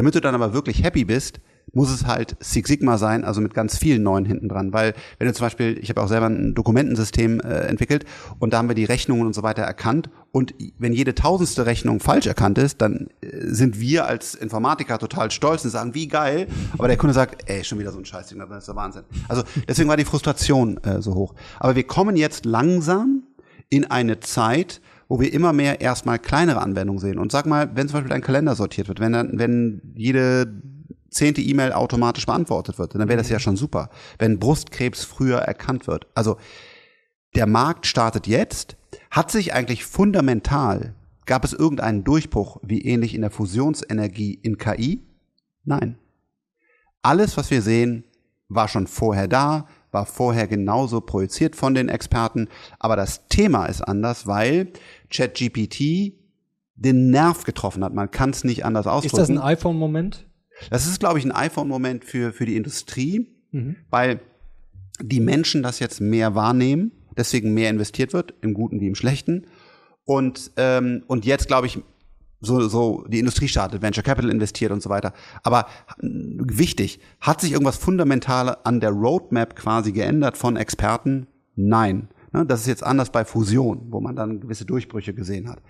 Damit 0.00 0.14
du 0.14 0.20
dann 0.22 0.34
aber 0.34 0.54
wirklich 0.54 0.82
happy 0.82 1.04
bist, 1.04 1.42
muss 1.74 1.90
es 1.90 2.06
halt 2.06 2.34
Six 2.40 2.70
Sigma 2.70 2.96
sein, 2.96 3.22
also 3.22 3.42
mit 3.42 3.52
ganz 3.52 3.76
vielen 3.76 4.02
neuen 4.02 4.24
hinten 4.24 4.48
dran. 4.48 4.72
Weil 4.72 4.94
wenn 5.18 5.26
du 5.26 5.34
zum 5.34 5.44
Beispiel, 5.44 5.78
ich 5.78 5.90
habe 5.90 6.00
auch 6.00 6.08
selber 6.08 6.24
ein 6.24 6.54
Dokumentensystem 6.54 7.38
äh, 7.40 7.66
entwickelt 7.66 8.06
und 8.38 8.54
da 8.54 8.56
haben 8.56 8.68
wir 8.68 8.74
die 8.74 8.86
Rechnungen 8.86 9.26
und 9.26 9.34
so 9.34 9.42
weiter 9.42 9.60
erkannt 9.60 10.08
und 10.32 10.54
wenn 10.78 10.94
jede 10.94 11.14
tausendste 11.14 11.66
Rechnung 11.66 12.00
falsch 12.00 12.26
erkannt 12.26 12.56
ist, 12.56 12.80
dann 12.80 13.08
äh, 13.20 13.26
sind 13.42 13.78
wir 13.78 14.06
als 14.06 14.34
Informatiker 14.34 14.98
total 14.98 15.30
stolz 15.30 15.66
und 15.66 15.70
sagen, 15.70 15.94
wie 15.94 16.08
geil, 16.08 16.46
aber 16.78 16.88
der 16.88 16.96
Kunde 16.96 17.12
sagt, 17.12 17.50
ey, 17.50 17.62
schon 17.62 17.78
wieder 17.78 17.92
so 17.92 17.98
ein 17.98 18.06
Scheißding, 18.06 18.38
das 18.38 18.60
ist 18.60 18.68
der 18.68 18.76
Wahnsinn. 18.76 19.02
Also 19.28 19.42
deswegen 19.68 19.90
war 19.90 19.98
die 19.98 20.06
Frustration 20.06 20.78
äh, 20.82 21.02
so 21.02 21.14
hoch. 21.14 21.34
Aber 21.58 21.76
wir 21.76 21.84
kommen 21.84 22.16
jetzt 22.16 22.46
langsam 22.46 23.24
in 23.68 23.84
eine 23.90 24.18
Zeit, 24.20 24.80
wo 25.10 25.18
wir 25.18 25.32
immer 25.32 25.52
mehr 25.52 25.80
erstmal 25.80 26.20
kleinere 26.20 26.62
Anwendungen 26.62 27.00
sehen. 27.00 27.18
Und 27.18 27.32
sag 27.32 27.44
mal, 27.44 27.74
wenn 27.74 27.88
zum 27.88 27.94
Beispiel 27.94 28.12
ein 28.12 28.22
Kalender 28.22 28.54
sortiert 28.54 28.86
wird, 28.86 29.00
wenn 29.00 29.12
dann, 29.12 29.40
wenn 29.40 29.82
jede 29.96 30.62
zehnte 31.10 31.42
E-Mail 31.42 31.72
automatisch 31.72 32.26
beantwortet 32.26 32.78
wird, 32.78 32.94
dann 32.94 33.08
wäre 33.08 33.18
das 33.18 33.28
ja 33.28 33.40
schon 33.40 33.56
super. 33.56 33.90
Wenn 34.20 34.38
Brustkrebs 34.38 35.02
früher 35.04 35.38
erkannt 35.38 35.88
wird. 35.88 36.06
Also 36.14 36.36
der 37.34 37.48
Markt 37.48 37.86
startet 37.88 38.28
jetzt. 38.28 38.76
Hat 39.10 39.32
sich 39.32 39.52
eigentlich 39.52 39.84
fundamental, 39.84 40.94
gab 41.26 41.44
es 41.44 41.54
irgendeinen 41.54 42.04
Durchbruch, 42.04 42.58
wie 42.62 42.82
ähnlich 42.82 43.12
in 43.16 43.22
der 43.22 43.32
Fusionsenergie 43.32 44.34
in 44.34 44.58
KI? 44.58 45.02
Nein. 45.64 45.98
Alles, 47.02 47.36
was 47.36 47.50
wir 47.50 47.62
sehen, 47.62 48.04
war 48.48 48.68
schon 48.68 48.86
vorher 48.86 49.26
da, 49.26 49.66
war 49.90 50.06
vorher 50.06 50.46
genauso 50.46 51.00
projiziert 51.00 51.56
von 51.56 51.74
den 51.74 51.88
Experten, 51.88 52.48
aber 52.78 52.96
das 52.96 53.26
Thema 53.28 53.66
ist 53.66 53.82
anders, 53.82 54.26
weil 54.26 54.68
ChatGPT 55.10 56.14
den 56.76 57.10
Nerv 57.10 57.44
getroffen 57.44 57.84
hat. 57.84 57.92
Man 57.92 58.10
kann 58.10 58.30
es 58.30 58.44
nicht 58.44 58.64
anders 58.64 58.86
ausdrücken. 58.86 59.16
Ist 59.16 59.28
das 59.28 59.30
ein 59.30 59.38
iPhone-Moment? 59.38 60.26
Das 60.70 60.86
ist, 60.86 61.00
glaube 61.00 61.18
ich, 61.18 61.24
ein 61.24 61.32
iPhone-Moment 61.32 62.04
für, 62.04 62.32
für 62.32 62.46
die 62.46 62.56
Industrie, 62.56 63.28
mhm. 63.50 63.76
weil 63.90 64.20
die 65.02 65.20
Menschen 65.20 65.62
das 65.62 65.78
jetzt 65.78 66.00
mehr 66.00 66.34
wahrnehmen, 66.34 66.92
deswegen 67.16 67.54
mehr 67.54 67.70
investiert 67.70 68.12
wird, 68.12 68.34
im 68.42 68.54
Guten 68.54 68.80
wie 68.80 68.86
im 68.86 68.94
Schlechten. 68.94 69.46
Und, 70.04 70.52
ähm, 70.56 71.04
und 71.06 71.24
jetzt, 71.24 71.48
glaube 71.48 71.66
ich, 71.66 71.78
so, 72.40 72.68
so 72.68 73.04
die 73.08 73.18
Industrie 73.18 73.48
startet, 73.48 73.82
Venture 73.82 74.02
Capital 74.02 74.30
investiert 74.30 74.72
und 74.72 74.82
so 74.82 74.90
weiter. 74.90 75.12
Aber 75.42 75.66
wichtig, 75.98 77.00
hat 77.20 77.40
sich 77.40 77.52
irgendwas 77.52 77.76
fundamental 77.76 78.56
an 78.64 78.80
der 78.80 78.90
Roadmap 78.90 79.56
quasi 79.56 79.92
geändert 79.92 80.36
von 80.36 80.56
Experten? 80.56 81.26
Nein. 81.56 82.08
Ne, 82.32 82.46
das 82.46 82.60
ist 82.60 82.66
jetzt 82.68 82.84
anders 82.84 83.10
bei 83.10 83.24
Fusion, 83.24 83.88
wo 83.90 84.00
man 84.00 84.14
dann 84.14 84.40
gewisse 84.40 84.64
Durchbrüche 84.64 85.12
gesehen 85.14 85.48
hat. 85.48 85.60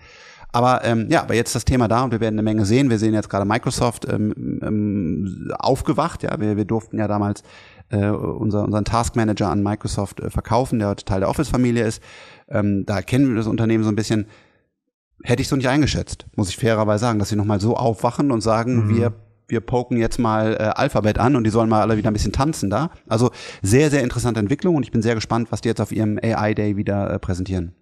Aber 0.51 0.83
ähm, 0.83 1.07
ja, 1.09 1.23
aber 1.23 1.33
jetzt 1.33 1.55
das 1.55 1.65
Thema 1.65 1.87
da 1.87 2.03
und 2.03 2.11
wir 2.11 2.19
werden 2.19 2.35
eine 2.35 2.43
Menge 2.43 2.65
sehen. 2.65 2.89
Wir 2.89 2.99
sehen 2.99 3.13
jetzt 3.13 3.29
gerade 3.29 3.45
Microsoft 3.45 4.05
ähm, 4.07 4.59
ähm, 4.61 5.51
aufgewacht. 5.57 6.23
Ja, 6.23 6.39
wir, 6.39 6.57
wir 6.57 6.65
durften 6.65 6.99
ja 6.99 7.07
damals 7.07 7.43
äh, 7.89 8.09
unser, 8.09 8.65
unseren 8.65 8.85
Taskmanager 8.85 9.49
an 9.49 9.63
Microsoft 9.63 10.19
äh, 10.19 10.29
verkaufen, 10.29 10.79
der 10.79 10.89
heute 10.89 11.05
Teil 11.05 11.21
der 11.21 11.29
Office-Familie 11.29 11.85
ist. 11.85 12.03
Ähm, 12.49 12.85
da 12.85 13.01
kennen 13.01 13.29
wir 13.29 13.35
das 13.35 13.47
Unternehmen 13.47 13.83
so 13.83 13.89
ein 13.89 13.95
bisschen. 13.95 14.27
Hätte 15.23 15.41
ich 15.41 15.47
so 15.47 15.55
nicht 15.55 15.67
eingeschätzt, 15.67 16.25
muss 16.35 16.49
ich 16.49 16.57
fairerweise 16.57 17.01
sagen, 17.01 17.19
dass 17.19 17.29
sie 17.29 17.35
nochmal 17.35 17.61
so 17.61 17.75
aufwachen 17.75 18.31
und 18.31 18.41
sagen, 18.41 18.87
mhm. 18.87 18.95
wir 18.95 19.13
wir 19.51 19.59
poken 19.59 19.97
jetzt 19.97 20.17
mal 20.17 20.53
äh, 20.53 20.63
Alphabet 20.63 21.19
an 21.19 21.35
und 21.35 21.43
die 21.43 21.49
sollen 21.49 21.69
mal 21.69 21.81
alle 21.81 21.97
wieder 21.97 22.09
ein 22.09 22.13
bisschen 22.13 22.31
tanzen 22.31 22.69
da. 22.69 22.89
Also 23.07 23.31
sehr, 23.61 23.91
sehr 23.91 24.01
interessante 24.01 24.39
Entwicklung 24.39 24.75
und 24.75 24.83
ich 24.83 24.91
bin 24.91 25.01
sehr 25.01 25.13
gespannt, 25.13 25.51
was 25.51 25.59
die 25.59 25.67
jetzt 25.67 25.81
auf 25.81 25.91
ihrem 25.91 26.17
AI 26.23 26.53
Day 26.53 26.77
wieder 26.77 27.11
äh, 27.11 27.19
präsentieren. 27.19 27.73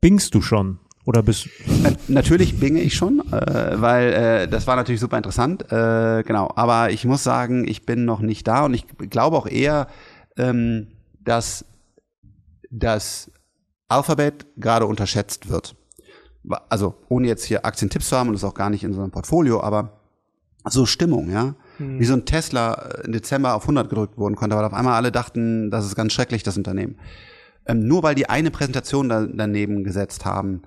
Bingst 0.00 0.34
du 0.34 0.40
schon? 0.40 0.78
Oder 1.04 1.22
bist 1.22 1.46
äh, 1.46 1.96
Natürlich 2.06 2.60
binge 2.60 2.80
ich 2.80 2.94
schon, 2.94 3.20
äh, 3.32 3.80
weil 3.80 4.12
äh, 4.12 4.48
das 4.48 4.66
war 4.66 4.76
natürlich 4.76 5.00
super 5.00 5.16
interessant. 5.16 5.72
Äh, 5.72 6.22
genau, 6.22 6.52
aber 6.54 6.90
ich 6.90 7.04
muss 7.04 7.24
sagen, 7.24 7.66
ich 7.66 7.84
bin 7.84 8.04
noch 8.04 8.20
nicht 8.20 8.46
da 8.46 8.64
und 8.64 8.74
ich 8.74 8.86
glaube 9.10 9.36
auch 9.36 9.48
eher, 9.48 9.88
ähm, 10.36 10.88
dass 11.20 11.64
das 12.70 13.30
Alphabet 13.88 14.46
gerade 14.56 14.86
unterschätzt 14.86 15.48
wird 15.48 15.74
also 16.68 16.94
ohne 17.08 17.26
jetzt 17.26 17.44
hier 17.44 17.64
Aktientipps 17.64 18.08
zu 18.08 18.16
haben 18.16 18.28
und 18.28 18.34
das 18.34 18.44
auch 18.44 18.54
gar 18.54 18.70
nicht 18.70 18.84
in 18.84 18.92
so 18.92 19.00
einem 19.00 19.10
Portfolio, 19.10 19.60
aber 19.62 19.92
so 20.64 20.86
Stimmung, 20.86 21.30
ja. 21.30 21.54
Hm. 21.78 22.00
Wie 22.00 22.04
so 22.04 22.14
ein 22.14 22.24
Tesla 22.24 22.74
im 23.04 23.12
Dezember 23.12 23.54
auf 23.54 23.62
100 23.62 23.88
gedrückt 23.88 24.18
worden 24.18 24.36
konnte, 24.36 24.56
weil 24.56 24.64
auf 24.64 24.74
einmal 24.74 24.94
alle 24.94 25.12
dachten, 25.12 25.70
das 25.70 25.86
ist 25.86 25.94
ganz 25.94 26.12
schrecklich, 26.12 26.42
das 26.42 26.56
Unternehmen. 26.56 26.98
Ähm, 27.66 27.86
nur 27.86 28.02
weil 28.02 28.14
die 28.14 28.28
eine 28.28 28.50
Präsentation 28.50 29.08
da, 29.08 29.26
daneben 29.26 29.84
gesetzt 29.84 30.24
haben, 30.24 30.62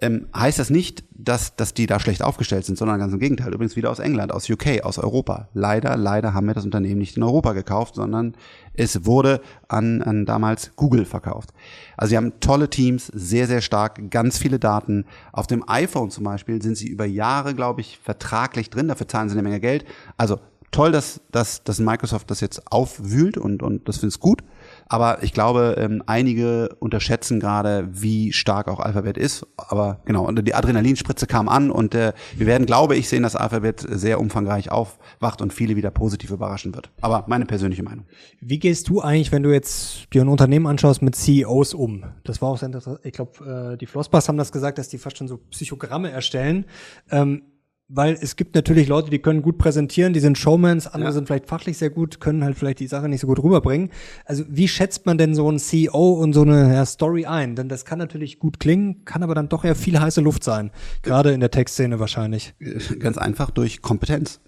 ähm, 0.00 0.26
heißt 0.36 0.58
das 0.58 0.70
nicht, 0.70 1.04
dass, 1.10 1.54
dass 1.54 1.72
die 1.72 1.86
da 1.86 2.00
schlecht 2.00 2.22
aufgestellt 2.22 2.64
sind, 2.64 2.76
sondern 2.76 2.98
ganz 2.98 3.12
im 3.12 3.20
Gegenteil. 3.20 3.54
Übrigens 3.54 3.76
wieder 3.76 3.90
aus 3.90 4.00
England, 4.00 4.32
aus 4.32 4.50
UK, 4.50 4.82
aus 4.82 4.98
Europa. 4.98 5.48
Leider, 5.54 5.96
leider 5.96 6.34
haben 6.34 6.46
wir 6.46 6.54
das 6.54 6.64
Unternehmen 6.64 6.98
nicht 6.98 7.16
in 7.16 7.22
Europa 7.22 7.52
gekauft, 7.52 7.94
sondern 7.94 8.34
es 8.72 9.06
wurde 9.06 9.40
an, 9.68 10.02
an 10.02 10.26
damals 10.26 10.74
Google 10.74 11.04
verkauft. 11.04 11.50
Also 11.96 12.10
sie 12.10 12.16
haben 12.16 12.40
tolle 12.40 12.68
Teams, 12.68 13.06
sehr, 13.06 13.46
sehr 13.46 13.60
stark, 13.60 14.10
ganz 14.10 14.36
viele 14.36 14.58
Daten. 14.58 15.04
Auf 15.32 15.46
dem 15.46 15.68
iPhone 15.68 16.10
zum 16.10 16.24
Beispiel 16.24 16.60
sind 16.60 16.76
sie 16.76 16.88
über 16.88 17.04
Jahre, 17.04 17.54
glaube 17.54 17.80
ich, 17.80 17.98
vertraglich 17.98 18.70
drin, 18.70 18.88
dafür 18.88 19.06
zahlen 19.06 19.28
sie 19.28 19.34
eine 19.34 19.42
Menge 19.42 19.60
Geld. 19.60 19.84
Also 20.16 20.40
toll, 20.72 20.90
dass, 20.90 21.20
dass, 21.30 21.62
dass 21.62 21.78
Microsoft 21.78 22.30
das 22.30 22.40
jetzt 22.40 22.72
aufwühlt 22.72 23.38
und, 23.38 23.62
und 23.62 23.88
das 23.88 23.98
finde 23.98 24.12
ich 24.12 24.20
gut. 24.20 24.42
Aber 24.86 25.22
ich 25.22 25.32
glaube, 25.32 25.76
ähm, 25.78 26.02
einige 26.06 26.76
unterschätzen 26.78 27.40
gerade, 27.40 27.88
wie 27.90 28.32
stark 28.32 28.68
auch 28.68 28.80
Alphabet 28.80 29.16
ist. 29.16 29.46
Aber 29.56 30.00
genau, 30.04 30.26
und 30.26 30.46
die 30.46 30.54
Adrenalinspritze 30.54 31.26
kam 31.26 31.48
an 31.48 31.70
und 31.70 31.94
äh, 31.94 32.12
wir 32.36 32.46
werden, 32.46 32.66
glaube 32.66 32.96
ich, 32.96 33.08
sehen, 33.08 33.22
dass 33.22 33.36
Alphabet 33.36 33.84
sehr 33.88 34.20
umfangreich 34.20 34.70
aufwacht 34.70 35.42
und 35.42 35.52
viele 35.52 35.76
wieder 35.76 35.90
positiv 35.90 36.30
überraschen 36.30 36.74
wird. 36.74 36.90
Aber 37.00 37.24
meine 37.28 37.46
persönliche 37.46 37.82
Meinung. 37.82 38.06
Wie 38.40 38.58
gehst 38.58 38.88
du 38.88 39.00
eigentlich, 39.00 39.32
wenn 39.32 39.42
du 39.42 39.52
jetzt 39.52 40.12
dir 40.12 40.22
ein 40.22 40.28
Unternehmen 40.28 40.66
anschaust, 40.66 41.02
mit 41.02 41.16
CEOs 41.16 41.74
um? 41.74 42.04
Das 42.24 42.42
war 42.42 42.50
auch 42.50 42.58
sehr 42.58 42.66
interessant. 42.66 43.00
Ich 43.04 43.12
glaube, 43.12 43.72
äh, 43.74 43.76
die 43.76 43.86
Flossbars 43.86 44.28
haben 44.28 44.38
das 44.38 44.52
gesagt, 44.52 44.78
dass 44.78 44.88
die 44.88 44.98
fast 44.98 45.18
schon 45.18 45.28
so 45.28 45.38
Psychogramme 45.50 46.10
erstellen. 46.10 46.66
Ähm, 47.10 47.42
weil 47.88 48.16
es 48.20 48.36
gibt 48.36 48.54
natürlich 48.54 48.88
Leute, 48.88 49.10
die 49.10 49.18
können 49.18 49.42
gut 49.42 49.58
präsentieren, 49.58 50.14
die 50.14 50.20
sind 50.20 50.38
Showmans, 50.38 50.86
andere 50.86 51.10
ja. 51.10 51.12
sind 51.12 51.26
vielleicht 51.26 51.46
fachlich 51.46 51.76
sehr 51.76 51.90
gut, 51.90 52.18
können 52.18 52.42
halt 52.42 52.56
vielleicht 52.56 52.80
die 52.80 52.86
Sache 52.86 53.08
nicht 53.08 53.20
so 53.20 53.26
gut 53.26 53.42
rüberbringen. 53.42 53.90
Also 54.24 54.44
wie 54.48 54.68
schätzt 54.68 55.04
man 55.04 55.18
denn 55.18 55.34
so 55.34 55.50
ein 55.50 55.58
CEO 55.58 56.14
und 56.14 56.32
so 56.32 56.42
eine 56.42 56.72
ja, 56.72 56.86
Story 56.86 57.26
ein? 57.26 57.56
Denn 57.56 57.68
das 57.68 57.84
kann 57.84 57.98
natürlich 57.98 58.38
gut 58.38 58.58
klingen, 58.58 59.04
kann 59.04 59.22
aber 59.22 59.34
dann 59.34 59.50
doch 59.50 59.64
eher 59.64 59.74
viel 59.74 60.00
heiße 60.00 60.22
Luft 60.22 60.44
sein, 60.44 60.70
gerade 61.02 61.32
in 61.32 61.40
der 61.40 61.50
Textszene 61.50 62.00
wahrscheinlich. 62.00 62.54
Ganz 62.98 63.18
einfach 63.18 63.50
durch 63.50 63.82
Kompetenz. 63.82 64.40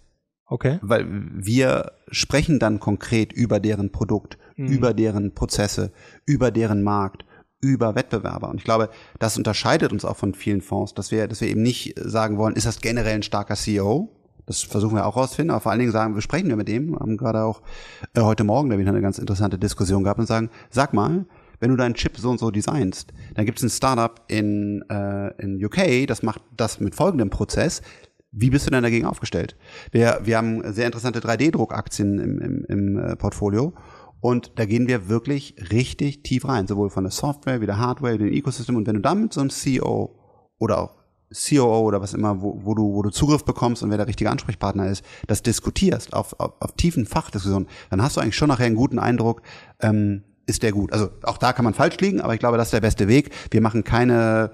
Okay. 0.49 0.79
Weil 0.81 1.07
wir 1.09 1.93
sprechen 2.11 2.59
dann 2.59 2.81
konkret 2.81 3.33
über 3.33 3.61
deren 3.61 3.91
Produkt, 3.91 4.39
hm. 4.55 4.67
über 4.67 4.95
deren 4.95 5.35
Prozesse, 5.35 5.93
über 6.25 6.51
deren 6.53 6.83
Markt, 6.83 7.26
über 7.61 7.95
Wettbewerber. 7.95 8.49
Und 8.49 8.59
ich 8.59 8.65
glaube, 8.65 8.91
das 9.19 9.37
unterscheidet 9.37 9.93
uns 9.93 10.05
auch 10.05 10.17
von 10.17 10.35
vielen 10.35 10.61
Fonds, 10.61 10.95
dass 10.95 11.11
wir, 11.11 11.27
dass 11.29 11.41
wir 11.41 11.49
eben 11.49 11.63
nicht 11.63 11.95
sagen 11.99 12.39
wollen, 12.39 12.55
ist 12.55 12.67
das 12.67 12.81
generell 12.81 13.15
ein 13.15 13.23
starker 13.23 13.57
CEO? 13.57 14.11
Das 14.47 14.63
versuchen 14.63 14.95
wir 14.95 15.07
auch 15.07 15.17
rauszufinden, 15.17 15.51
aber 15.51 15.61
vor 15.61 15.73
allen 15.73 15.81
Dingen 15.81 15.93
sagen, 15.93 16.15
wir 16.15 16.23
sprechen 16.23 16.49
wir 16.49 16.57
mit 16.57 16.69
dem, 16.69 16.91
wir 16.91 17.01
haben 17.01 17.17
gerade 17.17 17.43
auch 17.43 17.63
äh, 18.15 18.21
heute 18.21 18.45
Morgen 18.45 18.71
da 18.71 18.79
wieder 18.79 18.91
eine 18.91 19.01
ganz 19.01 19.19
interessante 19.19 19.59
Diskussion 19.59 20.05
gehabt 20.05 20.21
und 20.21 20.27
sagen, 20.27 20.51
sag 20.71 20.95
mal, 20.95 21.27
wenn 21.59 21.71
du 21.71 21.77
deinen 21.77 21.95
Chip 21.95 22.17
so 22.17 22.31
und 22.31 22.39
so 22.39 22.51
designst, 22.51 23.13
dann 23.35 23.47
gibt 23.47 23.59
es 23.59 23.65
ein 23.65 23.71
Startup 23.71 24.21
in, 24.29 24.85
äh, 24.89 25.29
in 25.43 25.65
UK, 25.65 26.07
das 26.07 26.23
macht 26.23 26.43
das 26.57 26.79
mit 26.81 26.95
folgendem 26.95 27.31
Prozess. 27.31 27.83
Wie 28.31 28.51
bist 28.51 28.67
du 28.67 28.71
denn 28.71 28.83
dagegen 28.83 29.07
aufgestellt? 29.07 29.57
Wir, 29.91 30.21
wir 30.23 30.37
haben 30.37 30.73
sehr 30.73 30.87
interessante 30.87 31.21
3D-Druckaktien 31.21 32.19
im, 32.19 32.39
im, 32.39 32.65
im 32.69 32.99
äh, 32.99 33.17
Portfolio 33.17 33.73
und 34.27 34.51
da 34.57 34.65
gehen 34.65 34.89
wir 34.89 35.09
wirklich 35.09 35.55
richtig 35.71 36.25
tief 36.25 36.49
rein, 36.49 36.67
sowohl 36.67 36.91
von 36.91 37.05
der 37.05 37.13
Software 37.13 37.61
wie 37.61 37.67
der 37.67 37.79
Hardware, 37.79 38.19
dem 38.19 38.33
Ecosystem. 38.33 38.75
Und 38.75 38.85
wenn 38.89 38.97
du 38.97 39.01
dann 39.01 39.23
mit 39.23 39.33
so 39.33 39.41
einem 39.41 39.51
CEO 39.51 40.19
oder 40.59 40.81
auch 40.81 40.97
COO 41.33 41.83
oder 41.83 42.01
was 42.01 42.13
immer, 42.13 42.43
wo, 42.43 42.61
wo, 42.65 42.75
du, 42.75 42.93
wo 42.93 43.03
du 43.03 43.11
Zugriff 43.11 43.45
bekommst 43.45 43.85
und 43.85 43.91
wer 43.91 43.99
der 43.99 44.09
richtige 44.09 44.29
Ansprechpartner 44.29 44.89
ist, 44.89 45.05
das 45.29 45.45
diskutierst 45.45 46.13
auf, 46.13 46.41
auf, 46.41 46.55
auf 46.59 46.73
tiefen 46.73 47.07
Fachdiskussionen, 47.07 47.69
dann 47.91 48.03
hast 48.03 48.17
du 48.17 48.21
eigentlich 48.21 48.35
schon 48.35 48.49
nachher 48.49 48.67
einen 48.67 48.75
guten 48.75 48.99
Eindruck, 48.99 49.43
ähm, 49.79 50.25
ist 50.45 50.65
der 50.65 50.73
gut. 50.73 50.93
Also 50.93 51.09
auch 51.23 51.39
da 51.39 51.53
kann 51.53 51.65
man 51.65 51.75
falsch 51.75 51.99
liegen, 51.99 52.21
aber 52.21 52.35
ich 52.35 52.41
glaube, 52.41 52.57
das 52.57 52.67
ist 52.67 52.75
der 52.75 52.81
beste 52.81 53.07
Weg. 53.07 53.31
Wir 53.53 53.61
machen 53.61 53.85
keine 53.85 54.51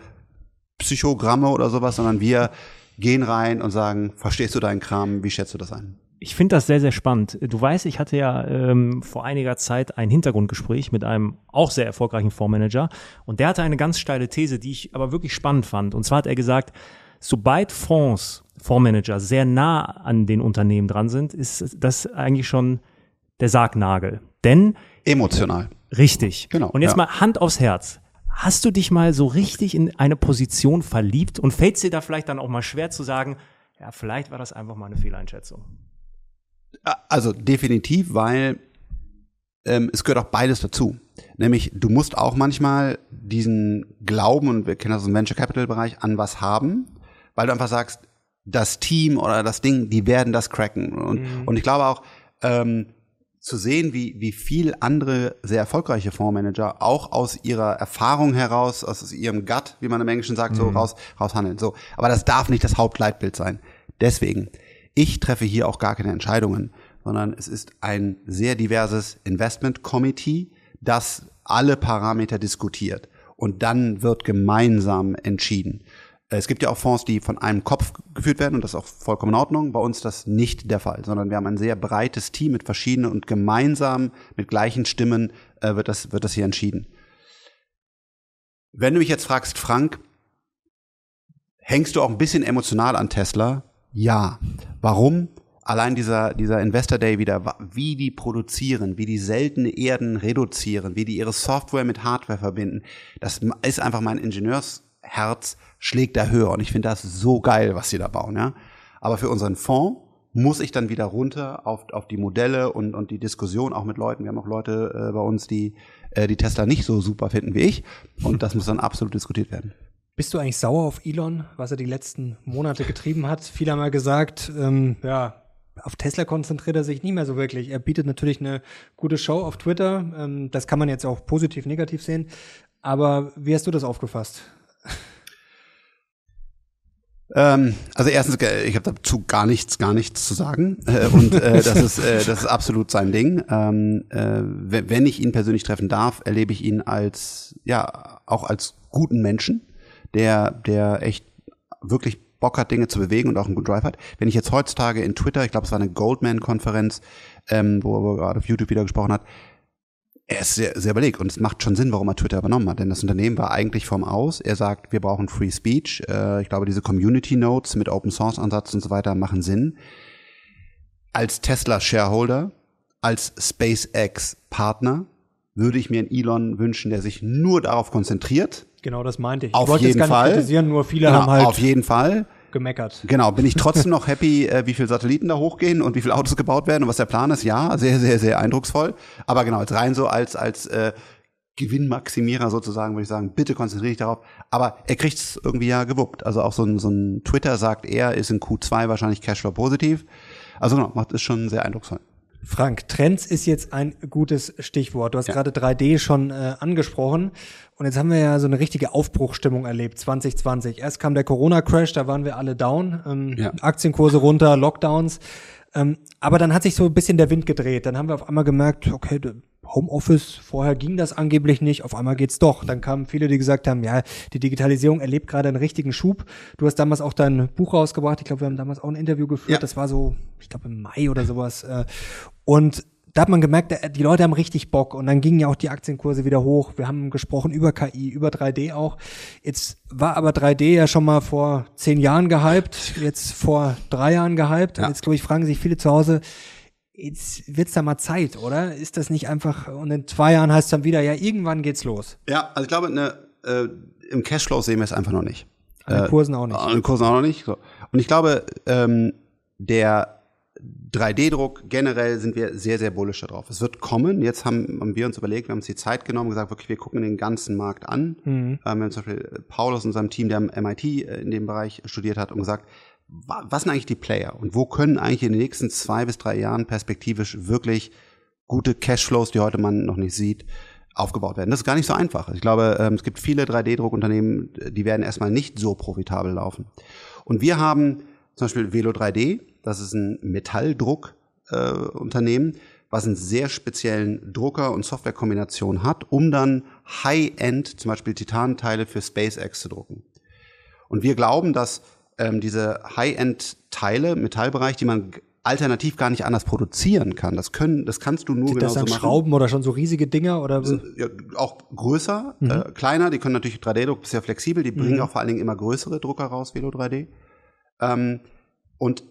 Psychogramme 0.77 1.49
oder 1.49 1.71
sowas, 1.71 1.97
sondern 1.97 2.21
wir 2.21 2.51
gehen 2.99 3.23
rein 3.23 3.63
und 3.63 3.71
sagen, 3.71 4.13
verstehst 4.17 4.55
du 4.55 4.61
deinen 4.61 4.81
Kram, 4.81 5.25
wie 5.25 5.31
schätzt 5.31 5.55
du 5.55 5.59
das 5.59 5.73
ein? 5.73 5.97
Ich 6.23 6.37
finde 6.37 6.55
das 6.55 6.69
sehr, 6.69 6.81
sehr 6.81 6.93
spannend. 6.93 7.37
Du 7.41 7.61
weißt, 7.61 7.85
ich 7.87 7.99
hatte 7.99 8.17
ja 8.17 8.47
ähm, 8.47 9.03
vor 9.03 9.25
einiger 9.25 9.57
Zeit 9.57 9.99
ein 9.99 10.09
Hintergrundgespräch 10.09 10.93
mit 10.93 11.03
einem 11.03 11.37
auch 11.49 11.73
sehr 11.73 11.85
erfolgreichen 11.85 12.31
Fondsmanager 12.31 12.91
und 13.25 13.41
der 13.41 13.49
hatte 13.49 13.65
eine 13.65 13.77
ganz 13.77 13.99
steile 13.99 14.29
These, 14.29 14.61
die 14.61 14.71
ich 14.71 14.95
aber 14.95 15.11
wirklich 15.11 15.35
spannend 15.35 15.67
fand. 15.67 15.97
Und 15.97 16.05
zwar 16.05 16.19
hat 16.19 16.29
er 16.29 16.37
gesagt, 16.37 16.73
sobald 17.19 17.73
Fonds, 17.73 18.45
Fondsmanager 18.57 19.19
sehr 19.19 19.45
nah 19.45 19.83
an 19.83 20.27
den 20.27 20.41
Unternehmen 20.41 20.87
dran 20.87 21.09
sind, 21.09 21.35
ist 21.35 21.77
das 21.77 22.07
eigentlich 22.07 22.47
schon 22.47 22.79
der 23.41 23.49
Sargnagel. 23.49 24.21
Denn 24.45 24.77
emotional. 25.05 25.71
Richtig. 25.99 26.49
Genau. 26.51 26.71
Und 26.71 26.83
jetzt 26.83 26.93
ja. 26.93 26.99
mal 26.99 27.21
Hand 27.21 27.41
aufs 27.41 27.59
Herz. 27.59 27.99
Hast 28.29 28.65
du 28.65 28.71
dich 28.71 28.93
mal 28.93 29.13
so 29.13 29.27
richtig 29.27 29.75
in 29.75 29.99
eine 29.99 30.15
Position 30.15 30.83
verliebt 30.83 31.41
und 31.41 31.53
fällt 31.53 31.75
es 31.75 31.83
dir 31.83 31.91
da 31.91 32.01
vielleicht 32.01 32.29
dann 32.29 32.39
auch 32.39 32.49
mal 32.49 32.63
schwer 32.63 32.91
zu 32.91 33.03
sagen, 33.03 33.39
ja, 33.81 33.91
vielleicht 33.91 34.31
war 34.31 34.39
das 34.39 34.53
einfach 34.53 34.77
mal 34.77 34.87
eine 34.87 34.97
Fehleinschätzung? 34.97 35.65
Also 36.83 37.33
definitiv, 37.33 38.15
weil 38.15 38.59
ähm, 39.65 39.91
es 39.93 40.05
gehört 40.05 40.27
auch 40.27 40.31
beides 40.31 40.61
dazu. 40.61 40.97
Nämlich, 41.37 41.71
du 41.75 41.89
musst 41.89 42.17
auch 42.17 42.35
manchmal 42.35 42.99
diesen 43.11 43.87
Glauben, 44.05 44.49
und 44.49 44.67
wir 44.67 44.77
kennen 44.77 44.95
das 44.95 45.07
im 45.07 45.15
Venture 45.15 45.37
Capital 45.37 45.67
Bereich, 45.67 46.03
an 46.03 46.19
was 46.19 46.41
haben, 46.41 46.87
weil 47.35 47.47
du 47.47 47.53
einfach 47.53 47.69
sagst, 47.69 48.01
das 48.45 48.81
Team 48.81 49.19
oder 49.19 49.43
das 49.43 49.61
Ding, 49.61 49.89
die 49.89 50.07
werden 50.07 50.33
das 50.33 50.51
cracken. 50.51 50.93
Und, 50.93 51.21
mhm. 51.21 51.43
und 51.47 51.57
ich 51.57 51.63
glaube 51.63 51.85
auch, 51.85 52.03
ähm, 52.43 52.87
zu 53.39 53.57
sehen, 53.57 53.93
wie, 53.93 54.15
wie 54.21 54.31
viel 54.31 54.75
andere 54.79 55.35
sehr 55.43 55.59
erfolgreiche 55.59 56.13
Fondsmanager 56.13 56.81
auch 56.81 57.11
aus 57.11 57.41
ihrer 57.43 57.73
Erfahrung 57.73 58.35
heraus, 58.35 58.85
aus 58.85 59.13
ihrem 59.13 59.47
Gut, 59.47 59.77
wie 59.81 59.89
man 59.89 60.01
im 60.01 60.07
Englischen 60.09 60.37
sagt, 60.37 60.55
mhm. 60.55 60.59
so 60.59 60.69
raus, 60.69 60.95
raushandeln. 61.21 61.59
So. 61.59 61.75
Aber 61.97 62.09
das 62.09 62.25
darf 62.25 62.49
nicht 62.49 62.63
das 62.63 62.77
Hauptleitbild 62.77 63.35
sein. 63.35 63.59
Deswegen, 64.01 64.49
ich 64.95 65.21
treffe 65.21 65.45
hier 65.45 65.69
auch 65.69 65.79
gar 65.79 65.95
keine 65.97 66.13
Entscheidungen, 66.13 66.73
sondern 67.05 67.35
es 67.37 67.49
ist 67.49 67.73
ein 67.81 68.17
sehr 68.27 68.55
diverses 68.55 69.19
Investment 69.25 69.83
Committee, 69.83 70.51
das 70.81 71.27
alle 71.45 71.77
Parameter 71.77 72.39
diskutiert. 72.39 73.09
Und 73.37 73.63
dann 73.63 74.03
wird 74.03 74.25
gemeinsam 74.25 75.15
entschieden. 75.17 75.83
Es 76.29 76.47
gibt 76.47 76.63
ja 76.63 76.71
auch 76.71 76.79
Fonds, 76.79 77.05
die 77.05 77.21
von 77.21 77.39
einem 77.39 77.65
Kopf 77.65 77.93
geführt 78.15 78.39
werden 78.39 78.55
und 78.55 78.65
das 78.65 78.73
ist 78.73 78.77
auch 78.77 78.87
vollkommen 78.87 79.33
in 79.33 79.39
Ordnung. 79.39 79.73
Bei 79.73 79.81
uns 79.81 79.99
ist 79.99 80.05
das 80.05 80.27
nicht 80.27 80.71
der 80.71 80.81
Fall, 80.81 81.05
sondern 81.05 81.29
wir 81.29 81.37
haben 81.37 81.47
ein 81.47 81.59
sehr 81.59 81.77
breites 81.77 82.33
Team 82.33 82.53
mit 82.53 82.65
verschiedenen 82.65 83.11
und 83.11 83.27
gemeinsam 83.27 84.13
mit 84.37 84.49
gleichen 84.49 84.87
Stimmen 84.87 85.33
äh, 85.61 85.75
wird, 85.75 85.89
das, 85.89 86.13
wird 86.13 86.25
das 86.25 86.33
hier 86.33 86.45
entschieden. 86.45 86.87
Wenn 88.73 88.95
du 88.95 89.01
mich 89.01 89.09
jetzt 89.09 89.27
fragst, 89.27 89.59
Frank, 89.59 89.99
hängst 91.59 91.97
du 91.97 92.03
auch 92.03 92.09
ein 92.09 92.19
bisschen 92.19 92.43
emotional 92.43 92.97
an 92.97 93.11
Tesla? 93.11 93.65
Ja. 93.93 94.39
Warum? 94.81 95.29
Allein 95.65 95.95
dieser, 95.95 96.35
dieser 96.35 96.61
Investor 96.61 96.99
Day 96.99 97.19
wieder, 97.19 97.57
wie 97.73 97.95
die 97.95 98.11
produzieren, 98.11 98.99
wie 98.99 99.07
die 99.07 99.19
seltene 99.19 99.71
Erden 99.71 100.17
reduzieren, 100.17 100.97
wie 100.97 101.05
die 101.05 101.17
ihre 101.17 101.33
Software 101.33 101.85
mit 101.85 102.03
Hardware 102.03 102.39
verbinden, 102.39 102.83
das 103.21 103.41
ist 103.65 103.81
einfach 103.81 104.01
mein 104.01 104.19
Ingenieursherz 104.19 105.57
schlägt 105.79 106.17
da 106.17 106.27
höher. 106.27 106.51
Und 106.51 106.61
ich 106.61 106.73
finde 106.73 106.89
das 106.89 107.03
so 107.03 107.41
geil, 107.41 107.77
was 107.77 107.91
sie 107.91 107.99
da 107.99 108.09
bauen, 108.09 108.37
ja. 108.37 108.55
Aber 109.01 109.19
für 109.19 109.29
unseren 109.29 109.57
Fonds 109.57 110.01
muss 110.33 110.61
ich 110.61 110.73
dann 110.73 110.89
wieder 110.89 111.05
runter 111.05 111.67
auf, 111.67 111.87
auf 111.93 112.09
die 112.09 112.17
Modelle 112.17 112.73
und, 112.73 112.95
und 112.95 113.11
die 113.11 113.19
Diskussion 113.19 113.73
auch 113.73 113.85
mit 113.85 113.99
Leuten. 113.99 114.25
Wir 114.25 114.31
haben 114.31 114.39
auch 114.39 114.47
Leute 114.47 114.93
äh, 114.95 115.13
bei 115.13 115.21
uns, 115.21 115.47
die 115.47 115.75
äh, 116.13 116.27
die 116.27 116.37
Tesla 116.37 116.67
nicht 116.67 116.85
so 116.85 117.01
super 117.01 117.31
finden 117.31 117.55
wie 117.55 117.61
ich. 117.61 117.85
Und 118.23 118.43
das 118.43 118.55
muss 118.55 118.67
dann 118.67 118.81
absolut 118.81 119.15
diskutiert 119.15 119.51
werden. 119.51 119.75
Bist 120.15 120.35
du 120.35 120.39
eigentlich 120.39 120.59
sauer 120.59 120.85
auf 120.85 121.07
Elon, 121.07 121.47
was 121.57 121.71
er 121.71 121.79
die 121.79 121.87
letzten 121.87 122.37
Monate 122.45 122.85
getrieben 122.85 123.27
hat? 123.27 123.43
Viele 123.43 123.73
haben 123.73 123.79
ja 123.79 123.89
gesagt, 123.89 124.53
ähm, 124.55 124.97
ja, 125.03 125.43
auf 125.81 125.97
Tesla 125.97 126.27
konzentriert 126.27 126.77
er 126.77 126.85
sich 126.85 127.03
nicht 127.03 127.15
mehr 127.15 127.25
so 127.25 127.37
wirklich. 127.37 127.71
Er 127.71 127.79
bietet 127.79 128.05
natürlich 128.07 128.39
eine 128.39 128.61
gute 128.97 129.17
Show 129.17 129.41
auf 129.41 129.57
Twitter. 129.57 130.05
Ähm, 130.19 130.51
das 130.51 130.67
kann 130.67 130.79
man 130.79 130.91
jetzt 130.91 131.07
auch 131.07 131.25
positiv, 131.25 131.65
negativ 131.65 132.03
sehen. 132.03 132.29
Aber 132.83 133.33
wie 133.37 133.55
hast 133.55 133.67
du 133.67 133.71
das 133.71 133.85
aufgefasst? 133.85 134.43
Ähm, 137.35 137.75
also 137.95 138.11
erstens, 138.11 138.37
äh, 138.43 138.65
ich 138.65 138.77
habe 138.77 138.93
dazu 138.93 139.25
gar 139.27 139.47
nichts, 139.47 139.79
gar 139.79 139.95
nichts 139.95 140.29
zu 140.29 140.35
sagen 140.35 140.77
äh, 140.87 141.07
und 141.07 141.33
äh, 141.33 141.63
das 141.63 141.77
ist 141.77 141.99
äh, 141.99 142.23
das 142.23 142.41
ist 142.41 142.47
absolut 142.47 142.91
sein 142.91 143.11
Ding. 143.11 143.43
Ähm, 143.49 144.05
äh, 144.11 144.43
wenn 144.43 145.07
ich 145.07 145.23
ihn 145.23 145.33
persönlich 145.33 145.63
treffen 145.63 145.89
darf, 145.89 146.21
erlebe 146.27 146.53
ich 146.53 146.63
ihn 146.63 146.83
als 146.83 147.59
ja 147.65 148.21
auch 148.27 148.45
als 148.45 148.75
guten 148.91 149.23
Menschen 149.23 149.63
der, 150.15 150.51
der 150.51 151.03
echt 151.03 151.27
wirklich 151.81 152.21
Bock 152.41 152.59
hat, 152.59 152.71
Dinge 152.71 152.89
zu 152.89 152.99
bewegen 152.99 153.29
und 153.29 153.39
auch 153.39 153.47
einen 153.47 153.55
guten 153.55 153.67
Drive 153.67 153.85
hat. 153.85 153.97
Wenn 154.19 154.29
ich 154.29 154.35
jetzt 154.35 154.53
heutzutage 154.53 155.03
in 155.03 155.15
Twitter, 155.15 155.45
ich 155.45 155.51
glaube, 155.51 155.65
es 155.65 155.73
war 155.73 155.81
eine 155.81 155.91
Goldman-Konferenz, 155.91 157.01
ähm, 157.49 157.83
wo 157.83 158.13
er 158.13 158.17
gerade 158.17 158.39
auf 158.41 158.47
YouTube 158.47 158.71
wieder 158.71 158.83
gesprochen 158.83 159.13
hat, 159.13 159.23
er 160.27 160.41
ist 160.41 160.55
sehr, 160.55 160.79
sehr 160.79 160.93
überlegt 160.93 161.21
und 161.21 161.31
es 161.31 161.39
macht 161.39 161.63
schon 161.63 161.77
Sinn, 161.77 161.93
warum 161.93 162.09
er 162.09 162.17
Twitter 162.17 162.39
übernommen 162.39 162.69
hat, 162.69 162.79
denn 162.79 162.89
das 162.89 163.03
Unternehmen 163.03 163.37
war 163.39 163.51
eigentlich 163.51 163.87
vom 163.87 164.03
Aus. 164.03 164.41
Er 164.41 164.57
sagt, 164.57 164.93
wir 164.93 165.01
brauchen 165.01 165.29
Free 165.29 165.51
Speech. 165.51 166.03
Äh, 166.09 166.43
ich 166.43 166.49
glaube, 166.49 166.67
diese 166.67 166.83
Community 166.83 167.37
Notes 167.37 167.77
mit 167.77 167.89
Open 167.89 168.11
Source 168.11 168.39
Ansatz 168.39 168.73
und 168.75 168.81
so 168.81 168.91
weiter 168.91 169.15
machen 169.15 169.43
Sinn. 169.43 169.79
Als 171.13 171.41
Tesla 171.41 171.81
Shareholder, 171.81 172.53
als 173.03 173.35
SpaceX 173.39 174.37
Partner 174.49 175.07
würde 175.55 175.79
ich 175.79 175.91
mir 175.91 176.01
einen 176.01 176.11
Elon 176.11 176.59
wünschen, 176.59 176.91
der 176.91 177.03
sich 177.03 177.23
nur 177.23 177.61
darauf 177.61 177.91
konzentriert, 177.91 178.67
Genau, 178.83 179.05
das 179.05 179.21
meinte 179.21 179.47
ich. 179.47 179.55
Auf 179.55 179.65
ich 179.65 179.69
wollte 179.71 179.87
jeden 179.87 180.05
Fall. 180.05 180.33
kritisieren, 180.33 180.69
nur 180.69 180.85
viele 180.85 181.07
genau, 181.07 181.21
haben 181.21 181.31
halt 181.31 181.47
auf 181.47 181.59
jeden 181.59 181.85
Fall 181.85 182.27
gemeckert. 182.51 183.05
Genau, 183.07 183.31
bin 183.31 183.47
ich 183.47 183.55
trotzdem 183.55 183.91
noch 183.93 184.09
happy, 184.09 184.47
äh, 184.47 184.67
wie 184.67 184.75
viele 184.75 184.89
Satelliten 184.89 185.29
da 185.29 185.37
hochgehen 185.37 185.81
und 185.81 185.95
wie 185.95 186.03
viele 186.03 186.15
Autos 186.15 186.37
gebaut 186.37 186.67
werden 186.67 186.83
und 186.83 186.89
was 186.89 186.97
der 186.97 187.07
Plan 187.07 187.31
ist. 187.31 187.45
Ja, 187.45 187.79
sehr, 187.79 187.99
sehr, 188.01 188.19
sehr 188.19 188.41
eindrucksvoll. 188.41 188.95
Aber 189.27 189.45
genau, 189.45 189.61
jetzt 189.61 189.73
rein 189.73 189.95
so 189.95 190.09
als 190.09 190.35
als 190.35 190.67
äh, 190.67 190.93
Gewinnmaximierer 191.57 192.51
sozusagen, 192.51 192.95
würde 192.95 193.03
ich 193.03 193.09
sagen, 193.09 193.35
bitte 193.35 193.55
konzentriere 193.55 193.91
dich 193.91 193.99
darauf. 193.99 194.19
Aber 194.51 194.79
er 194.87 194.97
kriegt 194.97 195.17
es 195.17 195.41
irgendwie 195.43 195.69
ja 195.69 195.85
gewuppt. 195.85 196.27
Also 196.27 196.43
auch 196.43 196.53
so 196.53 196.65
ein, 196.65 196.81
so 196.81 196.91
ein 196.91 197.23
Twitter 197.25 197.57
sagt 197.59 197.87
er, 197.87 198.15
ist 198.15 198.31
in 198.31 198.41
Q2 198.41 198.89
wahrscheinlich 198.89 199.21
Cashflow 199.21 199.53
positiv. 199.53 200.05
Also 200.59 200.77
genau, 200.77 200.91
macht 200.95 201.13
ist 201.13 201.23
schon 201.23 201.49
sehr 201.49 201.65
eindrucksvoll. 201.65 202.01
Frank, 202.45 202.89
Trends 202.89 203.25
ist 203.27 203.47
jetzt 203.47 203.73
ein 203.73 203.95
gutes 204.11 204.55
Stichwort. 204.59 205.15
Du 205.15 205.19
hast 205.19 205.29
ja. 205.29 205.35
gerade 205.35 205.51
3D 205.51 205.99
schon 205.99 206.31
äh, 206.31 206.55
angesprochen. 206.59 207.31
Und 207.77 207.87
jetzt 207.87 207.97
haben 207.97 208.11
wir 208.11 208.19
ja 208.19 208.39
so 208.39 208.47
eine 208.47 208.59
richtige 208.59 208.93
Aufbruchstimmung 208.95 209.65
erlebt, 209.65 209.99
2020. 209.99 210.79
Erst 210.79 211.01
kam 211.01 211.15
der 211.15 211.25
Corona-Crash, 211.25 211.93
da 211.93 212.07
waren 212.07 212.25
wir 212.25 212.37
alle 212.37 212.57
down, 212.57 213.01
ähm, 213.07 213.35
ja. 213.39 213.53
Aktienkurse 213.61 214.19
runter, 214.19 214.57
Lockdowns. 214.57 215.21
Ähm, 215.75 215.99
aber 216.21 216.39
dann 216.39 216.53
hat 216.53 216.65
sich 216.65 216.75
so 216.75 216.85
ein 216.87 216.95
bisschen 216.95 217.17
der 217.17 217.31
Wind 217.31 217.47
gedreht. 217.47 217.87
Dann 217.87 217.97
haben 217.97 218.09
wir 218.09 218.15
auf 218.15 218.29
einmal 218.29 218.45
gemerkt, 218.45 218.93
okay, 218.93 219.21
Homeoffice, 219.75 220.35
vorher 220.35 220.75
ging 220.75 220.97
das 220.97 221.13
angeblich 221.13 221.61
nicht, 221.61 221.85
auf 221.85 221.95
einmal 221.95 222.17
geht's 222.17 222.39
doch. 222.39 222.65
Dann 222.65 222.81
kamen 222.81 223.07
viele, 223.07 223.29
die 223.29 223.39
gesagt 223.39 223.67
haben, 223.69 223.83
ja, 223.85 224.03
die 224.33 224.41
Digitalisierung 224.41 225.01
erlebt 225.01 225.27
gerade 225.29 225.49
einen 225.49 225.57
richtigen 225.57 225.93
Schub. 225.93 226.25
Du 226.59 226.67
hast 226.67 226.77
damals 226.77 227.01
auch 227.01 227.13
dein 227.13 227.49
Buch 227.49 227.75
rausgebracht. 227.75 228.21
Ich 228.21 228.27
glaube, 228.27 228.41
wir 228.41 228.47
haben 228.47 228.57
damals 228.57 228.81
auch 228.81 228.89
ein 228.89 228.97
Interview 228.97 229.27
geführt. 229.27 229.51
Ja. 229.51 229.59
Das 229.59 229.77
war 229.77 229.89
so, 229.89 230.15
ich 230.41 230.49
glaube, 230.49 230.69
im 230.69 230.83
Mai 230.83 231.11
oder 231.11 231.25
sowas. 231.25 231.65
Äh, 231.65 231.85
und 232.45 232.85
da 233.15 233.23
hat 233.23 233.29
man 233.29 233.43
gemerkt, 233.43 233.75
die 233.95 234.03
Leute 234.03 234.23
haben 234.23 234.33
richtig 234.33 234.71
Bock 234.71 234.95
und 234.95 235.07
dann 235.07 235.21
gingen 235.21 235.39
ja 235.39 235.49
auch 235.49 235.55
die 235.55 235.69
Aktienkurse 235.69 236.25
wieder 236.25 236.43
hoch. 236.43 236.73
Wir 236.77 236.89
haben 236.89 237.11
gesprochen 237.11 237.53
über 237.53 237.73
KI, 237.73 238.09
über 238.09 238.29
3D 238.29 238.73
auch. 238.73 238.97
Jetzt 239.43 239.83
war 239.91 240.17
aber 240.17 240.31
3D 240.31 240.73
ja 240.73 240.87
schon 240.87 241.05
mal 241.05 241.21
vor 241.21 241.67
zehn 241.77 242.01
Jahren 242.01 242.31
gehypt, 242.31 242.95
jetzt 243.03 243.33
vor 243.33 243.77
drei 243.91 244.15
Jahren 244.15 244.35
gehypt. 244.37 244.79
Ja. 244.79 244.85
Und 244.85 244.91
jetzt, 244.91 245.03
glaube 245.03 245.15
ich, 245.15 245.23
fragen 245.23 245.45
sich 245.45 245.59
viele 245.59 245.77
zu 245.77 245.91
Hause, 245.91 246.23
jetzt 247.03 247.57
wird's 247.57 247.73
da 247.73 247.83
mal 247.83 247.99
Zeit, 247.99 248.37
oder? 248.37 248.75
Ist 248.75 248.97
das 248.97 249.11
nicht 249.11 249.29
einfach, 249.29 249.69
und 249.69 249.91
in 249.91 250.07
zwei 250.07 250.33
Jahren 250.33 250.53
heißt 250.53 250.67
es 250.67 250.71
dann 250.71 250.85
wieder, 250.85 251.01
ja, 251.01 251.15
irgendwann 251.15 251.63
geht's 251.63 251.85
los. 251.85 252.17
Ja, 252.29 252.51
also 252.55 252.63
ich 252.63 252.69
glaube, 252.69 252.91
ne, 252.91 253.15
äh, 253.45 253.69
im 254.11 254.23
Cashflow 254.23 254.61
sehen 254.61 254.79
wir 254.79 254.85
es 254.85 254.93
einfach 254.93 255.13
noch 255.13 255.23
nicht. 255.23 255.47
An 255.85 255.97
den 255.97 256.05
äh, 256.05 256.09
Kursen 256.09 256.35
auch 256.35 256.47
nicht. 256.47 256.59
An 256.59 256.73
den 256.73 256.83
Kursen 256.83 257.05
auch 257.05 257.15
noch 257.15 257.23
nicht. 257.23 257.45
So. 257.45 257.59
Und 257.91 257.99
ich 257.99 258.07
glaube, 258.07 258.47
ähm, 258.67 259.15
der 259.59 260.23
3D-Druck 260.93 261.65
generell 261.69 262.19
sind 262.19 262.37
wir 262.37 262.57
sehr, 262.57 262.79
sehr 262.79 262.91
bullish 262.91 263.23
darauf. 263.23 263.51
Es 263.51 263.61
wird 263.61 263.81
kommen. 263.81 264.23
Jetzt 264.23 264.45
haben, 264.45 264.79
haben 264.81 264.95
wir 264.95 265.07
uns 265.07 265.19
überlegt, 265.19 265.49
wir 265.49 265.53
haben 265.53 265.59
uns 265.59 265.67
die 265.67 265.75
Zeit 265.75 266.05
genommen, 266.05 266.31
gesagt, 266.31 266.51
wirklich, 266.51 266.69
wir 266.69 266.77
gucken 266.77 267.03
den 267.03 267.17
ganzen 267.17 267.57
Markt 267.57 267.89
an. 267.89 268.17
Mhm. 268.25 268.33
Ähm, 268.33 268.59
wir 268.63 268.71
haben 268.71 268.91
zum 268.91 269.05
Beispiel 269.05 269.45
Paulus 269.49 269.85
in 269.85 269.93
seinem 269.93 270.11
Team, 270.11 270.29
der 270.29 270.37
am 270.37 270.51
MIT 270.55 270.85
äh, 270.85 271.21
in 271.21 271.31
dem 271.31 271.47
Bereich 271.47 271.83
studiert 271.87 272.17
hat 272.17 272.31
und 272.31 272.39
gesagt, 272.39 272.69
was 273.27 273.63
sind 273.63 273.71
eigentlich 273.71 273.87
die 273.87 273.95
Player 273.95 274.39
und 274.39 274.55
wo 274.55 274.67
können 274.67 274.99
eigentlich 274.99 275.23
in 275.23 275.33
den 275.33 275.41
nächsten 275.41 275.71
zwei 275.71 276.07
bis 276.07 276.19
drei 276.19 276.39
Jahren 276.39 276.67
perspektivisch 276.67 277.47
wirklich 277.47 277.93
gute 278.47 278.75
Cashflows, 278.75 279.31
die 279.31 279.41
heute 279.41 279.59
man 279.59 279.85
noch 279.85 279.97
nicht 279.97 280.15
sieht, 280.15 280.45
aufgebaut 280.95 281.37
werden. 281.37 281.51
Das 281.51 281.61
ist 281.61 281.65
gar 281.65 281.75
nicht 281.75 281.87
so 281.87 281.95
einfach. 281.95 282.33
Ich 282.35 282.41
glaube, 282.41 282.77
ähm, 282.81 282.95
es 282.95 283.03
gibt 283.03 283.19
viele 283.19 283.45
3D-Druckunternehmen, 283.45 284.53
die 284.71 284.85
werden 284.85 285.03
erstmal 285.03 285.31
nicht 285.31 285.59
so 285.59 285.75
profitabel 285.75 286.33
laufen. 286.33 286.67
Und 287.25 287.41
wir 287.41 287.59
haben 287.59 288.03
zum 288.35 288.47
Beispiel 288.47 288.73
Velo 288.73 288.91
3D, 288.91 289.41
das 289.63 289.81
ist 289.81 289.95
ein 289.95 290.19
Metalldruckunternehmen, 290.23 292.55
äh, 292.55 292.59
was 292.91 293.07
einen 293.07 293.17
sehr 293.17 293.49
speziellen 293.49 294.35
Drucker- 294.35 294.73
und 294.73 294.85
Softwarekombination 294.85 295.83
hat, 295.83 296.13
um 296.13 296.31
dann 296.31 296.65
High-End, 297.05 297.81
zum 297.81 297.91
Beispiel 297.91 298.13
Titanteile 298.15 298.85
für 298.85 299.01
SpaceX 299.01 299.61
zu 299.61 299.71
drucken. 299.71 300.03
Und 300.91 301.03
wir 301.03 301.15
glauben, 301.15 301.55
dass 301.55 301.81
ähm, 302.23 302.41
diese 302.41 302.81
High-End-Teile, 302.97 304.17
Metallbereich, 304.17 304.77
die 304.77 304.85
man 304.85 305.13
alternativ 305.45 305.97
gar 305.97 306.09
nicht 306.11 306.25
anders 306.25 306.45
produzieren 306.45 307.17
kann. 307.17 307.35
Das 307.35 307.51
können, 307.51 307.85
das 307.85 307.99
kannst 307.99 308.29
du 308.29 308.35
nur 308.35 308.51
Sind 308.51 308.63
das 308.63 308.75
dann 308.75 308.85
machen. 308.85 309.01
Schrauben 309.01 309.33
oder 309.33 309.49
schon 309.49 309.63
so 309.63 309.73
riesige 309.73 310.07
Dinger 310.07 310.41
oder 310.41 310.65
so? 310.65 310.79
Ja, 310.97 311.09
auch 311.35 311.59
größer, 311.75 312.37
mhm. 312.39 312.51
äh, 312.51 312.71
kleiner. 312.73 313.11
Die 313.11 313.19
können 313.19 313.33
natürlich 313.33 313.59
3D-Druck 313.59 314.07
sehr 314.07 314.23
flexibel. 314.23 314.63
Die 314.63 314.71
mhm. 314.71 314.77
bringen 314.77 315.01
auch 315.01 315.11
vor 315.11 315.21
allen 315.21 315.29
Dingen 315.29 315.41
immer 315.41 315.57
größere 315.57 315.99
Drucker 315.99 316.27
raus, 316.27 316.55
Velo 316.55 316.69
3D. 316.69 317.09
Ähm, 317.81 318.21
und 318.79 319.03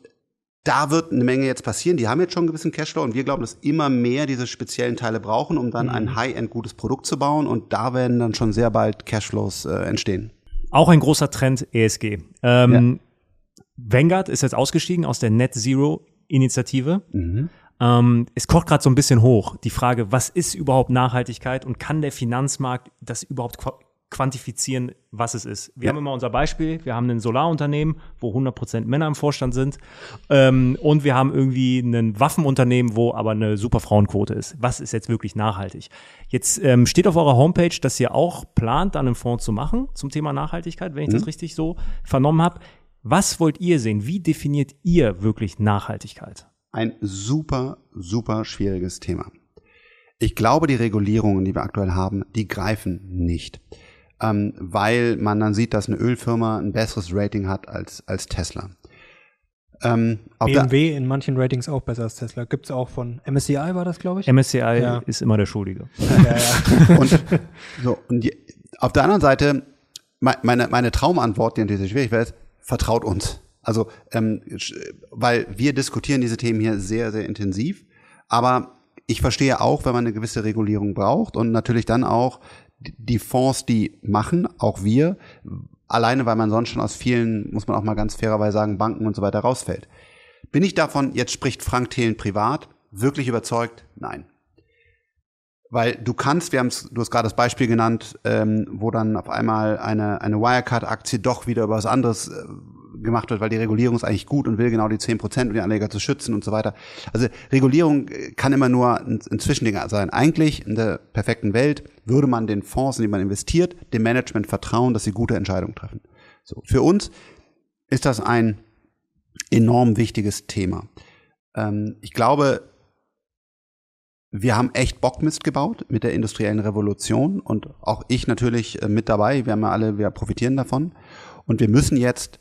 da 0.63 0.89
wird 0.89 1.11
eine 1.11 1.23
Menge 1.23 1.45
jetzt 1.45 1.63
passieren. 1.63 1.97
Die 1.97 2.07
haben 2.07 2.21
jetzt 2.21 2.33
schon 2.33 2.41
einen 2.41 2.47
gewissen 2.47 2.71
Cashflow 2.71 3.03
und 3.03 3.13
wir 3.13 3.23
glauben, 3.23 3.41
dass 3.41 3.55
immer 3.61 3.89
mehr 3.89 4.25
diese 4.25 4.47
speziellen 4.47 4.95
Teile 4.95 5.19
brauchen, 5.19 5.57
um 5.57 5.71
dann 5.71 5.87
mhm. 5.87 5.93
ein 5.93 6.15
High-End 6.15 6.49
gutes 6.49 6.75
Produkt 6.75 7.07
zu 7.07 7.19
bauen. 7.19 7.45
Und 7.45 7.73
da 7.73 7.93
werden 7.93 8.19
dann 8.19 8.35
schon 8.35 8.53
sehr 8.53 8.69
bald 8.69 9.05
Cashflows 9.05 9.65
äh, 9.65 9.73
entstehen. 9.83 10.31
Auch 10.71 10.89
ein 10.89 10.99
großer 10.99 11.29
Trend 11.29 11.67
ESG. 11.73 12.19
Ähm, 12.41 12.99
ja. 13.57 13.63
Vanguard 13.77 14.29
ist 14.29 14.41
jetzt 14.41 14.55
ausgestiegen 14.55 15.05
aus 15.05 15.19
der 15.19 15.29
Net 15.29 15.53
Zero 15.53 16.05
Initiative. 16.27 17.03
Mhm. 17.11 17.49
Ähm, 17.79 18.27
es 18.35 18.47
kocht 18.47 18.67
gerade 18.67 18.83
so 18.83 18.89
ein 18.89 18.95
bisschen 18.95 19.21
hoch, 19.21 19.57
die 19.57 19.69
Frage, 19.69 20.11
was 20.11 20.29
ist 20.29 20.53
überhaupt 20.53 20.89
Nachhaltigkeit 20.89 21.65
und 21.65 21.79
kann 21.79 22.01
der 22.01 22.11
Finanzmarkt 22.11 22.91
das 23.01 23.23
überhaupt 23.23 23.57
quantifizieren, 24.11 24.91
was 25.09 25.33
es 25.33 25.45
ist. 25.45 25.71
Wir 25.75 25.85
ja. 25.85 25.89
haben 25.89 25.97
immer 25.97 26.13
unser 26.13 26.29
Beispiel, 26.29 26.83
wir 26.83 26.93
haben 26.93 27.09
ein 27.09 27.19
Solarunternehmen, 27.19 27.95
wo 28.19 28.31
100% 28.37 28.81
Männer 28.85 29.07
im 29.07 29.15
Vorstand 29.15 29.53
sind 29.53 29.77
ähm, 30.29 30.77
und 30.81 31.03
wir 31.03 31.15
haben 31.15 31.33
irgendwie 31.33 31.79
ein 31.79 32.19
Waffenunternehmen, 32.19 32.95
wo 32.95 33.13
aber 33.13 33.31
eine 33.31 33.57
super 33.57 33.79
Frauenquote 33.79 34.33
ist. 34.33 34.55
Was 34.59 34.79
ist 34.81 34.91
jetzt 34.91 35.09
wirklich 35.09 35.35
nachhaltig? 35.35 35.89
Jetzt 36.27 36.61
ähm, 36.63 36.85
steht 36.85 37.07
auf 37.07 37.15
eurer 37.15 37.37
Homepage, 37.37 37.75
dass 37.81 37.99
ihr 37.99 38.13
auch 38.13 38.43
plant, 38.53 38.95
dann 38.95 39.07
einen 39.07 39.15
Fonds 39.15 39.43
zu 39.43 39.53
machen 39.53 39.87
zum 39.95 40.09
Thema 40.09 40.33
Nachhaltigkeit, 40.33 40.93
wenn 40.93 41.03
ich 41.03 41.09
mhm. 41.09 41.13
das 41.13 41.27
richtig 41.27 41.55
so 41.55 41.77
vernommen 42.03 42.41
habe. 42.41 42.59
Was 43.03 43.39
wollt 43.39 43.59
ihr 43.61 43.79
sehen? 43.79 44.05
Wie 44.05 44.19
definiert 44.19 44.75
ihr 44.83 45.23
wirklich 45.23 45.57
Nachhaltigkeit? 45.57 46.47
Ein 46.73 46.93
super, 46.99 47.77
super 47.93 48.45
schwieriges 48.45 48.99
Thema. 48.99 49.31
Ich 50.19 50.35
glaube, 50.35 50.67
die 50.67 50.75
Regulierungen, 50.75 51.45
die 51.45 51.55
wir 51.55 51.63
aktuell 51.63 51.91
haben, 51.91 52.23
die 52.35 52.47
greifen 52.47 53.01
nicht 53.09 53.59
ähm, 54.21 54.53
weil 54.57 55.17
man 55.17 55.39
dann 55.39 55.53
sieht, 55.53 55.73
dass 55.73 55.87
eine 55.87 55.97
Ölfirma 55.97 56.59
ein 56.59 56.71
besseres 56.71 57.13
Rating 57.13 57.47
hat 57.47 57.67
als, 57.67 58.07
als 58.07 58.27
Tesla. 58.27 58.69
Ähm, 59.83 60.19
BMW 60.39 60.95
in 60.95 61.07
manchen 61.07 61.37
Ratings 61.37 61.67
auch 61.67 61.81
besser 61.81 62.03
als 62.03 62.15
Tesla. 62.15 62.45
Gibt 62.45 62.65
es 62.65 62.71
auch 62.71 62.89
von 62.89 63.19
MSCI 63.25 63.55
war 63.55 63.83
das, 63.83 63.97
glaube 63.97 64.21
ich? 64.21 64.31
MSCI 64.31 64.57
ja. 64.57 65.01
ist 65.07 65.23
immer 65.23 65.37
der 65.37 65.47
Schuldige. 65.47 65.89
Ja, 65.97 66.37
ja. 66.37 66.97
und, 66.99 67.19
so, 67.83 67.97
und 68.07 68.21
die, 68.21 68.37
auf 68.77 68.93
der 68.93 69.03
anderen 69.03 69.21
Seite, 69.21 69.63
meine, 70.19 70.67
meine 70.67 70.91
Traumantwort, 70.91 71.57
die 71.57 71.61
natürlich 71.61 71.91
schwierig 71.91 72.11
wäre, 72.11 72.21
ist, 72.21 72.35
vertraut 72.59 73.03
uns. 73.03 73.41
Also, 73.63 73.89
ähm, 74.11 74.41
weil 75.09 75.47
wir 75.55 75.73
diskutieren 75.73 76.21
diese 76.21 76.37
Themen 76.37 76.59
hier 76.59 76.79
sehr, 76.79 77.11
sehr 77.11 77.25
intensiv. 77.25 77.85
Aber 78.27 78.77
ich 79.07 79.21
verstehe 79.21 79.61
auch, 79.61 79.83
wenn 79.85 79.93
man 79.93 80.05
eine 80.05 80.13
gewisse 80.13 80.43
Regulierung 80.43 80.93
braucht 80.93 81.35
und 81.35 81.51
natürlich 81.51 81.85
dann 81.85 82.03
auch 82.03 82.39
die 82.97 83.19
Fonds, 83.19 83.65
die 83.65 83.99
machen, 84.01 84.47
auch 84.57 84.83
wir, 84.83 85.17
alleine 85.87 86.25
weil 86.25 86.35
man 86.35 86.49
sonst 86.49 86.69
schon 86.69 86.81
aus 86.81 86.95
vielen, 86.95 87.51
muss 87.53 87.67
man 87.67 87.77
auch 87.77 87.83
mal 87.83 87.95
ganz 87.95 88.15
fairerweise 88.15 88.53
sagen, 88.53 88.77
Banken 88.77 89.05
und 89.05 89.15
so 89.15 89.21
weiter 89.21 89.39
rausfällt. 89.39 89.87
Bin 90.51 90.63
ich 90.63 90.73
davon, 90.73 91.13
jetzt 91.13 91.31
spricht 91.31 91.63
Frank 91.63 91.91
Thelen 91.91 92.17
privat, 92.17 92.69
wirklich 92.91 93.27
überzeugt? 93.27 93.85
Nein. 93.95 94.25
Weil 95.69 95.95
du 95.95 96.13
kannst, 96.13 96.51
wir 96.51 96.59
haben 96.59 96.69
du 96.91 97.01
hast 97.01 97.11
gerade 97.11 97.27
das 97.27 97.35
Beispiel 97.35 97.67
genannt, 97.67 98.19
ähm, 98.25 98.67
wo 98.71 98.91
dann 98.91 99.15
auf 99.15 99.29
einmal 99.29 99.77
eine, 99.77 100.21
eine 100.21 100.37
Wirecard-Aktie 100.37 101.19
doch 101.19 101.47
wieder 101.47 101.63
über 101.63 101.75
was 101.75 101.85
anderes 101.85 102.27
äh, 102.27 102.43
gemacht 103.01 103.29
wird, 103.29 103.39
weil 103.39 103.49
die 103.49 103.57
Regulierung 103.57 103.95
ist 103.95 104.03
eigentlich 104.03 104.25
gut 104.25 104.49
und 104.49 104.57
will 104.57 104.69
genau 104.69 104.89
die 104.89 104.97
10 104.97 105.17
Prozent, 105.17 105.49
um 105.49 105.53
die 105.53 105.61
Anleger 105.61 105.89
zu 105.89 105.99
schützen 105.99 106.33
und 106.33 106.43
so 106.43 106.51
weiter. 106.51 106.73
Also 107.13 107.27
Regulierung 107.53 108.09
äh, 108.09 108.31
kann 108.31 108.51
immer 108.51 108.67
nur 108.67 108.99
ein, 108.99 109.19
ein 109.31 109.39
Zwischending 109.39 109.77
sein. 109.87 110.09
Eigentlich 110.09 110.67
in 110.67 110.75
der 110.75 110.97
perfekten 110.97 111.53
Welt 111.53 111.83
würde 112.05 112.27
man 112.27 112.47
den 112.47 112.63
Fonds, 112.63 112.97
in 112.97 113.03
die 113.03 113.07
man 113.07 113.21
investiert, 113.21 113.75
dem 113.93 114.03
Management 114.03 114.47
vertrauen, 114.47 114.93
dass 114.93 115.03
sie 115.03 115.11
gute 115.11 115.35
Entscheidungen 115.35 115.75
treffen. 115.75 116.01
So, 116.43 116.61
für 116.65 116.81
uns 116.81 117.11
ist 117.89 118.05
das 118.05 118.19
ein 118.19 118.59
enorm 119.49 119.97
wichtiges 119.97 120.47
Thema. 120.47 120.87
Ähm, 121.55 121.97
ich 122.01 122.13
glaube, 122.13 122.69
wir 124.31 124.55
haben 124.55 124.71
echt 124.73 125.01
Bockmist 125.01 125.43
gebaut 125.43 125.85
mit 125.89 126.03
der 126.03 126.13
industriellen 126.13 126.59
Revolution 126.59 127.41
und 127.41 127.69
auch 127.81 128.03
ich 128.07 128.27
natürlich 128.27 128.81
äh, 128.81 128.87
mit 128.87 129.09
dabei. 129.09 129.45
Wir 129.45 129.53
haben 129.53 129.61
ja 129.61 129.71
alle, 129.71 129.97
wir 129.97 130.09
profitieren 130.11 130.55
davon. 130.55 130.93
Und 131.45 131.59
wir 131.59 131.69
müssen 131.69 131.97
jetzt 131.97 132.39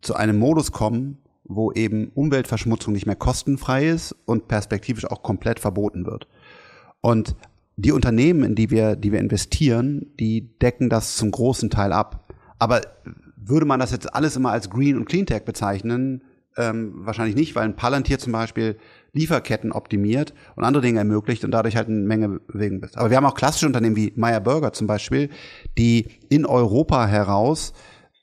zu 0.00 0.14
einem 0.14 0.38
Modus 0.38 0.72
kommen, 0.72 1.18
wo 1.44 1.72
eben 1.72 2.08
Umweltverschmutzung 2.14 2.94
nicht 2.94 3.06
mehr 3.06 3.16
kostenfrei 3.16 3.88
ist 3.88 4.16
und 4.24 4.48
perspektivisch 4.48 5.04
auch 5.04 5.22
komplett 5.22 5.60
verboten 5.60 6.06
wird. 6.06 6.26
Und 7.02 7.36
die 7.76 7.92
Unternehmen, 7.92 8.44
in 8.44 8.54
die 8.54 8.70
wir, 8.70 8.96
die 8.96 9.12
wir 9.12 9.20
investieren, 9.20 10.06
die 10.18 10.58
decken 10.58 10.90
das 10.90 11.16
zum 11.16 11.30
großen 11.30 11.70
Teil 11.70 11.92
ab. 11.92 12.32
Aber 12.58 12.82
würde 13.36 13.66
man 13.66 13.80
das 13.80 13.90
jetzt 13.90 14.14
alles 14.14 14.36
immer 14.36 14.52
als 14.52 14.70
Green 14.70 14.96
und 14.96 15.06
Cleantech 15.06 15.44
bezeichnen? 15.44 16.22
Ähm, 16.56 16.92
wahrscheinlich 16.94 17.36
nicht, 17.36 17.54
weil 17.54 17.64
ein 17.64 17.76
Palantir 17.76 18.18
zum 18.18 18.32
Beispiel 18.32 18.76
Lieferketten 19.12 19.72
optimiert 19.72 20.34
und 20.56 20.64
andere 20.64 20.82
Dinge 20.82 20.98
ermöglicht 20.98 21.44
und 21.44 21.52
dadurch 21.52 21.76
halt 21.76 21.88
eine 21.88 21.98
Menge 21.98 22.40
Bewegung 22.40 22.80
bist. 22.80 22.98
Aber 22.98 23.10
wir 23.10 23.16
haben 23.16 23.24
auch 23.24 23.34
klassische 23.34 23.66
Unternehmen 23.66 23.96
wie 23.96 24.12
Meyer 24.16 24.40
Burger 24.40 24.72
zum 24.72 24.86
Beispiel, 24.86 25.30
die 25.78 26.08
in 26.28 26.46
Europa 26.46 27.06
heraus 27.06 27.72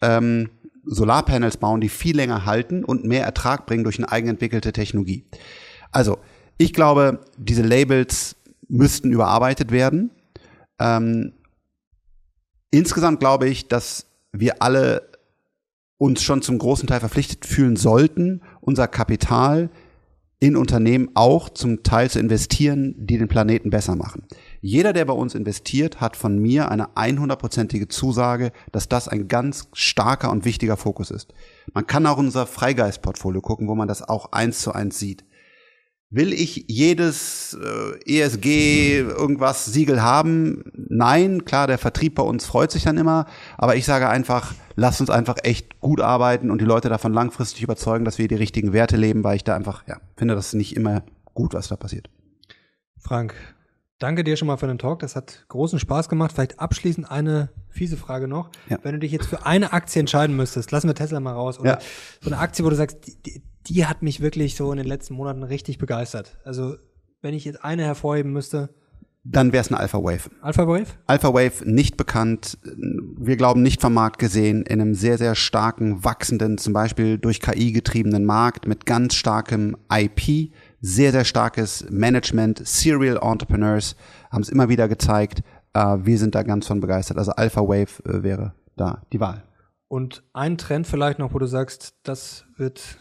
ähm, 0.02 0.50
Solarpanels 0.86 1.58
bauen, 1.58 1.82
die 1.82 1.90
viel 1.90 2.16
länger 2.16 2.46
halten 2.46 2.84
und 2.84 3.04
mehr 3.04 3.26
Ertrag 3.26 3.66
bringen 3.66 3.84
durch 3.84 3.98
eine 3.98 4.12
eigenentwickelte 4.12 4.72
Technologie. 4.72 5.26
Also, 5.92 6.18
ich 6.58 6.74
glaube, 6.74 7.20
diese 7.38 7.62
Labels 7.62 8.37
müssten 8.68 9.12
überarbeitet 9.12 9.72
werden. 9.72 10.12
Ähm, 10.80 11.34
insgesamt 12.72 13.20
glaube 13.20 13.48
ich, 13.48 13.68
dass 13.68 14.08
wir 14.32 14.62
alle 14.62 15.10
uns 15.98 16.22
schon 16.22 16.42
zum 16.42 16.60
großen 16.60 16.88
Teil 16.88 17.00
verpflichtet 17.00 17.46
fühlen 17.46 17.76
sollten, 17.76 18.42
unser 18.62 18.88
Kapital 18.88 19.70
in 20.40 20.56
Unternehmen 20.56 21.10
auch 21.16 21.50
zum 21.50 21.82
Teil 21.82 22.12
zu 22.12 22.20
investieren, 22.20 22.94
die 22.98 23.18
den 23.18 23.28
Planeten 23.28 23.72
besser 23.72 23.96
machen. 23.96 24.24
Jeder, 24.62 24.94
der 24.94 25.06
bei 25.06 25.14
uns 25.14 25.34
investiert, 25.34 26.00
hat 26.00 26.16
von 26.16 26.38
mir 26.38 26.70
eine 26.70 26.90
100%ige 26.90 27.88
Zusage, 27.88 28.52
dass 28.72 28.88
das 28.88 29.08
ein 29.08 29.28
ganz 29.28 29.68
starker 29.74 30.30
und 30.30 30.46
wichtiger 30.46 30.78
Fokus 30.78 31.10
ist. 31.10 31.34
Man 31.74 31.88
kann 31.88 32.06
auch 32.06 32.20
unser 32.20 32.46
Freigeist-Portfolio 32.46 33.42
gucken, 33.42 33.68
wo 33.68 33.74
man 33.74 33.88
das 33.88 34.08
auch 34.08 34.32
eins 34.32 34.62
zu 34.62 34.74
eins 34.74 35.00
sieht. 35.00 35.26
Will 36.10 36.32
ich 36.32 36.66
jedes 36.70 37.58
äh, 37.62 38.22
ESG 38.22 39.00
irgendwas 39.00 39.66
Siegel 39.66 40.02
haben? 40.02 40.64
Nein, 40.74 41.44
klar, 41.44 41.68
der 41.68 41.78
Vertrieb 41.78 42.16
bei 42.16 42.24
uns 42.24 42.46
freut 42.46 42.72
sich 42.72 42.84
dann 42.84 42.98
immer, 42.98 43.26
aber 43.58 43.76
ich 43.76 43.86
sage 43.86 44.08
einfach, 44.08 44.54
lasst 44.76 45.02
uns 45.02 45.10
einfach 45.10 45.36
echt 45.44 45.82
gut 45.82 46.00
arbeiten 46.00 46.50
und 46.50 46.62
die 46.62 46.66
Leute 46.66 46.88
davon 46.88 47.12
langfristig 47.12 47.62
überzeugen, 47.62 48.06
dass 48.06 48.20
wir 48.20 48.30
die 48.30 48.36
richtigen 48.36 48.72
Werte 48.72 48.96
leben, 48.96 49.26
weil 49.26 49.36
ich 49.36 49.44
da 49.44 49.54
einfach, 49.54 49.86
ja, 49.86 49.98
finde 50.16 50.36
das 50.36 50.54
nicht 50.54 50.78
immer 50.78 51.04
gut, 51.34 51.54
was 51.54 51.68
da 51.68 51.76
passiert. 51.76 52.10
Frank, 52.98 53.34
danke 54.00 54.24
dir 54.24 54.38
schon 54.38 54.48
mal 54.48 54.58
für 54.58 54.68
den 54.68 54.78
Talk. 54.78 55.00
Das 55.00 55.18
hat 55.18 55.46
großen 55.50 55.78
Spaß 55.78 56.08
gemacht. 56.08 56.32
Vielleicht 56.32 56.60
abschließend 56.60 57.12
eine 57.12 57.50
fiese 57.70 57.98
Frage 57.98 58.30
noch. 58.30 58.50
Ja. 58.70 58.78
Wenn 58.82 58.94
du 58.94 59.00
dich 59.00 59.12
jetzt 59.12 59.28
für 59.28 59.46
eine 59.46 59.74
Aktie 59.74 60.00
entscheiden 60.00 60.38
müsstest, 60.38 60.72
lassen 60.72 60.88
wir 60.88 60.96
Tesla 60.96 61.20
mal 61.20 61.34
raus, 61.34 61.60
oder 61.60 61.72
ja. 61.72 61.80
so 62.22 62.30
eine 62.30 62.40
Aktie, 62.40 62.64
wo 62.64 62.70
du 62.70 62.76
sagst, 62.76 63.06
die, 63.06 63.22
die 63.22 63.42
hat 63.76 64.02
mich 64.02 64.22
wirklich 64.22 64.56
so 64.56 64.72
in 64.72 64.78
den 64.78 64.88
letzten 64.88 65.14
Monaten 65.14 65.44
richtig 65.44 65.78
begeistert. 65.78 66.38
Also, 66.44 66.76
wenn 67.22 67.34
ich 67.34 67.46
jetzt 67.46 67.64
eine 67.64 67.84
hervorheben 67.84 68.32
müsste. 68.32 68.70
Dann 69.24 69.52
wäre 69.52 69.62
es 69.62 69.68
eine 69.68 69.80
Alpha 69.80 69.98
Wave. 69.98 70.30
Alpha 70.42 70.66
Wave? 70.68 70.88
Alpha 71.06 71.34
Wave 71.34 71.64
nicht 71.66 71.98
bekannt. 71.98 72.58
Wir 72.64 73.36
glauben 73.36 73.62
nicht 73.62 73.82
vom 73.82 73.94
Markt 73.94 74.20
gesehen 74.20 74.62
in 74.62 74.80
einem 74.80 74.94
sehr, 74.94 75.18
sehr 75.18 75.36
starken, 75.36 76.06
wachsenden, 76.06 76.58
zum 76.58 76.72
Beispiel 76.72 77.18
durch 77.18 77.42
KI 77.42 77.74
getriebenen 77.74 78.26
Markt 78.26 78.68
mit 78.68 78.86
ganz 78.86 79.16
starkem 79.16 79.76
IP, 79.92 80.54
sehr, 80.80 81.12
sehr 81.12 81.26
starkes 81.26 81.86
Management, 81.90 82.66
Serial 82.66 83.20
Entrepreneurs 83.22 83.98
haben 84.32 84.44
es 84.44 84.50
immer 84.50 84.70
wieder 84.70 84.88
gezeigt. 84.88 85.42
Äh, 85.74 85.98
wir 86.04 86.18
sind 86.18 86.36
da 86.36 86.44
ganz 86.44 86.68
von 86.68 86.80
begeistert. 86.80 87.18
Also 87.18 87.32
Alpha 87.32 87.62
Wave 87.62 88.04
äh, 88.06 88.24
wäre 88.24 88.54
da 88.78 89.02
die 89.12 89.20
Wahl. 89.20 89.44
Und 89.90 90.24
ein 90.34 90.58
Trend 90.58 90.88
vielleicht 90.88 91.20
noch, 91.20 91.34
wo 91.34 91.40
du 91.40 91.48
sagst, 91.48 91.96
das 92.04 92.46
wird 92.58 92.98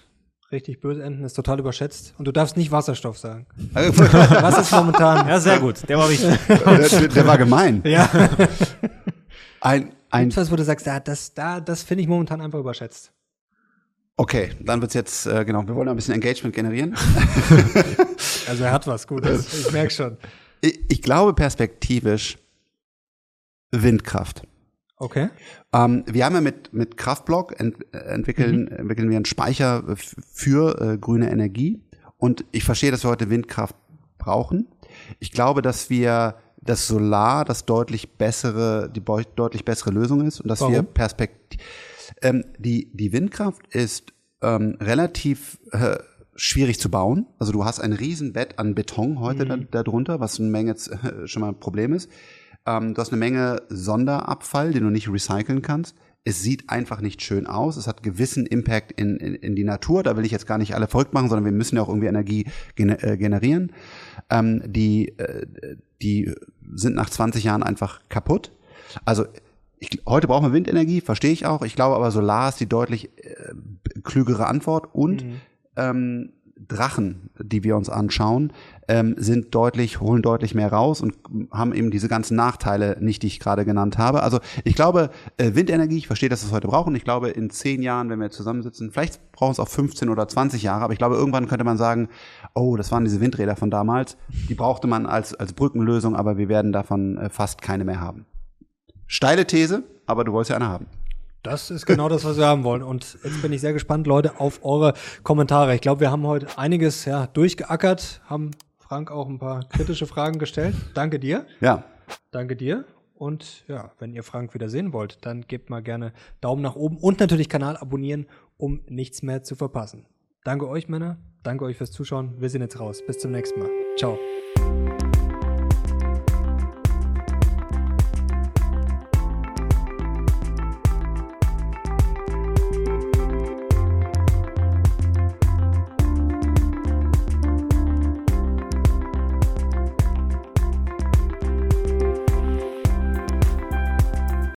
richtig 0.53 0.81
böse 0.81 1.03
enden, 1.03 1.25
ist 1.25 1.35
total 1.35 1.59
überschätzt. 1.59 2.15
Und 2.19 2.27
du 2.27 2.33
darfst 2.33 2.57
nicht 2.57 2.71
Wasserstoff 2.71 3.19
sagen. 3.19 3.47
Was 3.73 4.59
ist 4.59 4.73
momentan? 4.73 5.27
Ja, 5.29 5.41
sehr 5.41 5.59
gut. 5.59 5.89
Der 5.89 5.99
war 5.99 6.09
wichtig. 6.09 6.39
der, 6.49 7.09
der, 7.09 7.27
war 7.27 7.39
gemein. 7.39 7.83
Ja. 7.85 8.09
Ein, 9.61 9.93
ein 10.11 10.25
Gibt's 10.25 10.37
was, 10.37 10.51
wo 10.53 10.57
du 10.57 10.63
sagst, 10.63 10.87
ja, 10.87 11.01
das, 11.01 11.35
da, 11.35 11.59
das 11.59 11.83
finde 11.83 12.03
ich 12.03 12.09
momentan 12.09 12.41
einfach 12.41 12.61
überschätzt. 12.61 13.11
Okay, 14.17 14.51
dann 14.61 14.81
wird's 14.81 14.95
jetzt, 14.95 15.27
äh, 15.27 15.45
genau, 15.45 15.67
wir 15.67 15.75
wollen 15.75 15.89
ein 15.89 15.97
bisschen 15.97 16.15
Engagement 16.15 16.55
generieren. 16.55 16.95
also 18.49 18.65
er 18.65 18.73
hat 18.73 18.87
was 18.87 19.07
Gutes, 19.07 19.67
ich 19.67 19.73
merke 19.73 19.91
schon. 19.91 20.17
Ich, 20.61 20.79
ich 20.89 21.03
glaube 21.03 21.35
perspektivisch 21.35 22.39
Windkraft. 23.73 24.43
Okay. 24.99 25.29
Ähm, 25.73 26.05
wir 26.07 26.25
haben 26.25 26.35
ja 26.35 26.41
mit, 26.41 26.73
mit 26.73 26.97
Kraftblock 26.97 27.59
ent, 27.61 27.77
entwickeln, 27.93 28.63
mhm. 28.63 28.69
entwickeln 28.69 29.11
wir 29.11 29.17
einen 29.17 29.27
Speicher 29.27 29.85
für 29.97 30.81
äh, 30.81 30.99
grüne 30.99 31.31
Energie. 31.31 31.83
Und 32.17 32.45
ich 32.53 32.65
verstehe, 32.65 32.91
dass 32.91 33.05
wir 33.05 33.11
heute 33.11 33.29
Windkraft 33.29 33.77
brauchen. 34.19 34.69
Ich 35.19 35.33
glaube, 35.33 35.61
dass 35.61 35.91
wir 35.91 36.37
das 36.57 36.87
Solar 36.87 37.45
das 37.45 37.67
deutlich 37.67 38.17
bessere, 38.17 38.91
die 38.91 39.03
deutlich 39.37 39.65
bessere 39.65 39.91
Lösung 39.91 40.27
ist 40.27 40.41
und 40.41 40.49
dass 40.49 40.61
Warum? 40.61 40.75
wir 40.75 40.83
Perspektiv, 40.83 41.61
ähm, 42.23 42.45
die, 42.59 42.91
die 42.95 43.13
Windkraft 43.13 43.67
ist 43.69 44.13
ähm, 44.43 44.77
relativ 44.81 45.59
äh, 45.73 45.99
schwierig 46.35 46.81
zu 46.81 46.91
bauen. 46.91 47.27
Also 47.39 47.53
du 47.53 47.65
hast 47.65 47.81
ein 47.81 47.93
Riesenbett 47.93 48.59
an 48.59 48.75
Beton 48.75 49.21
heute 49.21 49.45
mhm. 49.45 49.69
da, 49.71 49.83
darunter, 49.83 50.21
was 50.21 50.41
eine 50.41 50.51
Menge 50.51 50.73
äh, 50.73 51.27
schon 51.27 51.43
mal 51.43 51.49
ein 51.49 51.61
Problem 51.61 51.93
ist. 51.93 52.11
Ähm, 52.67 52.95
du 52.95 53.01
hast 53.01 53.13
eine 53.13 53.19
Menge 53.19 53.63
Sonderabfall, 53.69 54.73
den 54.73 54.85
du 54.85 54.91
nicht 54.91 55.09
recyceln 55.09 55.63
kannst. 55.63 55.97
Es 56.25 56.43
sieht 56.43 56.69
einfach 56.69 57.01
nicht 57.01 57.23
schön 57.23 57.47
aus. 57.47 57.77
Es 57.77 57.87
hat 57.87 58.03
gewissen 58.03 58.47
Impact 58.47 58.93
in, 58.93 59.17
in, 59.17 59.37
in 59.37 59.55
die 59.55 59.63
Natur. 59.63 60.03
Da 60.03 60.17
will 60.17 60.25
ich 60.25 60.33
jetzt 60.33 60.47
gar 60.47 60.59
nicht 60.59 60.75
alle 60.75 60.89
verrückt 60.89 61.15
machen, 61.15 61.29
sondern 61.29 61.45
wir 61.45 61.53
müssen 61.53 61.77
ja 61.77 61.83
auch 61.83 61.89
irgendwie 61.89 62.09
Energie 62.09 62.47
gener 62.75 63.03
äh, 63.05 63.17
generieren. 63.17 63.73
Ähm, 64.29 64.63
die, 64.67 65.17
äh, 65.19 65.47
die 66.03 66.35
sind 66.75 66.97
nach 66.97 67.11
20 67.11 67.45
Jahren 67.45 67.63
einfach 67.63 68.01
kaputt. 68.09 68.51
Also 69.05 69.27
ich, 69.79 70.03
heute 70.07 70.27
brauchen 70.27 70.47
wir 70.47 70.53
Windenergie, 70.53 71.01
verstehe 71.01 71.33
ich 71.33 71.47
auch. 71.47 71.63
Ich 71.63 71.77
glaube 71.77 71.95
aber 71.95 72.11
Solar 72.11 72.49
ist 72.49 72.59
die 72.59 72.69
deutlich 72.69 73.11
äh, 73.19 73.53
klügere 74.03 74.49
Antwort 74.49 74.95
und 74.95 75.25
mhm. 75.25 75.41
ähm, 75.77 76.33
Drachen, 76.59 77.31
die 77.39 77.65
wir 77.65 77.77
uns 77.77 77.91
anschauen, 77.91 78.53
ähm, 78.89 79.15
sind 79.19 79.55
deutlich, 79.55 80.01
holen 80.01 80.23
deutlich 80.23 80.55
mehr 80.55 80.73
raus 80.73 81.03
und 81.03 81.15
haben 81.51 81.75
eben 81.75 81.91
diese 81.91 82.09
ganzen 82.09 82.35
Nachteile 82.35 82.97
nicht, 82.99 83.23
die 83.23 83.27
ich 83.27 83.41
gerade 83.41 83.67
genannt 83.67 83.99
habe. 83.99 84.23
Also 84.23 84.41
ich 84.65 84.75
glaube, 84.75 85.11
äh, 85.37 85.55
Windenergie, 85.55 85.99
ich 85.99 86.07
verstehe, 86.07 86.31
dass 86.31 86.43
wir 86.43 86.49
es 86.49 86.53
heute 86.53 86.69
brauchen. 86.69 86.95
Ich 86.95 87.05
glaube, 87.05 87.29
in 87.29 87.51
zehn 87.51 87.83
Jahren, 87.83 88.09
wenn 88.09 88.21
wir 88.21 88.31
zusammensitzen, 88.31 88.91
vielleicht 88.91 89.33
brauchen 89.33 89.53
es 89.53 89.61
auch 89.61 89.69
15 89.69 90.09
oder 90.09 90.27
20 90.27 90.63
Jahre, 90.63 90.85
aber 90.85 90.93
ich 90.95 90.99
glaube, 90.99 91.17
irgendwann 91.17 91.47
könnte 91.47 91.65
man 91.65 91.77
sagen, 91.77 92.09
oh, 92.55 92.77
das 92.77 92.91
waren 92.91 93.05
diese 93.05 93.21
Windräder 93.21 93.57
von 93.57 93.71
damals. 93.71 94.17
Die 94.49 94.55
brauchte 94.55 94.87
man 94.87 95.05
als, 95.05 95.35
als 95.35 95.53
Brückenlösung, 95.53 96.17
aber 96.17 96.39
wir 96.39 96.49
werden 96.49 96.73
davon 96.73 97.19
äh, 97.19 97.29
fast 97.29 97.61
keine 97.61 97.85
mehr 97.85 98.01
haben. 98.01 98.25
Steile 99.07 99.47
These, 99.47 99.83
aber 100.07 100.25
du 100.25 100.33
wolltest 100.33 100.51
ja 100.51 100.57
eine 100.57 100.69
haben. 100.69 100.87
Das 101.47 101.71
ist 101.71 101.87
genau 101.87 102.09
das, 102.09 102.25
was 102.25 102.39
wir 102.39 102.47
haben 102.47 102.65
wollen. 102.65 102.83
Und 102.83 103.19
jetzt 103.23 103.41
bin 103.41 103.53
ich 103.53 103.61
sehr 103.61 103.73
gespannt, 103.73 104.09
Leute, 104.09 104.41
auf 104.41 104.65
eure 104.65 104.95
Kommentare. 105.23 105.77
Ich 105.77 105.81
glaube, 105.81 106.01
wir 106.01 106.11
haben 106.11 106.27
heute 106.27 106.47
einiges 106.59 107.05
ja, 107.05 107.29
durchgeackert, 107.29 108.21
haben 108.27 108.51
Frank 108.79 109.13
auch 109.13 109.29
ein 109.29 109.39
paar 109.39 109.69
kritische 109.69 110.07
Fragen 110.07 110.41
gestellt. 110.41 110.75
Danke 110.95 111.21
dir. 111.21 111.47
Ja. 111.61 111.85
Danke 112.33 112.57
dir. 112.57 112.85
Und 113.15 113.65
ja, 113.69 113.93
wenn 114.01 114.13
ihr 114.13 114.25
Frank 114.25 114.55
wieder 114.55 114.69
sehen 114.69 114.93
wollt, 114.93 115.25
dann 115.25 115.43
gebt 115.47 115.71
mal 115.71 115.83
gerne 115.83 116.13
Daumen 116.41 116.63
nach 116.63 116.75
oben 116.75 116.99
und 116.99 117.21
natürlich 117.21 117.49
Kanal 117.49 117.77
abonnieren, 117.77 118.27
um 118.59 118.81
nichts 118.89 119.23
mehr 119.23 119.45
zu 119.45 119.55
verpassen. 119.55 120.05
Danke 120.45 120.69
euch, 120.69 120.89
Männer. 120.89 121.17
Danke 121.45 121.65
euch 121.65 121.77
fürs 121.77 121.93
Zuschauen. 121.93 122.35
Wir 122.41 122.51
sind 122.51 122.61
jetzt 122.61 122.81
raus. 122.81 123.03
Bis 123.07 123.19
zum 123.19 123.31
nächsten 123.31 123.61
Mal. 123.61 123.71
Ciao. 123.97 124.19